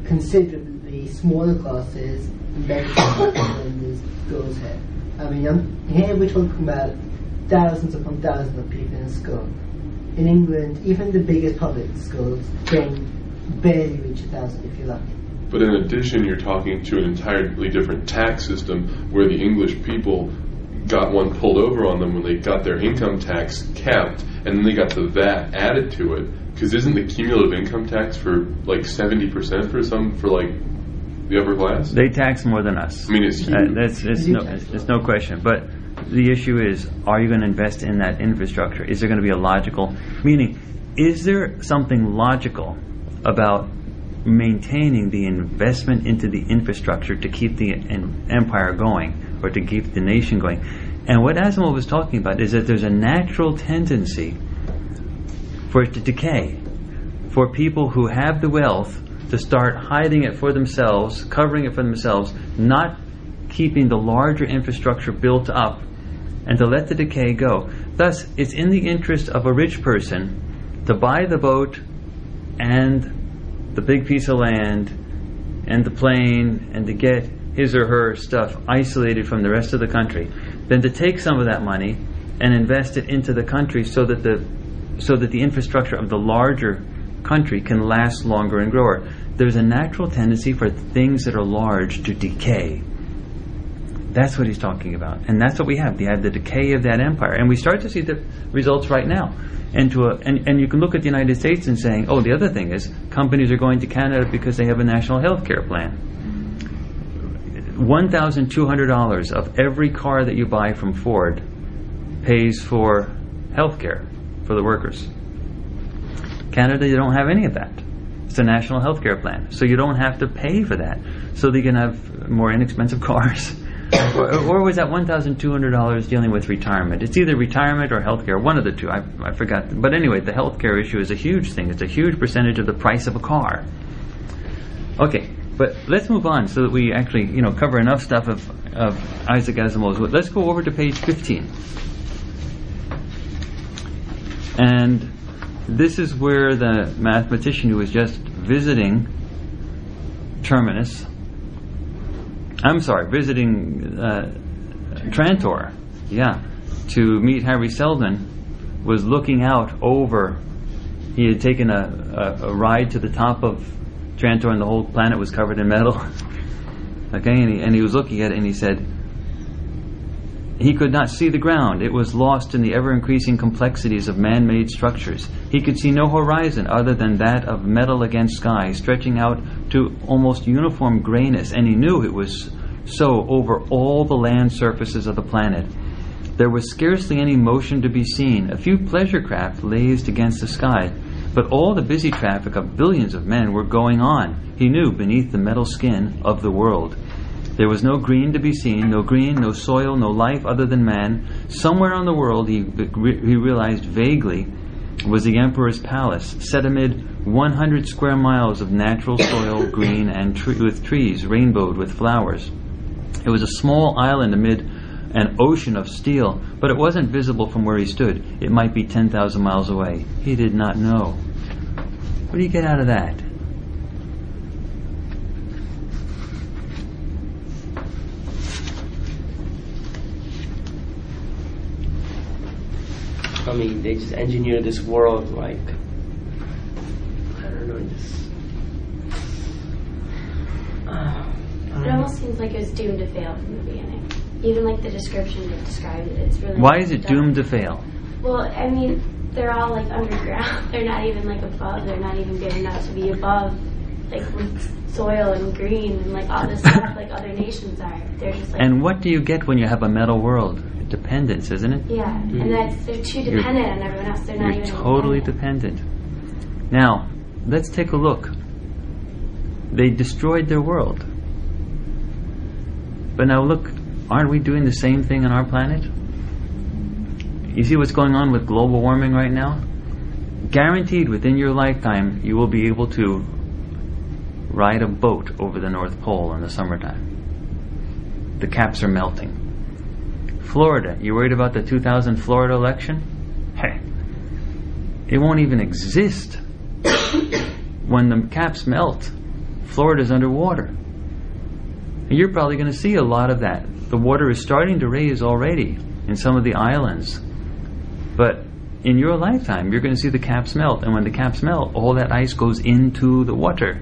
considerably 0.04 1.08
smaller 1.08 1.58
classes 1.58 2.30
than 2.64 4.26
schools 4.26 4.56
here. 4.58 4.80
I 5.18 5.30
mean, 5.30 5.46
I'm, 5.46 5.88
here 5.88 6.16
we're 6.16 6.28
talking 6.28 6.62
about 6.62 6.94
thousands 7.48 7.94
upon 7.94 8.20
thousands 8.20 8.58
of 8.58 8.70
people 8.70 8.96
in 8.96 9.08
school. 9.08 9.48
In 10.16 10.26
England, 10.26 10.84
even 10.84 11.12
the 11.12 11.20
biggest 11.20 11.58
public 11.58 11.94
schools 11.96 12.44
can 12.64 13.06
barely 13.60 13.98
reach 13.98 14.20
a 14.20 14.28
thousand 14.28 14.64
if 14.70 14.78
you're 14.78 14.88
lucky. 14.88 15.12
But 15.50 15.62
in 15.62 15.70
addition, 15.76 16.24
you're 16.24 16.36
talking 16.36 16.82
to 16.82 16.98
an 16.98 17.04
entirely 17.04 17.68
different 17.68 18.08
tax 18.08 18.46
system 18.46 19.10
where 19.12 19.28
the 19.28 19.40
English 19.40 19.82
people 19.84 20.30
got 20.88 21.12
one 21.12 21.38
pulled 21.38 21.58
over 21.58 21.86
on 21.86 22.00
them 22.00 22.14
when 22.14 22.22
they 22.22 22.36
got 22.36 22.64
their 22.64 22.78
income 22.78 23.18
tax 23.18 23.62
capped, 23.74 24.22
and 24.22 24.56
then 24.56 24.64
they 24.64 24.72
got 24.72 24.90
the 24.90 25.06
VAT 25.06 25.54
added 25.54 25.92
to 25.92 26.14
it. 26.14 26.52
Because 26.54 26.74
isn't 26.74 26.94
the 26.94 27.04
cumulative 27.04 27.52
income 27.52 27.86
tax 27.86 28.16
for 28.16 28.46
like 28.64 28.84
seventy 28.86 29.30
percent 29.30 29.70
for 29.70 29.82
some 29.82 30.16
for 30.16 30.28
like 30.28 30.50
the 31.28 31.40
upper 31.40 31.56
class? 31.56 31.90
they 31.90 32.08
tax 32.08 32.44
more 32.44 32.62
than 32.62 32.76
us. 32.76 33.08
I 33.08 33.12
mean, 33.12 33.24
it's 33.24 33.46
Uh, 33.48 33.66
that's 33.74 34.04
it's 34.04 34.26
no 34.26 34.40
it's 34.44 34.88
no 34.88 35.00
question. 35.00 35.40
But 35.42 35.68
the 36.08 36.30
issue 36.30 36.58
is, 36.60 36.88
are 37.06 37.20
you 37.20 37.28
going 37.28 37.40
to 37.40 37.46
invest 37.46 37.82
in 37.82 37.98
that 37.98 38.20
infrastructure? 38.20 38.84
Is 38.84 39.00
there 39.00 39.08
going 39.08 39.20
to 39.20 39.24
be 39.24 39.30
a 39.30 39.36
logical 39.36 39.94
meaning? 40.22 40.58
Is 40.96 41.24
there 41.24 41.62
something 41.62 42.14
logical 42.14 42.76
about 43.24 43.68
maintaining 44.24 45.10
the 45.10 45.26
investment 45.26 46.06
into 46.06 46.28
the 46.28 46.42
infrastructure 46.48 47.16
to 47.16 47.28
keep 47.28 47.56
the 47.56 47.72
en- 47.72 48.26
empire 48.30 48.72
going 48.72 49.40
or 49.42 49.50
to 49.50 49.60
keep 49.64 49.94
the 49.94 50.00
nation 50.00 50.38
going? 50.38 50.60
And 51.08 51.22
what 51.22 51.36
Asimov 51.36 51.72
was 51.72 51.86
talking 51.86 52.18
about 52.20 52.40
is 52.40 52.52
that 52.52 52.66
there's 52.66 52.82
a 52.82 52.90
natural 52.90 53.56
tendency 53.56 54.36
for 55.70 55.82
it 55.82 55.94
to 55.94 56.00
decay, 56.00 56.58
for 57.30 57.52
people 57.52 57.88
who 57.90 58.06
have 58.06 58.40
the 58.40 58.48
wealth 58.48 59.00
to 59.30 59.38
start 59.38 59.76
hiding 59.76 60.24
it 60.24 60.36
for 60.36 60.52
themselves, 60.52 61.24
covering 61.24 61.64
it 61.64 61.74
for 61.74 61.82
themselves, 61.82 62.32
not 62.56 62.98
keeping 63.48 63.88
the 63.88 63.96
larger 63.96 64.44
infrastructure 64.44 65.12
built 65.12 65.48
up, 65.50 65.80
and 66.46 66.58
to 66.58 66.66
let 66.66 66.88
the 66.88 66.94
decay 66.94 67.32
go. 67.32 67.70
Thus, 67.96 68.26
it's 68.36 68.54
in 68.54 68.70
the 68.70 68.86
interest 68.86 69.28
of 69.28 69.46
a 69.46 69.52
rich 69.52 69.82
person 69.82 70.84
to 70.86 70.94
buy 70.94 71.26
the 71.26 71.38
boat 71.38 71.80
and 72.58 73.72
the 73.74 73.82
big 73.82 74.06
piece 74.06 74.28
of 74.28 74.38
land 74.38 74.90
and 75.66 75.84
the 75.84 75.90
plane 75.90 76.70
and 76.72 76.86
to 76.86 76.94
get 76.94 77.28
his 77.54 77.74
or 77.74 77.86
her 77.86 78.14
stuff 78.16 78.56
isolated 78.68 79.26
from 79.26 79.42
the 79.42 79.50
rest 79.50 79.72
of 79.72 79.80
the 79.80 79.86
country 79.86 80.30
than 80.68 80.82
to 80.82 80.90
take 80.90 81.18
some 81.18 81.38
of 81.38 81.46
that 81.46 81.62
money 81.62 81.96
and 82.40 82.54
invest 82.54 82.96
it 82.96 83.08
into 83.08 83.32
the 83.32 83.42
country 83.42 83.82
so 83.82 84.04
that 84.04 84.22
the 84.22 84.44
so 84.98 85.16
that 85.16 85.30
the 85.30 85.42
infrastructure 85.42 85.96
of 85.96 86.08
the 86.08 86.16
larger 86.16 86.84
country 87.22 87.60
can 87.60 87.80
last 87.80 88.24
longer 88.24 88.58
and 88.58 88.70
grow. 88.70 89.06
There's 89.36 89.56
a 89.56 89.62
natural 89.62 90.10
tendency 90.10 90.52
for 90.52 90.70
things 90.70 91.24
that 91.24 91.34
are 91.34 91.44
large 91.44 92.04
to 92.04 92.14
decay. 92.14 92.82
That's 94.12 94.38
what 94.38 94.46
he's 94.46 94.58
talking 94.58 94.94
about. 94.94 95.28
And 95.28 95.40
that's 95.40 95.58
what 95.58 95.68
we 95.68 95.76
have. 95.76 95.98
We 95.98 96.06
have 96.06 96.22
the 96.22 96.30
decay 96.30 96.72
of 96.72 96.84
that 96.84 97.00
empire. 97.00 97.34
And 97.34 97.48
we 97.48 97.56
start 97.56 97.82
to 97.82 97.90
see 97.90 98.00
the 98.00 98.24
results 98.50 98.88
right 98.88 99.06
now. 99.06 99.36
And, 99.74 99.90
to 99.92 100.04
a, 100.04 100.16
and, 100.16 100.48
and 100.48 100.58
you 100.58 100.68
can 100.68 100.80
look 100.80 100.94
at 100.94 101.02
the 101.02 101.08
United 101.08 101.36
States 101.36 101.66
and 101.66 101.78
saying, 101.78 102.06
oh, 102.08 102.22
the 102.22 102.32
other 102.32 102.48
thing 102.48 102.72
is 102.72 102.90
companies 103.10 103.52
are 103.52 103.58
going 103.58 103.80
to 103.80 103.86
Canada 103.86 104.26
because 104.30 104.56
they 104.56 104.66
have 104.66 104.80
a 104.80 104.84
national 104.84 105.20
health 105.20 105.44
care 105.44 105.60
plan. 105.60 105.98
$1,200 107.76 109.32
of 109.32 109.58
every 109.60 109.90
car 109.90 110.24
that 110.24 110.34
you 110.34 110.46
buy 110.46 110.72
from 110.72 110.94
Ford 110.94 111.42
pays 112.24 112.62
for 112.62 113.10
health 113.54 113.78
care 113.78 114.06
for 114.46 114.54
the 114.54 114.62
workers. 114.62 115.08
Canada, 116.52 116.88
you 116.88 116.96
don't 116.96 117.14
have 117.14 117.28
any 117.28 117.44
of 117.44 117.54
that. 117.54 117.72
It's 118.26 118.38
a 118.38 118.44
national 118.44 118.80
health 118.80 119.02
care 119.02 119.16
plan. 119.16 119.50
So 119.50 119.64
you 119.64 119.76
don't 119.76 119.96
have 119.96 120.18
to 120.18 120.26
pay 120.26 120.62
for 120.64 120.76
that. 120.76 120.98
So 121.34 121.50
they 121.50 121.62
can 121.62 121.74
have 121.74 122.28
more 122.28 122.52
inexpensive 122.52 123.00
cars. 123.10 123.54
or, 124.14 124.34
or 124.34 124.62
was 124.62 124.76
that 124.76 124.88
$1,200 124.88 126.08
dealing 126.08 126.30
with 126.30 126.48
retirement? 126.48 127.02
It's 127.02 127.16
either 127.16 127.36
retirement 127.36 127.92
or 127.92 128.00
health 128.00 128.26
care, 128.26 128.36
one 128.36 128.58
of 128.58 128.64
the 128.64 128.72
two. 128.72 128.90
I, 128.90 129.02
I 129.22 129.32
forgot. 129.32 129.80
But 129.80 129.94
anyway, 129.94 130.20
the 130.20 130.32
health 130.32 130.58
care 130.58 130.78
issue 130.78 130.98
is 130.98 131.10
a 131.10 131.14
huge 131.14 131.52
thing. 131.52 131.70
It's 131.70 131.82
a 131.82 131.86
huge 131.86 132.18
percentage 132.18 132.58
of 132.58 132.66
the 132.66 132.74
price 132.74 133.06
of 133.06 133.16
a 133.16 133.20
car. 133.20 133.64
Okay, 134.98 135.30
but 135.56 135.76
let's 135.88 136.08
move 136.08 136.26
on 136.26 136.48
so 136.48 136.62
that 136.62 136.72
we 136.72 136.92
actually, 136.92 137.26
you 137.26 137.42
know, 137.42 137.52
cover 137.52 137.78
enough 137.78 138.02
stuff 138.02 138.28
of, 138.28 138.74
of 138.74 139.30
Isaac 139.30 139.56
Asimov's. 139.56 140.00
Let's 140.00 140.28
go 140.28 140.50
over 140.50 140.62
to 140.62 140.70
page 140.70 140.98
15. 140.98 141.50
And 144.58 145.15
this 145.68 145.98
is 145.98 146.14
where 146.14 146.54
the 146.54 146.94
mathematician 146.96 147.70
who 147.70 147.76
was 147.76 147.90
just 147.90 148.16
visiting 148.16 149.08
Terminus, 150.42 151.04
I'm 152.62 152.78
sorry, 152.80 153.10
visiting 153.10 153.98
uh, 153.98 154.32
Trantor, 155.10 155.74
yeah, 156.08 156.40
to 156.90 157.20
meet 157.20 157.42
Hari 157.42 157.68
Seldon, 157.68 158.84
was 158.84 159.04
looking 159.04 159.42
out 159.42 159.72
over. 159.82 160.38
He 161.16 161.26
had 161.26 161.40
taken 161.40 161.70
a, 161.70 162.36
a, 162.42 162.48
a 162.48 162.54
ride 162.54 162.92
to 162.92 163.00
the 163.00 163.08
top 163.08 163.42
of 163.42 163.66
Trantor, 164.16 164.52
and 164.52 164.60
the 164.60 164.66
whole 164.66 164.84
planet 164.84 165.18
was 165.18 165.32
covered 165.32 165.58
in 165.58 165.68
metal. 165.68 165.96
okay, 167.14 167.32
and 167.32 167.52
he, 167.52 167.60
and 167.60 167.74
he 167.74 167.82
was 167.82 167.92
looking 167.92 168.22
at 168.22 168.30
it, 168.30 168.36
and 168.36 168.46
he 168.46 168.52
said, 168.52 168.86
he 170.58 170.74
could 170.74 170.92
not 170.92 171.10
see 171.10 171.28
the 171.28 171.38
ground. 171.38 171.82
It 171.82 171.92
was 171.92 172.14
lost 172.14 172.54
in 172.54 172.62
the 172.62 172.74
ever 172.74 172.92
increasing 172.92 173.36
complexities 173.36 174.08
of 174.08 174.16
man 174.16 174.46
made 174.46 174.70
structures. 174.70 175.28
He 175.50 175.60
could 175.60 175.78
see 175.78 175.90
no 175.90 176.08
horizon 176.08 176.66
other 176.66 176.94
than 176.94 177.18
that 177.18 177.46
of 177.46 177.66
metal 177.66 178.02
against 178.02 178.36
sky, 178.36 178.72
stretching 178.72 179.18
out 179.18 179.42
to 179.70 179.94
almost 180.06 180.46
uniform 180.46 181.02
grayness, 181.02 181.52
and 181.52 181.66
he 181.66 181.74
knew 181.74 182.02
it 182.02 182.12
was 182.12 182.50
so 182.86 183.26
over 183.28 183.62
all 183.68 184.04
the 184.04 184.14
land 184.14 184.52
surfaces 184.52 185.06
of 185.06 185.16
the 185.16 185.22
planet. 185.22 185.66
There 186.36 186.50
was 186.50 186.70
scarcely 186.70 187.18
any 187.18 187.36
motion 187.36 187.82
to 187.82 187.88
be 187.88 188.04
seen. 188.04 188.50
A 188.50 188.56
few 188.56 188.78
pleasure 188.78 189.22
craft 189.22 189.62
lazed 189.62 190.08
against 190.08 190.40
the 190.40 190.48
sky, 190.48 190.92
but 191.34 191.50
all 191.50 191.74
the 191.74 191.82
busy 191.82 192.10
traffic 192.10 192.56
of 192.56 192.76
billions 192.76 193.14
of 193.14 193.26
men 193.26 193.52
were 193.52 193.64
going 193.64 194.00
on, 194.00 194.54
he 194.58 194.68
knew, 194.68 194.92
beneath 194.92 195.32
the 195.32 195.38
metal 195.38 195.64
skin 195.64 196.20
of 196.24 196.40
the 196.42 196.50
world. 196.50 196.96
There 197.56 197.68
was 197.68 197.82
no 197.82 197.96
green 197.96 198.34
to 198.34 198.38
be 198.38 198.52
seen, 198.52 198.90
no 198.90 199.02
green, 199.02 199.36
no 199.36 199.52
soil, 199.52 199.96
no 199.96 200.10
life 200.10 200.44
other 200.44 200.66
than 200.66 200.84
man. 200.84 201.26
Somewhere 201.48 201.94
on 201.94 202.04
the 202.04 202.12
world, 202.12 202.48
he, 202.48 202.64
he 202.64 203.36
realized 203.36 203.84
vaguely, 203.84 204.46
was 205.06 205.24
the 205.24 205.38
emperor's 205.38 205.78
palace, 205.78 206.36
set 206.40 206.66
amid 206.66 207.24
100 207.26 207.88
square 207.88 208.16
miles 208.16 208.60
of 208.60 208.70
natural 208.70 209.16
soil, 209.16 209.66
green 209.70 210.08
and 210.10 210.36
tre- 210.36 210.54
with 210.56 210.84
trees, 210.84 211.24
rainbowed 211.24 211.76
with 211.76 211.92
flowers. 211.92 212.50
It 213.24 213.30
was 213.30 213.42
a 213.42 213.46
small 213.46 213.98
island 213.98 214.34
amid 214.34 214.60
an 215.14 215.36
ocean 215.40 215.76
of 215.76 215.88
steel, 215.88 216.40
but 216.60 216.70
it 216.70 216.76
wasn't 216.76 217.08
visible 217.08 217.48
from 217.48 217.64
where 217.64 217.78
he 217.78 217.86
stood. 217.86 218.22
It 218.42 218.50
might 218.50 218.74
be 218.74 218.84
10,000 218.84 219.42
miles 219.42 219.70
away. 219.70 220.04
He 220.22 220.36
did 220.36 220.54
not 220.54 220.76
know. 220.76 221.12
What 222.28 222.38
do 222.38 222.42
you 222.42 222.50
get 222.50 222.64
out 222.64 222.80
of 222.80 222.88
that? 222.88 223.25
Mean, 233.56 233.82
they 233.82 233.94
just 233.94 234.12
engineer 234.12 234.60
this 234.62 234.80
world 234.80 235.30
like 235.32 235.58
I 237.38 237.48
don't 237.50 237.68
know, 237.68 237.80
just. 237.94 238.22
Uh, 240.86 241.82
It 241.84 241.90
almost 241.90 242.18
seems 242.18 242.38
like 242.38 242.52
it 242.52 242.58
was 242.60 242.70
doomed 242.72 242.98
to 243.00 243.06
fail 243.08 243.34
from 243.34 243.56
the 243.58 243.62
beginning. 243.64 244.10
Even 244.42 244.64
like 244.64 244.80
the 244.82 244.90
description 244.90 245.50
that 245.50 245.64
described 245.64 246.08
it, 246.08 246.18
it's 246.18 246.38
really. 246.38 246.60
Why 246.60 246.78
is 246.78 246.90
it 246.90 247.02
dumb. 247.02 247.16
doomed 247.16 247.34
to 247.36 247.44
fail? 247.44 247.82
Well, 248.22 248.42
I 248.42 248.68
mean, 248.70 249.02
they're 249.32 249.52
all 249.52 249.70
like 249.70 249.90
underground. 249.90 250.68
They're 250.72 250.84
not 250.84 251.04
even 251.04 251.26
like 251.28 251.42
above. 251.42 251.86
They're 251.86 251.98
not 252.00 252.16
even 252.18 252.38
good 252.38 252.56
enough 252.56 252.84
to 252.86 252.92
be 252.92 253.10
above, 253.10 253.52
like 254.10 254.24
with 254.34 254.92
soil 254.94 255.32
and 255.32 255.54
green 255.54 255.92
and 255.92 256.12
like 256.12 256.28
all 256.30 256.46
this 256.46 256.60
stuff 256.60 256.96
like 256.96 257.10
other 257.10 257.28
nations 257.28 257.78
are. 257.80 258.00
They're 258.18 258.32
just 258.32 258.52
like. 258.52 258.62
And 258.62 258.82
what 258.82 259.00
do 259.00 259.10
you 259.10 259.20
get 259.20 259.46
when 259.46 259.58
you 259.58 259.66
have 259.66 259.82
a 259.82 259.88
metal 259.88 260.20
world? 260.20 260.62
Dependence, 260.88 261.50
isn't 261.50 261.72
it? 261.72 261.86
yeah, 261.90 262.16
and 262.16 262.30
hmm. 262.42 262.48
that's 262.50 262.84
they're 262.86 263.02
too 263.02 263.20
You're- 263.20 263.36
dependent 263.38 263.66
on 263.66 263.82
everyone 263.82 264.06
else. 264.06 264.20
They're 264.20 264.36
not 264.38 264.54
You're 264.54 264.64
even. 264.64 264.76
totally 264.76 265.18
independent. 265.18 265.76
dependent. 265.78 266.72
Now, 266.72 267.08
let's 267.46 267.68
take 267.68 267.92
a 267.92 267.96
look. 267.96 268.30
They 269.72 269.90
destroyed 269.90 270.48
their 270.48 270.60
world. 270.60 271.04
But 273.16 273.26
now 273.26 273.42
look, 273.42 273.70
aren't 274.10 274.30
we 274.30 274.38
doing 274.38 274.64
the 274.64 274.72
same 274.72 275.02
thing 275.02 275.24
on 275.24 275.32
our 275.32 275.44
planet? 275.44 275.84
You 277.56 277.64
see 277.64 277.76
what's 277.76 277.92
going 277.92 278.14
on 278.14 278.30
with 278.32 278.46
global 278.46 278.80
warming 278.80 279.12
right 279.12 279.30
now? 279.32 279.60
Guaranteed 280.50 281.08
within 281.08 281.36
your 281.36 281.52
lifetime 281.52 282.20
you 282.22 282.36
will 282.36 282.46
be 282.46 282.68
able 282.68 282.86
to 282.90 283.24
ride 284.50 284.82
a 284.82 284.86
boat 284.86 285.32
over 285.40 285.58
the 285.58 285.68
North 285.70 286.00
Pole 286.02 286.34
in 286.34 286.42
the 286.42 286.50
summertime. 286.50 288.36
The 288.38 288.46
caps 288.46 288.82
are 288.82 288.88
melting. 288.88 289.45
Florida, 290.46 290.96
you 291.00 291.14
worried 291.14 291.32
about 291.32 291.52
the 291.52 291.62
2000 291.62 292.16
Florida 292.16 292.54
election? 292.54 293.54
Hey, 293.56 293.80
it 295.08 295.18
won't 295.18 295.40
even 295.40 295.60
exist 295.60 296.34
when 297.86 298.08
the 298.08 298.28
caps 298.30 298.66
melt. 298.66 299.10
Florida's 299.66 300.10
underwater. 300.10 300.66
And 300.66 302.12
you're 302.12 302.32
probably 302.32 302.56
going 302.56 302.70
to 302.70 302.76
see 302.76 302.94
a 302.94 303.02
lot 303.02 303.30
of 303.30 303.40
that. 303.40 303.66
The 303.90 303.96
water 303.96 304.30
is 304.30 304.40
starting 304.40 304.80
to 304.80 304.88
raise 304.88 305.22
already 305.22 305.78
in 306.06 306.16
some 306.16 306.36
of 306.36 306.44
the 306.44 306.54
islands. 306.54 307.18
But 308.16 308.44
in 308.84 308.98
your 308.98 309.16
lifetime, 309.16 309.72
you're 309.72 309.80
going 309.80 309.94
to 309.94 310.00
see 310.00 310.08
the 310.08 310.18
caps 310.18 310.54
melt. 310.54 310.84
And 310.84 310.94
when 310.94 311.04
the 311.04 311.10
caps 311.10 311.42
melt, 311.42 311.74
all 311.74 311.94
that 311.94 312.12
ice 312.12 312.32
goes 312.32 312.60
into 312.60 313.24
the 313.24 313.34
water. 313.34 313.80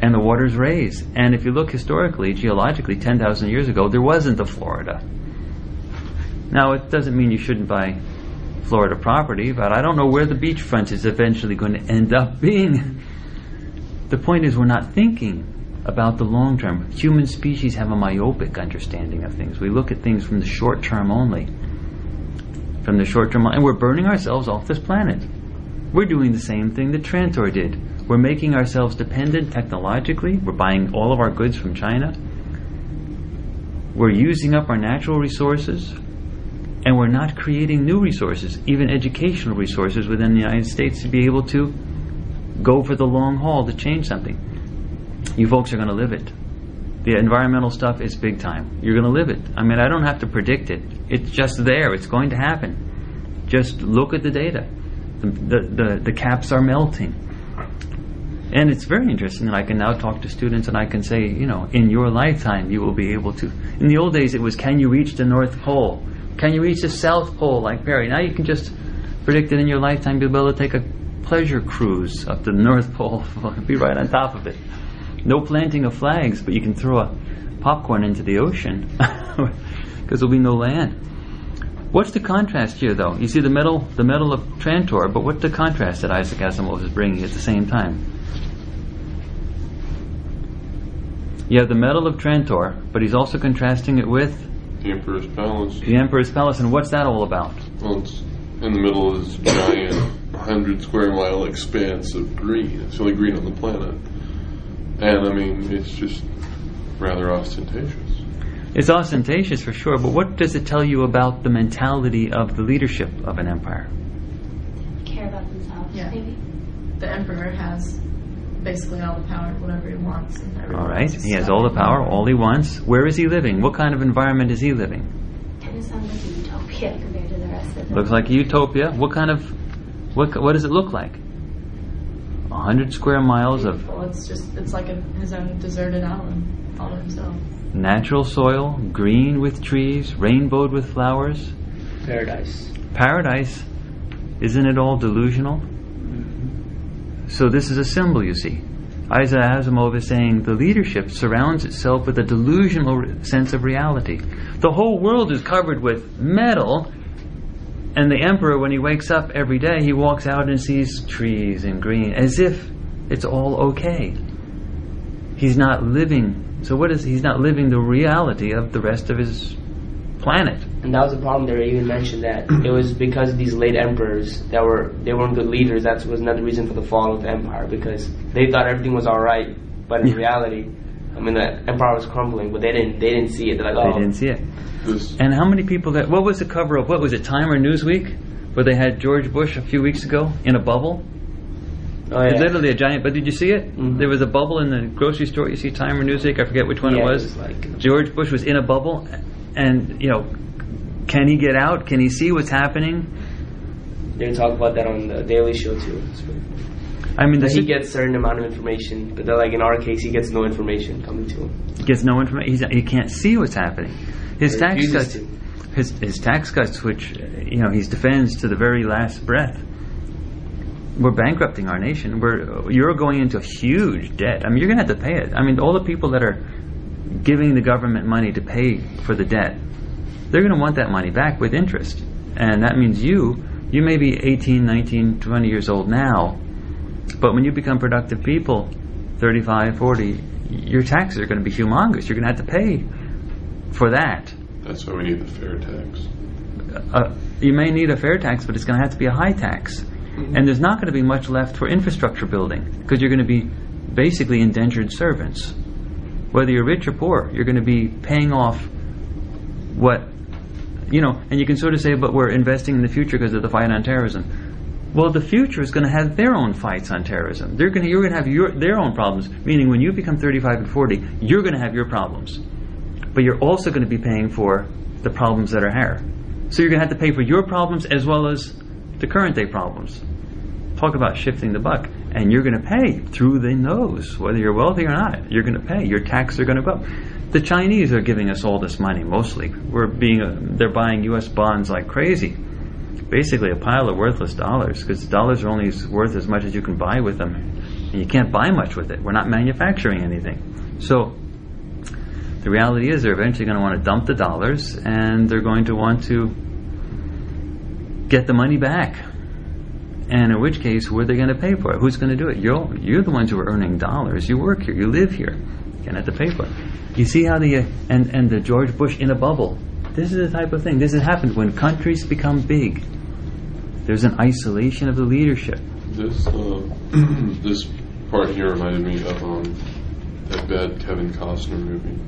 And 0.00 0.14
the 0.14 0.20
waters 0.20 0.54
raise. 0.56 1.02
And 1.14 1.34
if 1.34 1.44
you 1.44 1.52
look 1.52 1.70
historically, 1.70 2.32
geologically, 2.32 2.96
10,000 2.96 3.50
years 3.50 3.68
ago, 3.68 3.88
there 3.88 4.02
wasn't 4.02 4.40
a 4.40 4.46
Florida. 4.46 5.02
Now, 6.50 6.72
it 6.72 6.90
doesn't 6.90 7.16
mean 7.16 7.30
you 7.30 7.38
shouldn't 7.38 7.68
buy 7.68 8.00
Florida 8.62 8.96
property, 8.96 9.52
but 9.52 9.72
I 9.76 9.82
don't 9.82 9.96
know 9.96 10.06
where 10.06 10.26
the 10.26 10.34
beachfront 10.34 10.92
is 10.92 11.04
eventually 11.04 11.54
going 11.54 11.74
to 11.74 11.92
end 11.92 12.14
up 12.14 12.40
being. 12.40 13.02
The 14.08 14.18
point 14.18 14.46
is, 14.46 14.56
we're 14.56 14.64
not 14.64 14.94
thinking 14.94 15.82
about 15.84 16.18
the 16.18 16.24
long 16.24 16.58
term. 16.58 16.90
Human 16.92 17.26
species 17.26 17.74
have 17.74 17.90
a 17.90 17.96
myopic 17.96 18.58
understanding 18.58 19.24
of 19.24 19.34
things. 19.34 19.60
We 19.60 19.68
look 19.68 19.90
at 19.90 20.02
things 20.02 20.24
from 20.24 20.40
the 20.40 20.46
short 20.46 20.82
term 20.82 21.10
only. 21.10 21.46
From 22.82 22.96
the 22.96 23.04
short 23.04 23.32
term, 23.32 23.46
and 23.46 23.62
we're 23.62 23.74
burning 23.74 24.06
ourselves 24.06 24.48
off 24.48 24.66
this 24.66 24.78
planet. 24.78 25.22
We're 25.92 26.06
doing 26.06 26.32
the 26.32 26.40
same 26.40 26.74
thing 26.74 26.92
that 26.92 27.02
Trantor 27.02 27.52
did. 27.52 28.08
We're 28.08 28.18
making 28.18 28.54
ourselves 28.54 28.94
dependent 28.94 29.52
technologically. 29.52 30.36
We're 30.36 30.52
buying 30.52 30.94
all 30.94 31.12
of 31.12 31.20
our 31.20 31.30
goods 31.30 31.56
from 31.56 31.74
China. 31.74 32.14
We're 33.94 34.10
using 34.10 34.54
up 34.54 34.68
our 34.70 34.78
natural 34.78 35.18
resources 35.18 35.92
and 36.84 36.96
we're 36.96 37.08
not 37.08 37.36
creating 37.36 37.84
new 37.84 38.00
resources, 38.00 38.58
even 38.66 38.90
educational 38.90 39.56
resources 39.56 40.06
within 40.06 40.34
the 40.34 40.40
United 40.40 40.66
States 40.66 41.02
to 41.02 41.08
be 41.08 41.24
able 41.24 41.42
to 41.44 41.72
go 42.62 42.82
for 42.82 42.96
the 42.96 43.06
long 43.06 43.36
haul 43.36 43.66
to 43.66 43.74
change 43.74 44.06
something. 44.06 44.36
You 45.36 45.48
folks 45.48 45.72
are 45.72 45.76
going 45.76 45.88
to 45.88 45.94
live 45.94 46.12
it. 46.12 46.32
The 47.04 47.16
environmental 47.16 47.70
stuff 47.70 48.00
is 48.00 48.16
big 48.16 48.40
time. 48.40 48.80
You're 48.82 49.00
going 49.00 49.12
to 49.12 49.18
live 49.18 49.30
it. 49.30 49.40
I 49.56 49.62
mean, 49.62 49.78
I 49.78 49.88
don't 49.88 50.04
have 50.04 50.20
to 50.20 50.26
predict 50.26 50.70
it. 50.70 50.82
It's 51.08 51.30
just 51.30 51.64
there. 51.64 51.94
It's 51.94 52.06
going 52.06 52.30
to 52.30 52.36
happen. 52.36 53.44
Just 53.46 53.80
look 53.80 54.14
at 54.14 54.22
the 54.22 54.30
data. 54.30 54.68
The, 55.20 55.30
the, 55.30 55.60
the, 55.68 56.00
the 56.04 56.12
caps 56.12 56.52
are 56.52 56.60
melting. 56.60 57.14
And 58.52 58.70
it's 58.70 58.84
very 58.84 59.10
interesting 59.10 59.46
that 59.46 59.54
I 59.54 59.62
can 59.62 59.78
now 59.78 59.92
talk 59.92 60.22
to 60.22 60.28
students 60.28 60.68
and 60.68 60.76
I 60.76 60.86
can 60.86 61.02
say, 61.02 61.20
you 61.20 61.46
know, 61.46 61.68
in 61.72 61.90
your 61.90 62.10
lifetime 62.10 62.70
you 62.70 62.80
will 62.80 62.94
be 62.94 63.12
able 63.12 63.32
to. 63.34 63.46
In 63.78 63.88
the 63.88 63.98
old 63.98 64.14
days 64.14 64.34
it 64.34 64.40
was, 64.40 64.56
can 64.56 64.78
you 64.78 64.88
reach 64.88 65.14
the 65.14 65.24
North 65.24 65.60
Pole? 65.60 66.02
Can 66.38 66.54
you 66.54 66.62
reach 66.62 66.82
the 66.82 66.88
South 66.88 67.36
Pole 67.36 67.60
like 67.60 67.84
Peary? 67.84 68.08
Now 68.08 68.20
you 68.20 68.32
can 68.32 68.44
just 68.44 68.72
predict 69.24 69.50
that 69.50 69.58
in 69.58 69.66
your 69.66 69.80
lifetime 69.80 70.20
you'll 70.20 70.30
be 70.30 70.38
able 70.38 70.52
to 70.52 70.58
take 70.58 70.72
a 70.72 70.84
pleasure 71.24 71.60
cruise 71.60 72.28
up 72.28 72.44
to 72.44 72.52
the 72.52 72.62
North 72.62 72.94
Pole, 72.94 73.24
be 73.66 73.74
right 73.74 73.96
on 73.96 74.08
top 74.08 74.36
of 74.36 74.46
it. 74.46 74.56
No 75.24 75.40
planting 75.40 75.84
of 75.84 75.94
flags, 75.94 76.40
but 76.40 76.54
you 76.54 76.60
can 76.60 76.74
throw 76.74 77.00
a 77.00 77.18
popcorn 77.60 78.04
into 78.04 78.22
the 78.22 78.38
ocean 78.38 78.86
because 78.96 80.20
there'll 80.20 80.30
be 80.30 80.38
no 80.38 80.52
land. 80.52 80.92
What's 81.90 82.12
the 82.12 82.20
contrast 82.20 82.76
here, 82.76 82.94
though? 82.94 83.16
You 83.16 83.26
see 83.26 83.40
the 83.40 83.50
metal, 83.50 83.80
the 83.80 84.04
metal 84.04 84.32
of 84.32 84.40
Trantor, 84.60 85.12
but 85.12 85.24
what's 85.24 85.42
the 85.42 85.50
contrast 85.50 86.02
that 86.02 86.12
Isaac 86.12 86.38
Asimov 86.38 86.84
is 86.84 86.90
bringing 86.90 87.24
at 87.24 87.30
the 87.30 87.40
same 87.40 87.66
time? 87.66 88.14
You 91.48 91.58
have 91.58 91.68
the 91.68 91.74
metal 91.74 92.06
of 92.06 92.16
Trantor, 92.16 92.80
but 92.92 93.02
he's 93.02 93.14
also 93.14 93.38
contrasting 93.38 93.98
it 93.98 94.06
with 94.06 94.47
The 94.82 94.92
Emperor's 94.92 95.26
Palace. 95.28 95.80
the 95.80 95.96
Emperor's 95.96 96.30
Palace, 96.30 96.60
and 96.60 96.70
what's 96.72 96.90
that 96.90 97.06
all 97.06 97.24
about? 97.24 97.54
Well, 97.80 97.98
it's 98.00 98.20
in 98.62 98.72
the 98.72 98.80
middle 98.80 99.14
of 99.14 99.24
this 99.24 99.54
giant 99.54 99.94
100 100.32 100.82
square 100.82 101.12
mile 101.12 101.44
expanse 101.44 102.14
of 102.14 102.36
green. 102.36 102.80
It's 102.82 102.96
the 102.96 103.02
only 103.04 103.14
green 103.14 103.36
on 103.36 103.44
the 103.44 103.50
planet. 103.52 103.94
And 105.00 105.28
I 105.28 105.32
mean, 105.32 105.72
it's 105.72 105.90
just 105.90 106.22
rather 106.98 107.32
ostentatious. 107.32 107.94
It's 108.74 108.90
ostentatious 108.90 109.62
for 109.62 109.72
sure, 109.72 109.96
but 109.98 110.12
what 110.12 110.36
does 110.36 110.54
it 110.54 110.66
tell 110.66 110.84
you 110.84 111.02
about 111.02 111.42
the 111.42 111.50
mentality 111.50 112.30
of 112.32 112.56
the 112.56 112.62
leadership 112.62 113.08
of 113.26 113.38
an 113.38 113.48
empire? 113.48 113.88
Care 115.04 115.28
about 115.28 115.48
themselves, 115.48 115.94
Yeah. 115.96 116.10
maybe. 116.10 116.36
The 116.98 117.10
emperor 117.10 117.50
has 117.50 117.98
basically 118.72 119.00
all 119.00 119.16
the 119.20 119.26
power, 119.28 119.48
whatever 119.62 119.88
he 119.88 119.96
wants. 119.96 120.38
And 120.40 120.56
everyone 120.58 120.82
All 120.82 120.88
right, 120.88 121.10
he 121.10 121.32
has 121.32 121.48
all 121.48 121.62
the 121.68 121.74
power, 121.74 121.98
all 122.12 122.26
he 122.26 122.34
wants. 122.34 122.80
Where 122.80 123.06
is 123.06 123.16
he 123.16 123.26
living? 123.26 123.62
What 123.62 123.74
kind 123.74 123.94
of 123.94 124.02
environment 124.02 124.50
is 124.50 124.60
he 124.60 124.72
living? 124.72 125.02
Kind 125.62 125.76
of 125.78 125.84
sounds 125.84 126.06
like 126.12 126.24
a 126.24 126.28
utopia 126.40 126.90
compared 127.02 127.28
to 127.30 127.36
the 127.36 127.46
rest 127.48 127.76
of 127.76 127.88
them. 127.88 127.96
Looks 127.96 128.10
like 128.10 128.28
a 128.28 128.32
utopia. 128.32 128.90
What 128.92 129.12
kind 129.12 129.30
of, 129.30 129.40
what, 130.16 130.28
what 130.42 130.52
does 130.52 130.64
it 130.64 130.70
look 130.70 130.92
like? 130.92 131.14
A 132.50 132.60
hundred 132.68 132.92
square 132.92 133.20
miles 133.20 133.64
of 133.64 133.86
Well, 133.88 134.02
it's 134.08 134.26
just 134.26 134.54
it's 134.56 134.72
like 134.72 134.88
a, 134.88 134.96
his 135.20 135.32
own 135.32 135.58
deserted 135.58 136.02
island 136.02 136.76
all 136.80 136.90
to 136.90 136.96
himself. 136.96 137.34
natural 137.74 138.24
soil, 138.24 138.78
green 138.92 139.40
with 139.40 139.62
trees, 139.62 140.14
rainbowed 140.14 140.72
with 140.72 140.92
flowers. 140.92 141.52
Paradise. 142.04 142.72
Paradise, 142.94 143.62
isn't 144.40 144.66
it 144.66 144.78
all 144.78 144.96
delusional? 144.96 145.60
So 147.28 147.48
this 147.48 147.70
is 147.70 147.78
a 147.78 147.84
symbol, 147.84 148.24
you 148.24 148.34
see. 148.34 148.62
Isaac 149.10 149.40
Asimov 149.40 149.96
is 149.96 150.06
saying 150.06 150.42
the 150.42 150.52
leadership 150.52 151.10
surrounds 151.10 151.64
itself 151.64 152.06
with 152.06 152.18
a 152.18 152.22
delusional 152.22 153.24
sense 153.24 153.54
of 153.54 153.64
reality. 153.64 154.18
The 154.18 154.70
whole 154.70 154.98
world 154.98 155.32
is 155.32 155.40
covered 155.40 155.82
with 155.82 156.18
metal, 156.18 156.92
and 157.96 158.10
the 158.10 158.20
emperor, 158.20 158.58
when 158.58 158.70
he 158.70 158.78
wakes 158.78 159.10
up 159.10 159.30
every 159.30 159.58
day, 159.58 159.82
he 159.82 159.92
walks 159.92 160.26
out 160.26 160.48
and 160.48 160.60
sees 160.60 161.04
trees 161.06 161.64
and 161.64 161.80
green, 161.80 162.12
as 162.12 162.38
if 162.38 162.68
it's 163.10 163.24
all 163.24 163.70
okay. 163.70 164.14
He's 165.36 165.56
not 165.56 165.82
living 165.82 166.48
So 166.62 166.76
what 166.76 166.90
is 166.90 167.04
he's 167.04 167.22
not 167.22 167.40
living 167.40 167.70
the 167.70 167.78
reality 167.78 168.52
of 168.52 168.72
the 168.72 168.80
rest 168.80 169.10
of 169.10 169.18
his 169.18 169.56
planet. 170.18 170.62
And 170.82 170.94
that 170.94 171.02
was 171.04 171.12
the 171.14 171.20
problem. 171.20 171.46
They 171.46 171.64
even 171.66 171.86
mentioned 171.86 172.22
that 172.24 172.50
it 172.64 172.70
was 172.70 172.92
because 172.92 173.30
of 173.30 173.38
these 173.38 173.54
late 173.54 173.76
emperors 173.76 174.42
that 174.50 174.62
were 174.62 174.92
they 175.02 175.12
weren't 175.12 175.34
good 175.34 175.46
leaders. 175.46 175.84
That 175.84 176.04
was 176.06 176.20
another 176.20 176.42
reason 176.42 176.66
for 176.66 176.74
the 176.74 176.82
fall 176.82 177.14
of 177.14 177.22
the 177.22 177.30
empire 177.30 177.66
because 177.66 178.08
they 178.32 178.50
thought 178.50 178.66
everything 178.68 178.94
was 178.94 179.06
all 179.06 179.20
right, 179.20 179.56
but 179.88 180.00
in 180.02 180.08
Yeah. 180.08 180.14
reality, 180.14 180.68
I 181.16 181.20
mean 181.20 181.34
the 181.34 181.48
empire 181.68 181.94
was 181.94 182.06
crumbling, 182.06 182.52
but 182.52 182.60
they 182.60 182.72
didn't 182.72 182.98
they 183.00 183.10
didn't 183.10 183.30
see 183.30 183.50
it. 183.50 183.56
They're 183.58 183.72
like, 183.72 183.76
oh, 183.76 183.92
They 183.94 184.00
didn't 184.00 184.14
see 184.16 184.28
it. 184.28 184.40
And 185.20 185.34
how 185.34 185.44
many 185.46 185.64
people 185.64 185.92
that? 185.92 186.08
What 186.08 186.22
was 186.24 186.38
the 186.38 186.44
cover 186.46 186.76
of? 186.78 186.88
What 186.88 187.00
was 187.00 187.12
it? 187.12 187.24
Time 187.24 187.50
or 187.50 187.58
Newsweek, 187.58 188.16
where 188.54 188.64
they 188.64 188.74
had 188.74 189.00
George 189.00 189.30
Bush 189.32 189.56
a 189.56 189.62
few 189.62 189.82
weeks 189.82 190.04
ago 190.04 190.32
in 190.44 190.54
a 190.56 190.60
bubble. 190.60 191.02
oh 192.10 192.22
yeah. 192.22 192.38
Literally 192.40 192.70
a 192.70 192.74
giant. 192.74 193.02
But 193.02 193.12
did 193.12 193.26
you 193.26 193.32
see 193.32 193.50
it? 193.50 193.76
Mhm. 193.76 193.98
There 193.98 194.08
was 194.08 194.22
a 194.22 194.26
bubble 194.26 194.60
in 194.60 194.70
the 194.70 194.86
grocery 194.86 195.26
store. 195.26 195.50
You 195.50 195.56
see 195.56 195.70
Time 195.70 196.00
or 196.00 196.04
Newsweek. 196.04 196.40
I 196.40 196.44
forget 196.46 196.66
which 196.66 196.82
one 196.82 196.94
Yeah, 196.94 197.02
it 197.02 197.06
it 197.06 197.12
was. 197.12 197.22
was 197.24 197.36
like- 197.36 197.78
George 197.78 198.14
Bush 198.14 198.30
was 198.32 198.44
in 198.44 198.56
a 198.56 198.62
bubble, 198.62 199.06
and 199.58 200.00
you 200.00 200.08
know, 200.08 200.22
can 201.08 201.26
he 201.28 201.36
get 201.36 201.56
out? 201.56 201.86
Can 201.86 202.00
he 202.00 202.08
see 202.08 202.30
what's 202.32 202.50
happening? 202.50 202.96
They 204.16 204.32
talk 204.32 204.52
about 204.52 204.74
that 204.76 204.86
on 204.86 205.08
the 205.08 205.22
Daily 205.22 205.54
Show 205.54 205.78
too. 205.78 206.02
I 207.18 207.26
mean, 207.26 207.44
he 207.46 207.62
gets 207.62 207.90
certain 207.90 208.14
amount 208.14 208.38
of 208.38 208.44
information, 208.44 209.14
but 209.14 209.26
they're 209.26 209.36
like 209.36 209.52
in 209.52 209.60
our 209.60 209.78
case, 209.78 210.00
he 210.02 210.10
gets 210.10 210.30
no 210.30 210.44
information 210.44 211.02
coming 211.02 211.26
to 211.28 211.36
him. 211.42 211.66
He 211.76 211.82
gets 211.82 212.04
no 212.04 212.20
information. 212.20 212.70
He 212.70 212.82
can't 212.82 213.10
see 213.10 213.36
what's 213.36 213.54
happening. 213.54 213.92
His 214.38 214.54
He 214.54 214.60
tax 214.60 214.92
cuts, 214.92 215.12
to. 215.14 215.26
his 215.74 215.90
his 215.98 216.18
tax 216.18 216.50
cuts, 216.52 216.82
which 216.84 217.16
you 217.52 217.58
know 217.62 217.70
he 217.70 217.82
defends 217.82 218.36
to 218.42 218.48
the 218.48 218.56
very 218.56 218.84
last 218.84 219.26
breath. 219.26 219.60
We're 220.98 221.12
bankrupting 221.24 221.68
our 221.68 221.78
nation. 221.78 222.20
We're 222.20 222.70
you're 222.70 222.94
going 222.94 223.20
into 223.20 223.40
huge 223.40 224.16
debt. 224.16 224.44
I 224.44 224.48
mean, 224.50 224.58
you're 224.58 224.68
going 224.72 224.78
to 224.78 224.86
have 224.86 224.96
to 224.96 225.02
pay 225.04 225.16
it. 225.16 225.32
I 225.34 225.42
mean, 225.44 225.58
all 225.60 225.72
the 225.74 225.84
people 225.84 226.10
that 226.10 226.22
are 226.22 226.36
giving 227.22 227.54
the 227.54 227.60
government 227.60 228.06
money 228.06 228.32
to 228.32 228.40
pay 228.40 228.78
for 229.04 229.14
the 229.14 229.24
debt, 229.24 229.56
they're 230.30 230.42
going 230.42 230.52
to 230.52 230.60
want 230.60 230.76
that 230.76 230.90
money 230.90 231.10
back 231.10 231.40
with 231.40 231.54
interest, 231.54 232.02
and 232.36 232.62
that 232.62 232.76
means 232.76 233.02
you 233.02 233.44
you 233.70 233.82
may 233.82 233.98
be 233.98 234.16
18, 234.16 234.64
19, 234.64 235.20
20 235.20 235.48
years 235.48 235.68
old 235.68 235.88
now, 235.88 236.38
but 237.20 237.34
when 237.34 237.44
you 237.44 237.52
become 237.52 237.78
productive 237.78 238.22
people, 238.22 238.70
35, 239.18 239.76
40, 239.76 240.24
your 240.50 240.82
taxes 240.82 241.20
are 241.20 241.26
going 241.26 241.42
to 241.42 241.44
be 241.44 241.54
humongous. 241.54 242.08
You're 242.08 242.18
going 242.18 242.34
to 242.34 242.34
have 242.34 242.46
to 242.46 242.50
pay 242.50 242.84
for 243.72 243.90
that. 243.90 244.32
that's 244.62 244.86
why 244.86 244.94
we 244.94 245.04
need 245.04 245.20
the 245.20 245.26
fair 245.26 245.58
tax. 245.58 246.06
Uh, 246.94 247.14
you 247.40 247.52
may 247.52 247.70
need 247.70 247.90
a 247.90 247.96
fair 247.96 248.18
tax, 248.18 248.46
but 248.46 248.54
it's 248.54 248.64
going 248.64 248.78
to 248.78 248.82
have 248.82 248.92
to 248.92 248.98
be 248.98 249.06
a 249.06 249.12
high 249.12 249.32
tax. 249.32 249.84
And 250.16 250.48
there's 250.48 250.60
not 250.60 250.76
going 250.76 250.86
to 250.86 250.92
be 250.92 251.02
much 251.02 251.28
left 251.28 251.56
for 251.56 251.68
infrastructure 251.68 252.26
building 252.26 252.64
because 252.82 253.00
you're 253.00 253.10
going 253.10 253.20
to 253.20 253.24
be 253.24 253.42
basically 253.94 254.40
indentured 254.40 254.92
servants. 254.92 255.54
Whether 256.30 256.52
you're 256.52 256.64
rich 256.64 256.86
or 256.86 256.92
poor, 256.92 257.30
you're 257.32 257.44
going 257.44 257.56
to 257.56 257.62
be 257.62 257.88
paying 257.88 258.32
off 258.32 258.60
what, 259.74 260.02
you 260.90 261.00
know, 261.00 261.20
and 261.30 261.40
you 261.40 261.46
can 261.46 261.56
sort 261.56 261.74
of 261.74 261.80
say, 261.80 261.94
but 261.94 262.12
we're 262.12 262.30
investing 262.30 262.74
in 262.74 262.82
the 262.82 262.88
future 262.88 263.18
because 263.18 263.34
of 263.34 263.42
the 263.42 263.48
fight 263.48 263.70
on 263.70 263.82
terrorism. 263.82 264.48
Well, 264.94 265.10
the 265.10 265.20
future 265.20 265.60
is 265.60 265.70
going 265.70 265.84
to 265.84 265.90
have 265.90 266.16
their 266.16 266.34
own 266.34 266.54
fights 266.54 266.90
on 266.90 267.04
terrorism. 267.04 267.56
They're 267.56 267.70
going 267.70 267.84
to, 267.84 267.90
you're 267.90 268.00
going 268.00 268.12
to 268.12 268.18
have 268.18 268.26
your, 268.26 268.50
their 268.52 268.78
own 268.78 268.94
problems, 268.94 269.28
meaning 269.28 269.68
when 269.68 269.80
you 269.80 269.92
become 269.92 270.18
35 270.18 270.54
and 270.58 270.70
40, 270.70 271.02
you're 271.20 271.42
going 271.42 271.54
to 271.54 271.60
have 271.60 271.74
your 271.74 271.88
problems. 271.88 272.38
But 272.38 273.22
you're 273.22 273.38
also 273.38 273.70
going 273.70 273.82
to 273.82 273.88
be 273.88 273.98
paying 273.98 274.30
for 274.30 274.66
the 275.02 275.10
problems 275.10 275.50
that 275.52 275.62
are 275.62 275.70
here. 275.70 276.02
So 276.50 276.62
you're 276.62 276.70
going 276.70 276.80
to 276.80 276.86
have 276.86 276.96
to 276.96 277.00
pay 277.00 277.12
for 277.12 277.22
your 277.22 277.46
problems 277.46 277.84
as 277.86 278.06
well 278.06 278.28
as 278.28 278.54
the 278.98 279.06
current 279.06 279.34
day 279.34 279.46
problems. 279.46 280.00
Talk 280.76 280.94
about 280.94 281.16
shifting 281.16 281.52
the 281.52 281.58
buck. 281.58 281.88
And 282.14 282.32
you're 282.32 282.42
going 282.42 282.60
to 282.60 282.66
pay 282.66 282.98
through 282.98 283.40
the 283.40 283.54
nose, 283.54 284.18
whether 284.18 284.38
you're 284.38 284.54
wealthy 284.54 284.86
or 284.86 284.92
not. 284.92 285.30
You're 285.30 285.42
going 285.42 285.60
to 285.60 285.66
pay. 285.66 285.86
Your 285.86 286.00
taxes 286.00 286.40
are 286.40 286.44
going 286.44 286.56
to 286.56 286.62
go 286.62 286.72
up. 286.72 286.84
The 287.32 287.40
Chinese 287.40 287.92
are 287.92 288.00
giving 288.00 288.30
us 288.30 288.44
all 288.44 288.58
this 288.58 288.80
money 288.80 289.04
mostly. 289.04 289.50
We're 289.50 289.86
being, 289.86 290.22
uh, 290.22 290.36
they're 290.40 290.72
buying 290.72 291.04
U.S. 291.04 291.28
bonds 291.28 291.68
like 291.68 291.86
crazy. 291.86 292.30
Basically, 293.10 293.50
a 293.50 293.56
pile 293.56 293.88
of 293.88 293.96
worthless 293.96 294.34
dollars 294.34 294.82
because 294.82 295.04
dollars 295.06 295.44
are 295.44 295.48
only 295.48 295.70
worth 295.88 296.14
as 296.16 296.26
much 296.26 296.44
as 296.44 296.54
you 296.54 296.62
can 296.62 296.76
buy 296.76 297.00
with 297.00 297.16
them, 297.16 297.34
and 297.34 297.94
you 297.94 298.06
can't 298.06 298.30
buy 298.30 298.50
much 298.50 298.76
with 298.76 298.90
it. 298.90 299.02
We're 299.02 299.12
not 299.12 299.28
manufacturing 299.28 300.02
anything. 300.02 300.78
So 300.80 301.14
the 302.40 302.50
reality 302.50 302.90
is 302.90 303.02
they're 303.02 303.12
eventually 303.12 303.46
going 303.46 303.56
to 303.56 303.62
want 303.62 303.78
to 303.78 303.84
dump 303.84 304.06
the 304.06 304.14
dollars 304.14 304.76
and 304.76 305.28
they're 305.28 305.42
going 305.42 305.66
to 305.66 305.74
want 305.74 306.04
to 306.04 306.28
get 308.08 308.26
the 308.26 308.32
money 308.32 308.56
back. 308.56 308.96
And 310.10 310.32
in 310.32 310.40
which 310.40 310.60
case, 310.60 310.90
where 310.90 311.02
are 311.04 311.06
they 311.06 311.16
going 311.16 311.28
to 311.28 311.34
pay 311.34 311.54
for 311.54 311.72
it? 311.74 311.80
Who's 311.80 311.96
going 311.96 312.10
to 312.10 312.16
do 312.16 312.28
it? 312.30 312.38
You're, 312.38 312.74
you're 312.78 313.02
the 313.02 313.10
ones 313.10 313.30
who 313.30 313.38
are 313.40 313.44
earning 313.46 313.76
dollars. 313.78 314.28
You 314.28 314.38
work 314.38 314.62
here. 314.62 314.74
You 314.74 314.86
live 314.90 315.12
here. 315.12 315.32
You're 315.34 315.84
going 315.84 315.94
to 315.94 316.02
have 316.02 316.06
to 316.06 316.12
pay 316.12 316.30
for 316.30 316.46
it. 316.46 316.52
You 316.96 317.04
see 317.04 317.24
how 317.24 317.38
the, 317.38 317.58
uh, 317.58 317.64
and, 317.90 318.14
and 318.14 318.30
the 318.30 318.40
George 318.40 318.76
Bush 318.76 318.98
in 318.98 319.10
a 319.10 319.14
bubble. 319.14 319.58
This 319.92 320.12
is 320.12 320.30
the 320.30 320.36
type 320.38 320.52
of 320.52 320.62
thing. 320.62 320.78
This 320.78 320.92
has 320.92 321.02
happened 321.02 321.36
when 321.36 321.52
countries 321.54 322.06
become 322.06 322.40
big. 322.40 322.82
There's 323.84 324.04
an 324.04 324.18
isolation 324.20 324.88
of 324.88 324.96
the 324.96 325.02
leadership. 325.04 325.60
This 325.90 326.26
uh, 326.26 326.60
this 327.42 327.66
part 328.10 328.30
here 328.30 328.50
reminded 328.50 328.82
me 328.86 329.02
of 329.08 329.22
um, 329.22 329.42
that 330.28 330.46
bad 330.48 330.80
Kevin 330.80 331.10
Costner 331.12 331.58
movie, 331.58 331.98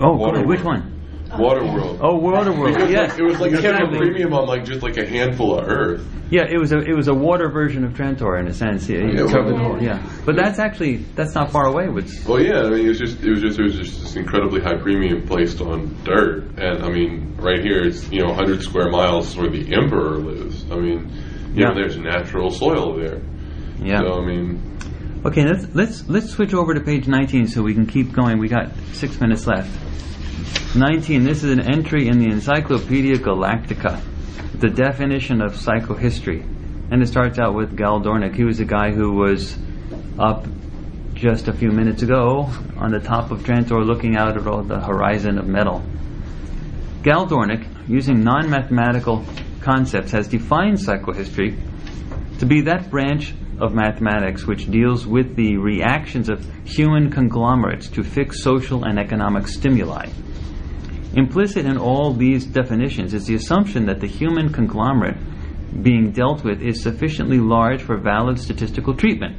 Oh, 0.00 0.16
Waterworld. 0.16 0.46
which 0.46 0.62
one? 0.62 0.97
Waterworld. 1.30 1.98
Oh, 2.00 2.18
Waterworld. 2.18 2.72
Like, 2.78 3.18
it 3.18 3.22
was 3.22 3.38
like 3.40 3.52
a 3.52 3.60
Kevin- 3.60 3.80
certain 3.80 3.96
premium 3.98 4.32
on 4.32 4.46
like 4.46 4.64
just 4.64 4.82
like 4.82 4.96
a 4.96 5.06
handful 5.06 5.58
of 5.58 5.68
Earth. 5.68 6.06
Yeah, 6.30 6.44
it 6.48 6.58
was 6.58 6.72
a 6.72 6.78
it 6.78 6.94
was 6.94 7.08
a 7.08 7.14
water 7.14 7.48
version 7.50 7.84
of 7.84 7.92
Trantor 7.92 8.38
in 8.40 8.46
a 8.48 8.52
sense. 8.54 8.88
Yeah, 8.88 8.98
Yeah, 9.00 9.24
it 9.24 9.30
covered 9.30 9.48
the 9.50 9.54
well- 9.54 9.82
yeah. 9.82 10.02
But 10.24 10.36
that's 10.36 10.58
actually 10.58 10.96
that's 11.14 11.34
not 11.34 11.50
far 11.50 11.66
away. 11.66 11.88
Which 11.88 12.10
Well, 12.26 12.40
yeah, 12.40 12.62
I 12.62 12.70
mean, 12.70 12.84
it 12.86 12.88
was 12.88 12.98
just 12.98 13.22
it 13.22 13.30
was 13.30 13.40
just 13.42 13.58
it 13.58 13.62
was 13.62 13.74
just 13.76 14.00
this 14.00 14.16
incredibly 14.16 14.60
high 14.60 14.76
premium 14.76 15.26
placed 15.26 15.60
on 15.60 15.94
dirt, 16.04 16.44
and 16.58 16.82
I 16.82 16.88
mean, 16.90 17.34
right 17.38 17.60
here 17.60 17.82
it's 17.86 18.10
you 18.10 18.20
know 18.20 18.28
100 18.28 18.62
square 18.62 18.90
miles 18.90 19.36
where 19.36 19.50
the 19.50 19.74
emperor 19.74 20.16
lives. 20.18 20.64
I 20.70 20.76
mean, 20.76 21.10
you 21.54 21.64
know, 21.64 21.70
Yeah. 21.70 21.74
there's 21.74 21.96
natural 21.98 22.50
soil 22.50 22.96
there. 22.98 23.20
yeah. 23.82 24.00
So 24.00 24.20
I 24.22 24.26
mean, 24.26 24.62
Okay, 25.26 25.44
let's 25.46 25.66
let's 25.74 26.08
let's 26.08 26.30
switch 26.30 26.54
over 26.54 26.74
to 26.74 26.80
page 26.80 27.08
19 27.08 27.48
so 27.48 27.62
we 27.62 27.74
can 27.74 27.86
keep 27.86 28.12
going. 28.12 28.38
We 28.38 28.48
got 28.48 28.68
six 28.92 29.20
minutes 29.20 29.46
left. 29.46 29.68
19. 30.74 31.24
This 31.24 31.42
is 31.42 31.50
an 31.50 31.60
entry 31.60 32.08
in 32.08 32.18
the 32.18 32.26
Encyclopedia 32.26 33.16
Galactica, 33.16 34.00
the 34.60 34.68
definition 34.68 35.40
of 35.40 35.54
psychohistory, 35.54 36.42
and 36.90 37.02
it 37.02 37.06
starts 37.08 37.38
out 37.38 37.54
with 37.54 37.76
Gaal 37.76 38.04
Dornick. 38.04 38.36
He 38.36 38.44
was 38.44 38.60
a 38.60 38.64
guy 38.64 38.92
who 38.92 39.14
was 39.14 39.56
up 40.18 40.46
just 41.14 41.48
a 41.48 41.52
few 41.52 41.70
minutes 41.72 42.02
ago 42.02 42.48
on 42.76 42.92
the 42.92 43.00
top 43.00 43.30
of 43.30 43.40
Trantor, 43.40 43.84
looking 43.84 44.16
out 44.16 44.36
at 44.36 44.46
all 44.46 44.62
the 44.62 44.78
horizon 44.78 45.38
of 45.38 45.46
metal. 45.46 45.82
Gaal 47.02 47.28
Dornick, 47.28 47.66
using 47.88 48.22
non-mathematical 48.22 49.24
concepts, 49.60 50.12
has 50.12 50.28
defined 50.28 50.76
psychohistory 50.76 51.58
to 52.38 52.46
be 52.46 52.60
that 52.60 52.90
branch 52.90 53.34
of 53.58 53.74
mathematics 53.74 54.46
which 54.46 54.70
deals 54.70 55.06
with 55.06 55.34
the 55.34 55.56
reactions 55.56 56.28
of 56.28 56.46
human 56.64 57.10
conglomerates 57.10 57.88
to 57.88 58.04
fixed 58.04 58.44
social 58.44 58.84
and 58.84 58.98
economic 58.98 59.48
stimuli. 59.48 60.08
Implicit 61.14 61.64
in 61.64 61.78
all 61.78 62.12
these 62.12 62.44
definitions 62.46 63.14
is 63.14 63.26
the 63.26 63.34
assumption 63.34 63.86
that 63.86 64.00
the 64.00 64.06
human 64.06 64.52
conglomerate 64.52 65.16
being 65.82 66.12
dealt 66.12 66.44
with 66.44 66.60
is 66.60 66.82
sufficiently 66.82 67.38
large 67.38 67.82
for 67.82 67.96
valid 67.96 68.38
statistical 68.38 68.94
treatment. 68.94 69.36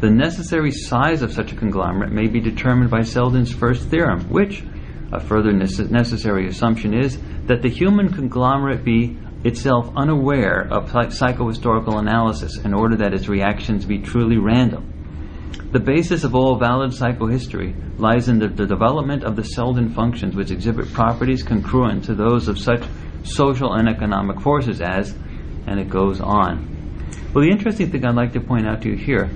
The 0.00 0.10
necessary 0.10 0.70
size 0.70 1.22
of 1.22 1.32
such 1.32 1.52
a 1.52 1.56
conglomerate 1.56 2.12
may 2.12 2.26
be 2.26 2.40
determined 2.40 2.90
by 2.90 3.02
Seldon's 3.02 3.52
first 3.52 3.88
theorem, 3.88 4.30
which, 4.30 4.64
a 5.12 5.20
further 5.20 5.52
nece- 5.52 5.90
necessary 5.90 6.46
assumption 6.46 6.94
is 6.94 7.18
that 7.46 7.62
the 7.62 7.68
human 7.68 8.12
conglomerate 8.12 8.84
be 8.84 9.18
itself 9.44 9.90
unaware 9.96 10.68
of 10.70 10.90
psychohistorical 10.90 11.98
analysis 11.98 12.58
in 12.58 12.72
order 12.72 12.96
that 12.96 13.14
its 13.14 13.28
reactions 13.28 13.84
be 13.84 13.98
truly 13.98 14.38
random. 14.38 14.99
The 15.72 15.80
basis 15.80 16.24
of 16.24 16.34
all 16.34 16.58
valid 16.58 16.90
psychohistory 16.90 17.74
lies 17.98 18.28
in 18.28 18.38
the, 18.40 18.48
the 18.48 18.66
development 18.66 19.22
of 19.22 19.36
the 19.36 19.44
Seldon 19.44 19.90
functions, 19.90 20.34
which 20.34 20.50
exhibit 20.50 20.92
properties 20.92 21.42
congruent 21.42 22.04
to 22.04 22.14
those 22.14 22.48
of 22.48 22.58
such 22.58 22.82
social 23.22 23.72
and 23.74 23.88
economic 23.88 24.40
forces 24.40 24.80
as, 24.80 25.14
and 25.66 25.78
it 25.78 25.88
goes 25.88 26.20
on. 26.20 26.66
Well, 27.32 27.44
the 27.44 27.50
interesting 27.50 27.90
thing 27.90 28.04
I'd 28.04 28.16
like 28.16 28.32
to 28.32 28.40
point 28.40 28.66
out 28.66 28.82
to 28.82 28.88
you 28.88 28.96
here 28.96 29.30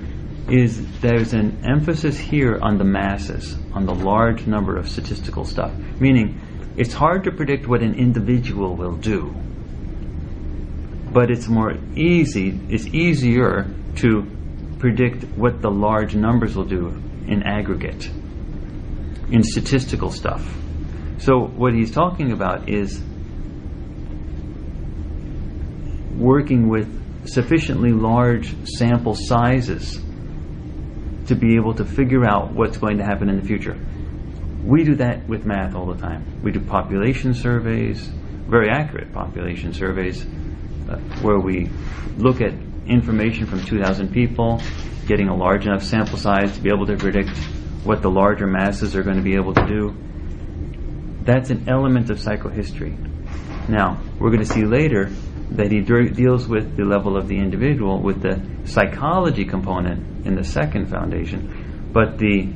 is 0.49 0.85
there's 0.99 1.33
an 1.33 1.63
emphasis 1.65 2.17
here 2.17 2.59
on 2.61 2.77
the 2.77 2.83
masses, 2.83 3.57
on 3.73 3.85
the 3.85 3.95
large 3.95 4.45
number 4.45 4.77
of 4.77 4.89
statistical 4.89 5.45
stuff. 5.45 5.73
Meaning, 5.99 6.39
it's 6.77 6.93
hard 6.93 7.23
to 7.23 7.31
predict 7.31 7.67
what 7.67 7.81
an 7.81 7.95
individual 7.95 8.75
will 8.75 8.97
do, 8.97 9.33
but 11.13 11.31
it's 11.31 11.47
more 11.47 11.77
easy, 11.95 12.59
it's 12.69 12.85
easier 12.87 13.65
to 13.95 14.34
predict 14.79 15.23
what 15.37 15.61
the 15.61 15.69
large 15.69 16.15
numbers 16.15 16.55
will 16.55 16.65
do 16.65 16.87
in 17.27 17.43
aggregate, 17.43 18.07
in 19.29 19.43
statistical 19.43 20.11
stuff. 20.11 20.45
So, 21.17 21.39
what 21.39 21.73
he's 21.73 21.91
talking 21.91 22.31
about 22.31 22.69
is 22.69 23.01
working 26.17 26.69
with 26.69 27.27
sufficiently 27.27 27.91
large 27.91 28.53
sample 28.67 29.15
sizes 29.15 29.99
to 31.27 31.35
be 31.35 31.55
able 31.55 31.73
to 31.73 31.85
figure 31.85 32.25
out 32.25 32.53
what's 32.53 32.77
going 32.77 32.97
to 32.97 33.03
happen 33.03 33.29
in 33.29 33.39
the 33.39 33.45
future. 33.45 33.77
We 34.63 34.83
do 34.83 34.95
that 34.95 35.27
with 35.27 35.45
math 35.45 35.75
all 35.75 35.87
the 35.87 35.99
time. 35.99 36.41
We 36.43 36.51
do 36.51 36.59
population 36.59 37.33
surveys, 37.33 38.07
very 38.47 38.69
accurate 38.69 39.13
population 39.13 39.73
surveys, 39.73 40.23
uh, 40.23 40.97
where 41.21 41.39
we 41.39 41.69
look 42.17 42.41
at 42.41 42.53
information 42.87 43.45
from 43.45 43.63
2,000 43.63 44.11
people, 44.11 44.61
getting 45.07 45.27
a 45.27 45.35
large 45.35 45.65
enough 45.65 45.83
sample 45.83 46.17
size 46.17 46.55
to 46.55 46.61
be 46.61 46.69
able 46.69 46.85
to 46.87 46.97
predict 46.97 47.29
what 47.83 48.01
the 48.01 48.09
larger 48.09 48.47
masses 48.47 48.95
are 48.95 49.03
going 49.03 49.17
to 49.17 49.23
be 49.23 49.35
able 49.35 49.53
to 49.53 49.65
do. 49.67 49.95
That's 51.23 51.49
an 51.49 51.69
element 51.69 52.09
of 52.09 52.17
psychohistory. 52.17 52.97
Now, 53.69 54.01
we're 54.19 54.29
going 54.29 54.45
to 54.45 54.51
see 54.51 54.65
later 54.65 55.09
that 55.51 55.71
he 55.71 55.81
de- 55.81 56.09
deals 56.09 56.47
with 56.47 56.75
the 56.75 56.83
level 56.83 57.17
of 57.17 57.27
the 57.27 57.37
individual 57.37 58.01
with 58.01 58.21
the 58.21 58.41
psychology 58.67 59.45
component 59.45 60.25
in 60.25 60.35
the 60.35 60.43
second 60.43 60.87
foundation, 60.89 61.89
but 61.91 62.17
the 62.17 62.53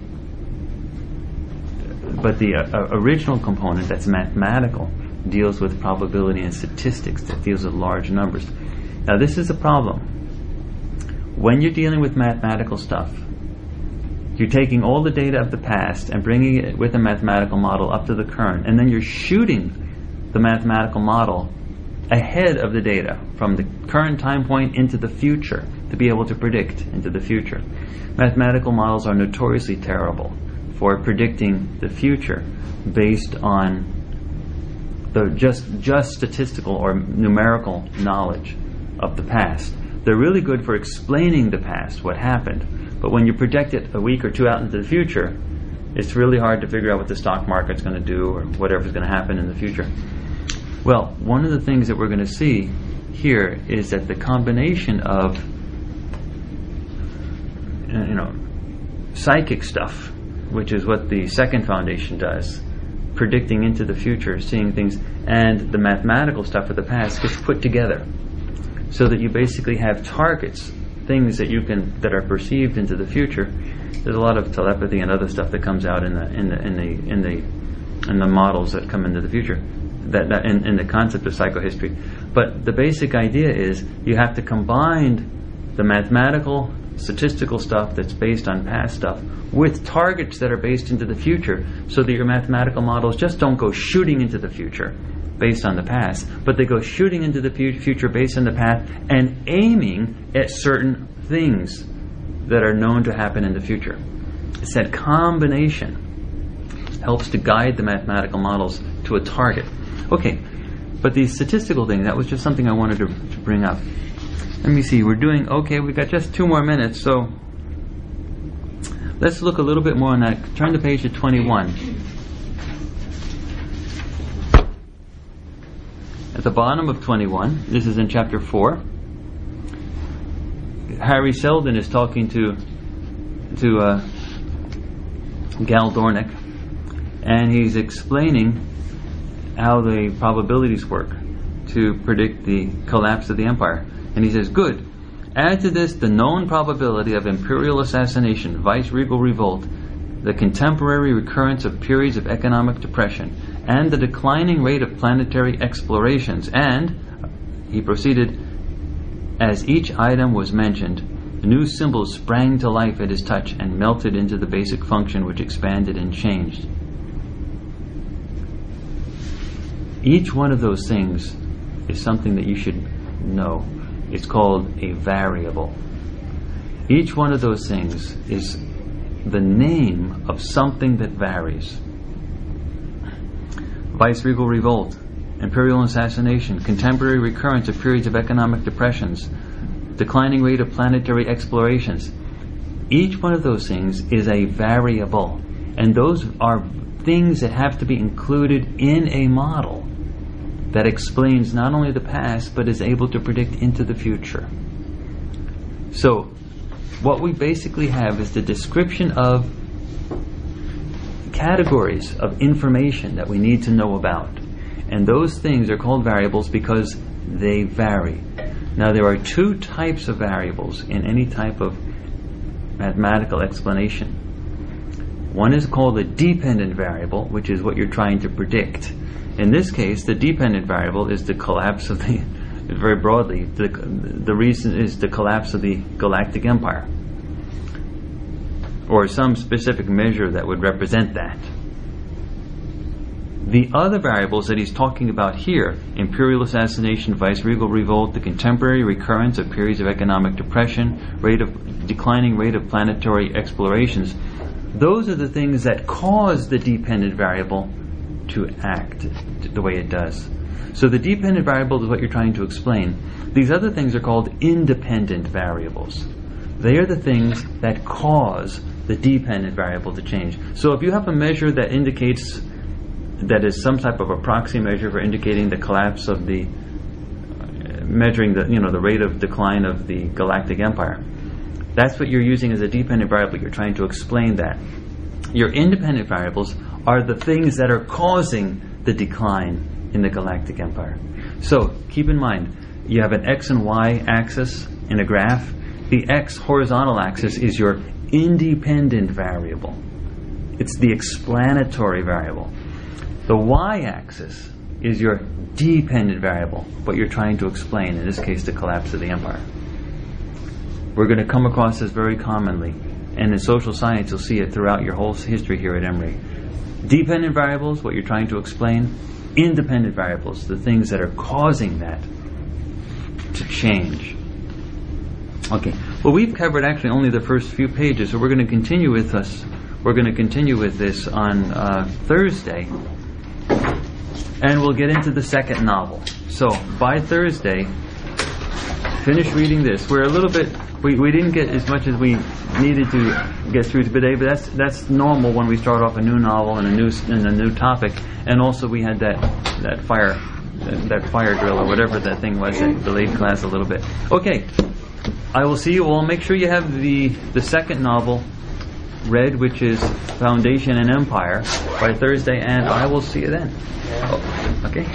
but 2.22 2.38
the 2.40 2.56
uh, 2.56 2.78
uh, 2.78 2.88
original 2.92 3.40
component 3.40 3.88
that's 3.88 4.08
mathematical 4.08 4.90
deals 5.28 5.62
with 5.62 5.80
probability 5.80 6.42
and 6.42 6.54
statistics 6.54 7.24
that 7.24 7.42
deals 7.44 7.64
with 7.64 7.74
large 7.74 8.10
numbers. 8.10 8.46
Now 9.06 9.18
this 9.18 9.38
is 9.38 9.50
a 9.50 9.54
problem. 9.54 10.19
When 11.36 11.62
you're 11.62 11.72
dealing 11.72 12.02
with 12.02 12.16
mathematical 12.16 12.78
stuff, 12.78 13.12
you're 14.36 14.50
taking 14.50 14.84
all 14.84 15.04
the 15.04 15.12
data 15.12 15.40
of 15.40 15.52
the 15.52 15.58
past 15.58 16.10
and 16.10 16.24
bringing 16.24 16.64
it 16.64 16.78
with 16.78 16.96
a 16.96 17.00
mathematical 17.00 17.58
model 17.58 17.92
up 17.92 18.06
to 18.08 18.16
the 18.16 18.24
current, 18.24 18.68
and 18.68 18.80
then 18.80 18.88
you're 18.88 19.02
shooting 19.02 20.30
the 20.32 20.40
mathematical 20.40 21.02
model 21.02 21.52
ahead 22.12 22.58
of 22.58 22.74
the 22.74 22.82
data 22.82 23.20
from 23.36 23.56
the 23.56 23.66
current 23.88 24.20
time 24.20 24.46
point 24.46 24.76
into 24.76 24.98
the 24.98 25.08
future 25.08 25.68
to 25.90 25.98
be 25.98 26.08
able 26.08 26.26
to 26.26 26.36
predict 26.36 26.82
into 26.82 27.10
the 27.10 27.20
future. 27.20 27.62
Mathematical 28.16 28.72
models 28.72 29.06
are 29.08 29.14
notoriously 29.14 29.76
terrible 29.76 30.34
for 30.78 31.02
predicting 31.04 31.78
the 31.80 31.90
future 31.90 32.44
based 32.92 33.36
on 33.36 33.96
the 35.14 35.30
just 35.36 35.66
just 35.80 36.14
statistical 36.14 36.76
or 36.76 36.94
numerical 36.94 37.84
knowledge 37.98 38.56
of 39.00 39.18
the 39.18 39.24
past. 39.24 39.74
They're 40.10 40.18
really 40.18 40.42
good 40.42 40.66
for 40.66 40.74
explaining 40.74 41.52
the 41.52 41.60
past, 41.60 42.04
what 42.04 42.18
happened, 42.18 43.00
but 43.00 43.12
when 43.12 43.28
you 43.28 43.34
project 43.36 43.76
it 43.76 43.94
a 43.94 44.02
week 44.02 44.26
or 44.26 44.32
two 44.32 44.48
out 44.48 44.60
into 44.60 44.82
the 44.82 44.84
future, 44.84 45.40
it's 45.94 46.16
really 46.16 46.40
hard 46.40 46.62
to 46.62 46.68
figure 46.68 46.92
out 46.92 46.98
what 46.98 47.08
the 47.08 47.16
stock 47.16 47.48
market's 47.48 47.84
going 47.84 47.94
to 47.94 48.02
do 48.02 48.26
or 48.36 48.42
whatever's 48.58 48.92
going 48.92 49.06
to 49.06 49.08
happen 49.08 49.38
in 49.38 49.48
the 49.48 49.54
future. 49.54 49.88
Well, 50.84 51.16
one 51.20 51.46
of 51.46 51.52
the 51.52 51.60
things 51.60 51.90
that 51.90 51.96
we're 51.96 52.08
going 52.08 52.26
to 52.26 52.26
see 52.26 52.72
here 53.14 53.62
is 53.68 53.92
that 53.92 54.08
the 54.08 54.16
combination 54.16 55.02
of 55.02 55.38
you 57.88 58.16
know 58.16 58.34
psychic 59.14 59.64
stuff 59.64 60.12
which 60.50 60.74
is 60.74 60.88
what 60.88 61.08
the 61.08 61.28
second 61.28 61.68
foundation 61.68 62.18
does, 62.18 62.60
predicting 63.14 63.64
into 63.64 63.86
the 63.86 63.94
future, 63.94 64.40
seeing 64.40 64.74
things, 64.74 64.98
and 65.28 65.72
the 65.72 65.78
mathematical 65.78 66.44
stuff 66.44 66.72
of 66.72 66.76
the 66.76 66.82
past 66.82 67.22
gets 67.22 67.40
put 67.40 67.62
together, 67.62 68.04
so 68.90 69.08
that 69.08 69.20
you 69.20 69.30
basically 69.30 69.78
have 69.78 70.06
targets, 70.06 70.72
things 71.06 71.38
that 71.38 71.50
you 71.50 71.62
can 71.62 72.00
that 72.02 72.14
are 72.14 72.22
perceived 72.22 72.78
into 72.78 72.96
the 72.96 73.06
future. 73.06 73.46
There's 74.04 74.16
a 74.16 74.20
lot 74.20 74.38
of 74.38 74.54
telepathy 74.54 75.00
and 75.00 75.12
other 75.12 75.28
stuff 75.28 75.52
that 75.52 75.62
comes 75.62 75.86
out 75.86 76.04
in 76.04 76.14
the 76.14 76.26
in 76.34 76.50
the 76.50 76.60
in 76.62 76.76
the 76.76 77.12
in 77.12 77.22
the 77.22 78.12
in 78.12 78.20
the 78.20 78.28
models 78.28 78.72
that 78.72 78.90
come 78.90 79.06
into 79.06 79.22
the 79.22 79.30
future, 79.30 79.62
that, 80.12 80.30
that 80.30 80.46
in, 80.46 80.66
in 80.66 80.78
the 80.78 80.86
concept 80.86 81.26
of 81.26 81.34
psychohistory. 81.34 81.96
But 82.34 82.64
the 82.64 82.72
basic 82.72 83.14
idea 83.14 83.50
is 83.50 83.84
you 84.06 84.16
have 84.16 84.36
to 84.36 84.42
combine 84.42 85.74
the 85.76 85.84
mathematical 85.84 86.74
statistical 86.96 87.60
stuff 87.60 87.96
that's 87.96 88.14
based 88.14 88.48
on 88.48 88.66
past 88.66 88.96
stuff 88.96 89.22
with 89.54 89.86
targets 89.86 90.40
that 90.40 90.52
are 90.52 90.58
based 90.58 90.92
into 90.92 91.06
the 91.06 91.16
future 91.16 91.66
so 91.88 92.04
that 92.04 92.12
your 92.12 92.26
mathematical 92.26 92.82
models 92.82 93.16
just 93.16 93.40
don't 93.40 93.56
go 93.56 93.72
shooting 93.72 94.22
into 94.22 94.38
the 94.38 94.50
future 94.50 94.96
based 95.40 95.66
on 95.66 95.76
the 95.76 95.84
past, 95.84 96.28
but 96.44 96.58
they 96.58 96.66
go 96.66 96.82
shooting 96.82 97.24
into 97.24 97.42
the 97.42 97.50
future 97.50 98.10
based 98.10 98.38
on 98.38 98.44
the 98.44 98.52
past 98.52 98.92
and 99.10 99.48
aiming 99.48 100.32
at 100.36 100.50
certain 100.50 101.08
things 101.28 101.86
that 102.48 102.64
are 102.64 102.74
known 102.74 103.04
to 103.06 103.14
happen 103.14 103.46
in 103.46 103.54
the 103.54 103.62
future. 103.62 103.98
It's 104.62 104.74
that 104.74 104.92
combination 104.92 107.00
helps 107.04 107.30
to 107.30 107.38
guide 107.38 107.78
the 107.78 107.84
mathematical 107.84 108.40
models 108.40 108.82
to 109.06 109.16
a 109.16 109.22
target. 109.22 109.66
Okay, 110.12 110.40
but 111.02 111.14
the 111.14 111.28
statistical 111.28 111.86
thing, 111.86 112.04
that 112.04 112.18
was 112.18 112.28
just 112.28 112.44
something 112.44 112.68
I 112.68 112.74
wanted 112.74 112.98
to, 112.98 113.08
to 113.08 113.40
bring 113.40 113.64
up. 113.64 113.78
Let 114.64 114.74
me 114.74 114.82
see, 114.82 115.04
we're 115.04 115.16
doing 115.16 115.48
okay, 115.48 115.80
we've 115.80 115.96
got 115.96 116.10
just 116.10 116.34
two 116.34 116.46
more 116.46 116.64
minutes, 116.64 117.00
so 117.00 117.30
let's 119.20 119.42
look 119.42 119.60
a 119.60 119.62
little 119.62 119.84
bit 119.84 119.96
more 119.96 120.12
on 120.12 120.20
that. 120.22 120.56
Turn 120.56 120.74
the 120.74 120.80
page 120.80 121.04
to 121.04 121.10
21. 121.10 122.19
At 126.40 126.46
the 126.46 126.52
bottom 126.52 126.88
of 126.88 127.04
21, 127.04 127.66
this 127.68 127.86
is 127.86 127.98
in 127.98 128.08
chapter 128.08 128.40
4. 128.40 128.82
Hari 131.02 131.34
Seldon 131.34 131.76
is 131.76 131.90
talking 131.90 132.30
to 132.30 132.56
to 133.58 133.80
uh, 133.80 134.02
Gaal 135.68 135.92
Dornick, 135.92 136.34
and 137.24 137.52
he's 137.52 137.76
explaining 137.76 138.54
how 139.58 139.82
the 139.82 140.16
probabilities 140.18 140.86
work 140.86 141.10
to 141.74 141.96
predict 142.06 142.46
the 142.46 142.70
collapse 142.86 143.30
of 143.30 143.36
the 143.36 143.44
empire. 143.44 143.86
And 144.16 144.24
he 144.24 144.32
says, 144.32 144.48
Good. 144.48 144.88
Add 145.36 145.60
to 145.60 145.70
this 145.70 145.96
the 145.96 146.08
known 146.08 146.48
probability 146.48 147.16
of 147.16 147.28
imperial 147.28 147.82
assassination, 147.82 148.62
vice 148.62 148.92
regal 148.92 149.20
revolt, 149.20 149.68
the 150.24 150.34
contemporary 150.34 151.12
recurrence 151.12 151.66
of 151.66 151.82
periods 151.82 152.16
of 152.16 152.28
economic 152.28 152.80
depression, 152.80 153.59
and 153.70 153.92
the 153.92 153.98
declining 153.98 154.64
rate 154.64 154.82
of 154.82 154.98
planetary 154.98 155.62
explorations. 155.62 156.50
And, 156.52 157.68
he 157.72 157.82
proceeded, 157.82 158.36
as 159.40 159.70
each 159.70 159.92
item 159.92 160.34
was 160.34 160.52
mentioned, 160.52 161.44
new 161.44 161.68
symbols 161.68 162.16
sprang 162.16 162.58
to 162.60 162.70
life 162.72 163.00
at 163.00 163.12
his 163.12 163.22
touch 163.22 163.52
and 163.52 163.78
melted 163.78 164.16
into 164.16 164.38
the 164.38 164.48
basic 164.48 164.84
function 164.84 165.24
which 165.24 165.40
expanded 165.40 165.98
and 165.98 166.12
changed. 166.12 166.68
Each 170.04 170.34
one 170.34 170.52
of 170.52 170.62
those 170.62 170.88
things 170.88 171.36
is 171.88 172.02
something 172.02 172.38
that 172.38 172.48
you 172.48 172.56
should 172.56 173.24
know. 173.24 173.64
It's 174.12 174.26
called 174.26 174.82
a 174.82 174.94
variable. 174.94 175.76
Each 176.90 177.16
one 177.16 177.32
of 177.34 177.42
those 177.42 177.68
things 177.68 178.16
is 178.28 178.58
the 179.26 179.40
name 179.40 180.26
of 180.28 180.42
something 180.42 180.98
that 180.98 181.12
varies. 181.12 181.80
Vice-regal 184.00 184.48
revolt, 184.48 184.96
imperial 185.42 185.84
assassination, 185.84 186.64
contemporary 186.64 187.20
recurrence 187.20 187.68
of 187.68 187.82
periods 187.82 188.08
of 188.08 188.16
economic 188.16 188.64
depressions, 188.64 189.30
declining 189.98 190.42
rate 190.42 190.62
of 190.62 190.72
planetary 190.72 191.28
explorations. 191.28 192.10
Each 192.90 193.22
one 193.22 193.34
of 193.34 193.44
those 193.44 193.68
things 193.68 194.10
is 194.10 194.30
a 194.30 194.46
variable, 194.46 195.42
and 195.78 195.94
those 195.94 196.26
are 196.40 196.66
things 197.04 197.42
that 197.42 197.52
have 197.52 197.80
to 197.80 197.86
be 197.86 197.98
included 197.98 198.80
in 198.80 199.10
a 199.10 199.28
model 199.28 199.86
that 200.72 200.88
explains 200.88 201.54
not 201.54 201.74
only 201.74 201.92
the 201.92 202.00
past 202.00 202.56
but 202.56 202.70
is 202.70 202.82
able 202.82 203.10
to 203.10 203.20
predict 203.20 203.56
into 203.56 203.84
the 203.84 203.96
future. 203.96 204.48
So, 205.92 206.32
what 207.02 207.20
we 207.20 207.34
basically 207.34 207.88
have 207.88 208.22
is 208.22 208.34
the 208.34 208.42
description 208.42 209.12
of 209.12 209.46
categories 211.40 212.20
of 212.20 212.42
information 212.42 213.16
that 213.16 213.28
we 213.28 213.38
need 213.38 213.64
to 213.64 213.72
know 213.72 213.96
about. 213.96 214.30
And 214.92 215.08
those 215.08 215.38
things 215.38 215.70
are 215.70 215.78
called 215.78 216.04
variables 216.04 216.50
because 216.50 216.98
they 217.28 217.64
vary. 217.64 218.22
Now, 218.76 218.92
there 218.92 219.06
are 219.06 219.18
two 219.18 219.58
types 219.60 220.10
of 220.10 220.18
variables 220.18 220.84
in 220.84 221.06
any 221.06 221.26
type 221.26 221.62
of 221.62 221.78
mathematical 222.78 223.42
explanation. 223.42 225.32
One 225.34 225.54
is 225.54 225.66
called 225.66 225.98
a 225.98 226.04
dependent 226.04 226.76
variable, 226.76 227.26
which 227.26 227.50
is 227.50 227.62
what 227.62 227.78
you're 227.78 227.88
trying 227.88 228.20
to 228.20 228.30
predict. 228.30 228.92
In 229.38 229.50
this 229.52 229.72
case, 229.72 230.04
the 230.04 230.16
dependent 230.16 230.66
variable 230.66 231.10
is 231.10 231.24
the 231.24 231.36
collapse 231.36 231.90
of 231.90 232.00
the, 232.00 232.18
very 232.74 233.00
broadly, 233.00 233.46
the, 233.46 233.70
the 233.70 234.36
reason 234.36 234.78
is 234.78 235.00
the 235.00 235.08
collapse 235.08 235.54
of 235.54 235.62
the 235.62 235.76
galactic 235.98 236.46
empire, 236.46 236.86
or 238.90 239.08
some 239.08 239.36
specific 239.36 239.88
measure 239.88 240.32
that 240.32 240.46
would 240.46 240.62
represent 240.62 241.14
that. 241.14 241.38
The 243.46 243.70
other 243.74 244.00
variables 244.00 244.48
that 244.48 244.58
he's 244.58 244.74
talking 244.74 245.10
about 245.10 245.36
here 245.36 245.78
imperial 245.96 246.44
assassination, 246.44 247.16
vice 247.16 247.44
regal 247.44 247.68
revolt, 247.68 248.14
the 248.14 248.20
contemporary 248.20 248.84
recurrence 248.84 249.40
of 249.40 249.50
periods 249.50 249.80
of 249.80 249.88
economic 249.88 250.36
depression, 250.36 251.18
rate 251.22 251.42
of 251.42 251.88
declining 251.88 252.38
rate 252.38 252.56
of 252.56 252.70
planetary 252.70 253.36
explorations 253.36 254.14
those 254.74 255.10
are 255.10 255.16
the 255.16 255.28
things 255.28 255.64
that 255.64 255.88
cause 255.88 256.48
the 256.48 256.60
dependent 256.60 257.16
variable 257.16 257.70
to 258.30 258.50
act 258.62 259.06
the 259.54 259.62
way 259.62 259.74
it 259.74 259.90
does. 259.90 260.30
So 260.74 260.88
the 260.88 261.00
dependent 261.00 261.46
variable 261.46 261.82
is 261.84 261.90
what 261.90 262.00
you're 262.00 262.10
trying 262.10 262.34
to 262.34 262.44
explain. 262.44 263.32
These 263.34 263.52
other 263.52 263.72
things 263.72 263.96
are 263.96 264.00
called 264.00 264.32
independent 264.42 265.28
variables. 265.28 266.06
They 266.60 266.78
are 266.78 266.86
the 266.86 266.96
things 266.96 267.44
that 267.62 267.84
cause 267.84 268.62
the 268.90 268.96
dependent 268.96 269.56
variable 269.56 269.94
to 269.94 270.02
change. 270.02 270.36
So 270.56 270.74
if 270.74 270.82
you 270.82 270.92
have 270.92 271.08
a 271.08 271.12
measure 271.12 271.52
that 271.52 271.72
indicates 271.72 272.42
that 273.22 273.46
is 273.46 273.62
some 273.62 273.78
type 273.78 274.00
of 274.00 274.10
a 274.10 274.18
proxy 274.18 274.60
measure 274.60 274.90
for 274.90 275.00
indicating 275.00 275.48
the 275.48 275.58
collapse 275.58 276.08
of 276.08 276.26
the 276.26 276.46
measuring 277.84 278.34
the 278.34 278.48
you 278.50 278.60
know 278.60 278.72
the 278.72 278.80
rate 278.80 279.04
of 279.04 279.20
decline 279.20 279.64
of 279.64 279.86
the 279.86 280.06
galactic 280.10 280.60
empire. 280.60 281.04
That's 281.76 282.00
what 282.00 282.10
you're 282.10 282.24
using 282.24 282.52
as 282.52 282.62
a 282.62 282.68
dependent 282.68 283.12
variable. 283.12 283.38
You're 283.38 283.52
trying 283.52 283.76
to 283.76 283.86
explain 283.86 284.38
that. 284.38 284.58
Your 285.34 285.54
independent 285.54 286.10
variables 286.10 286.56
are 286.88 287.04
the 287.04 287.16
things 287.16 287.58
that 287.58 287.70
are 287.70 287.86
causing 287.86 288.82
the 288.86 288.94
decline 288.94 289.92
in 289.94 290.02
the 290.02 290.10
galactic 290.10 290.60
empire. 290.60 290.98
So 291.42 291.76
keep 291.90 292.10
in 292.10 292.18
mind, 292.18 292.58
you 292.88 293.04
have 293.04 293.12
an 293.12 293.30
x 293.30 293.52
and 293.52 293.64
y 293.64 294.04
axis 294.08 294.68
in 294.90 295.00
a 295.00 295.06
graph. 295.06 295.48
The 295.90 296.10
x 296.10 296.38
horizontal 296.38 297.00
axis 297.00 297.38
is 297.38 297.60
your 297.60 297.80
independent 298.12 299.12
variable. 299.12 299.76
It's 300.60 300.78
the 300.78 300.92
explanatory 300.92 302.02
variable. 302.02 302.52
The 303.28 303.36
y-axis 303.36 304.50
is 304.82 305.00
your 305.00 305.20
dependent 305.56 306.22
variable, 306.22 306.64
what 306.84 306.96
you're 306.96 307.08
trying 307.08 307.38
to 307.38 307.48
explain, 307.48 307.98
in 307.98 308.06
this 308.06 308.20
case, 308.20 308.44
the 308.44 308.52
collapse 308.52 308.94
of 308.94 309.00
the 309.00 309.10
empire. 309.10 309.42
We're 310.96 311.08
going 311.08 311.20
to 311.20 311.26
come 311.26 311.46
across 311.46 311.80
this 311.80 311.92
very 311.92 312.18
commonly, 312.18 312.72
and 313.18 313.32
in 313.32 313.40
social 313.40 313.74
science, 313.74 314.10
you'll 314.10 314.20
see 314.20 314.40
it 314.40 314.54
throughout 314.54 314.84
your 314.84 314.96
whole 314.96 315.14
history 315.14 315.58
here 315.58 315.76
at 315.76 315.84
Emory. 315.84 316.18
Dependent 316.88 317.34
variables, 317.34 317.84
what 317.84 317.94
you're 317.94 318.04
trying 318.04 318.28
to 318.28 318.38
explain, 318.38 318.96
independent 319.36 319.96
variables, 319.96 320.48
the 320.48 320.58
things 320.58 320.90
that 320.90 321.02
are 321.02 321.12
causing 321.12 321.80
that 321.80 322.02
to 323.36 323.48
change. 323.48 324.16
Okay, 325.52 325.74
well, 326.04 326.14
we've 326.14 326.34
covered 326.34 326.64
actually 326.66 326.92
only 326.92 327.10
the 327.10 327.22
first 327.22 327.52
few 327.52 327.68
pages, 327.68 328.12
so 328.12 328.18
we're 328.18 328.30
going 328.30 328.46
to 328.46 328.52
continue 328.52 328.92
with 328.92 329.16
us. 329.16 329.46
We're 329.84 329.94
going 329.94 330.06
to 330.06 330.14
continue 330.16 330.58
with 330.58 330.78
this 330.78 331.08
on 331.08 331.52
uh, 331.52 331.86
Thursday 332.06 332.68
and 334.42 334.62
we'll 334.62 334.74
get 334.74 334.90
into 334.90 335.12
the 335.12 335.22
second 335.22 335.66
novel. 335.66 336.02
So 336.30 336.50
by 336.80 337.00
Thursday, 337.00 337.66
finish 339.04 339.32
reading 339.34 339.64
this. 339.64 339.90
We're 339.90 340.04
a 340.04 340.10
little 340.10 340.30
bit 340.30 340.50
we, 340.82 340.96
we 340.96 341.12
didn't 341.12 341.32
get 341.32 341.50
as 341.50 341.68
much 341.68 341.88
as 341.88 341.96
we 341.98 342.16
needed 342.60 342.90
to 342.92 343.52
get 343.52 343.66
through 343.66 343.84
today, 343.84 344.16
but 344.16 344.30
that's 344.30 344.48
that's 344.50 344.90
normal 344.90 345.34
when 345.34 345.48
we 345.48 345.58
start 345.58 345.84
off 345.84 345.98
a 345.98 346.02
new 346.02 346.18
novel 346.18 346.58
and 346.58 346.68
a 346.68 346.72
new 346.72 346.90
and 347.08 347.26
a 347.28 347.32
new 347.32 347.54
topic. 347.54 347.92
And 348.26 348.42
also 348.42 348.68
we 348.68 348.82
had 348.82 349.00
that 349.00 349.20
that 349.62 349.82
fire 349.82 350.18
that 350.60 351.10
fire 351.10 351.36
drill 351.36 351.60
or 351.60 351.66
whatever 351.66 352.00
that 352.00 352.20
thing 352.20 352.40
was 352.40 352.60
that 352.60 352.84
delayed 352.84 353.14
class 353.16 353.44
a 353.44 353.48
little 353.48 353.68
bit. 353.68 353.84
Okay, 354.12 354.46
I 355.34 355.46
will 355.46 355.58
see 355.58 355.74
you 355.74 355.86
all. 355.86 356.02
Make 356.02 356.22
sure 356.22 356.36
you 356.36 356.48
have 356.50 356.80
the 356.80 357.10
the 357.34 357.42
second 357.42 357.82
novel 357.82 358.24
read, 359.06 359.40
which 359.40 359.62
is 359.62 359.80
Foundation 360.20 360.78
and 360.78 360.90
Empire, 360.90 361.44
by 361.80 361.94
Thursday, 361.94 362.40
and 362.40 362.68
I 362.68 362.86
will 362.86 363.02
see 363.02 363.22
you 363.22 363.28
then. 363.28 363.54
Okay? 364.66 364.86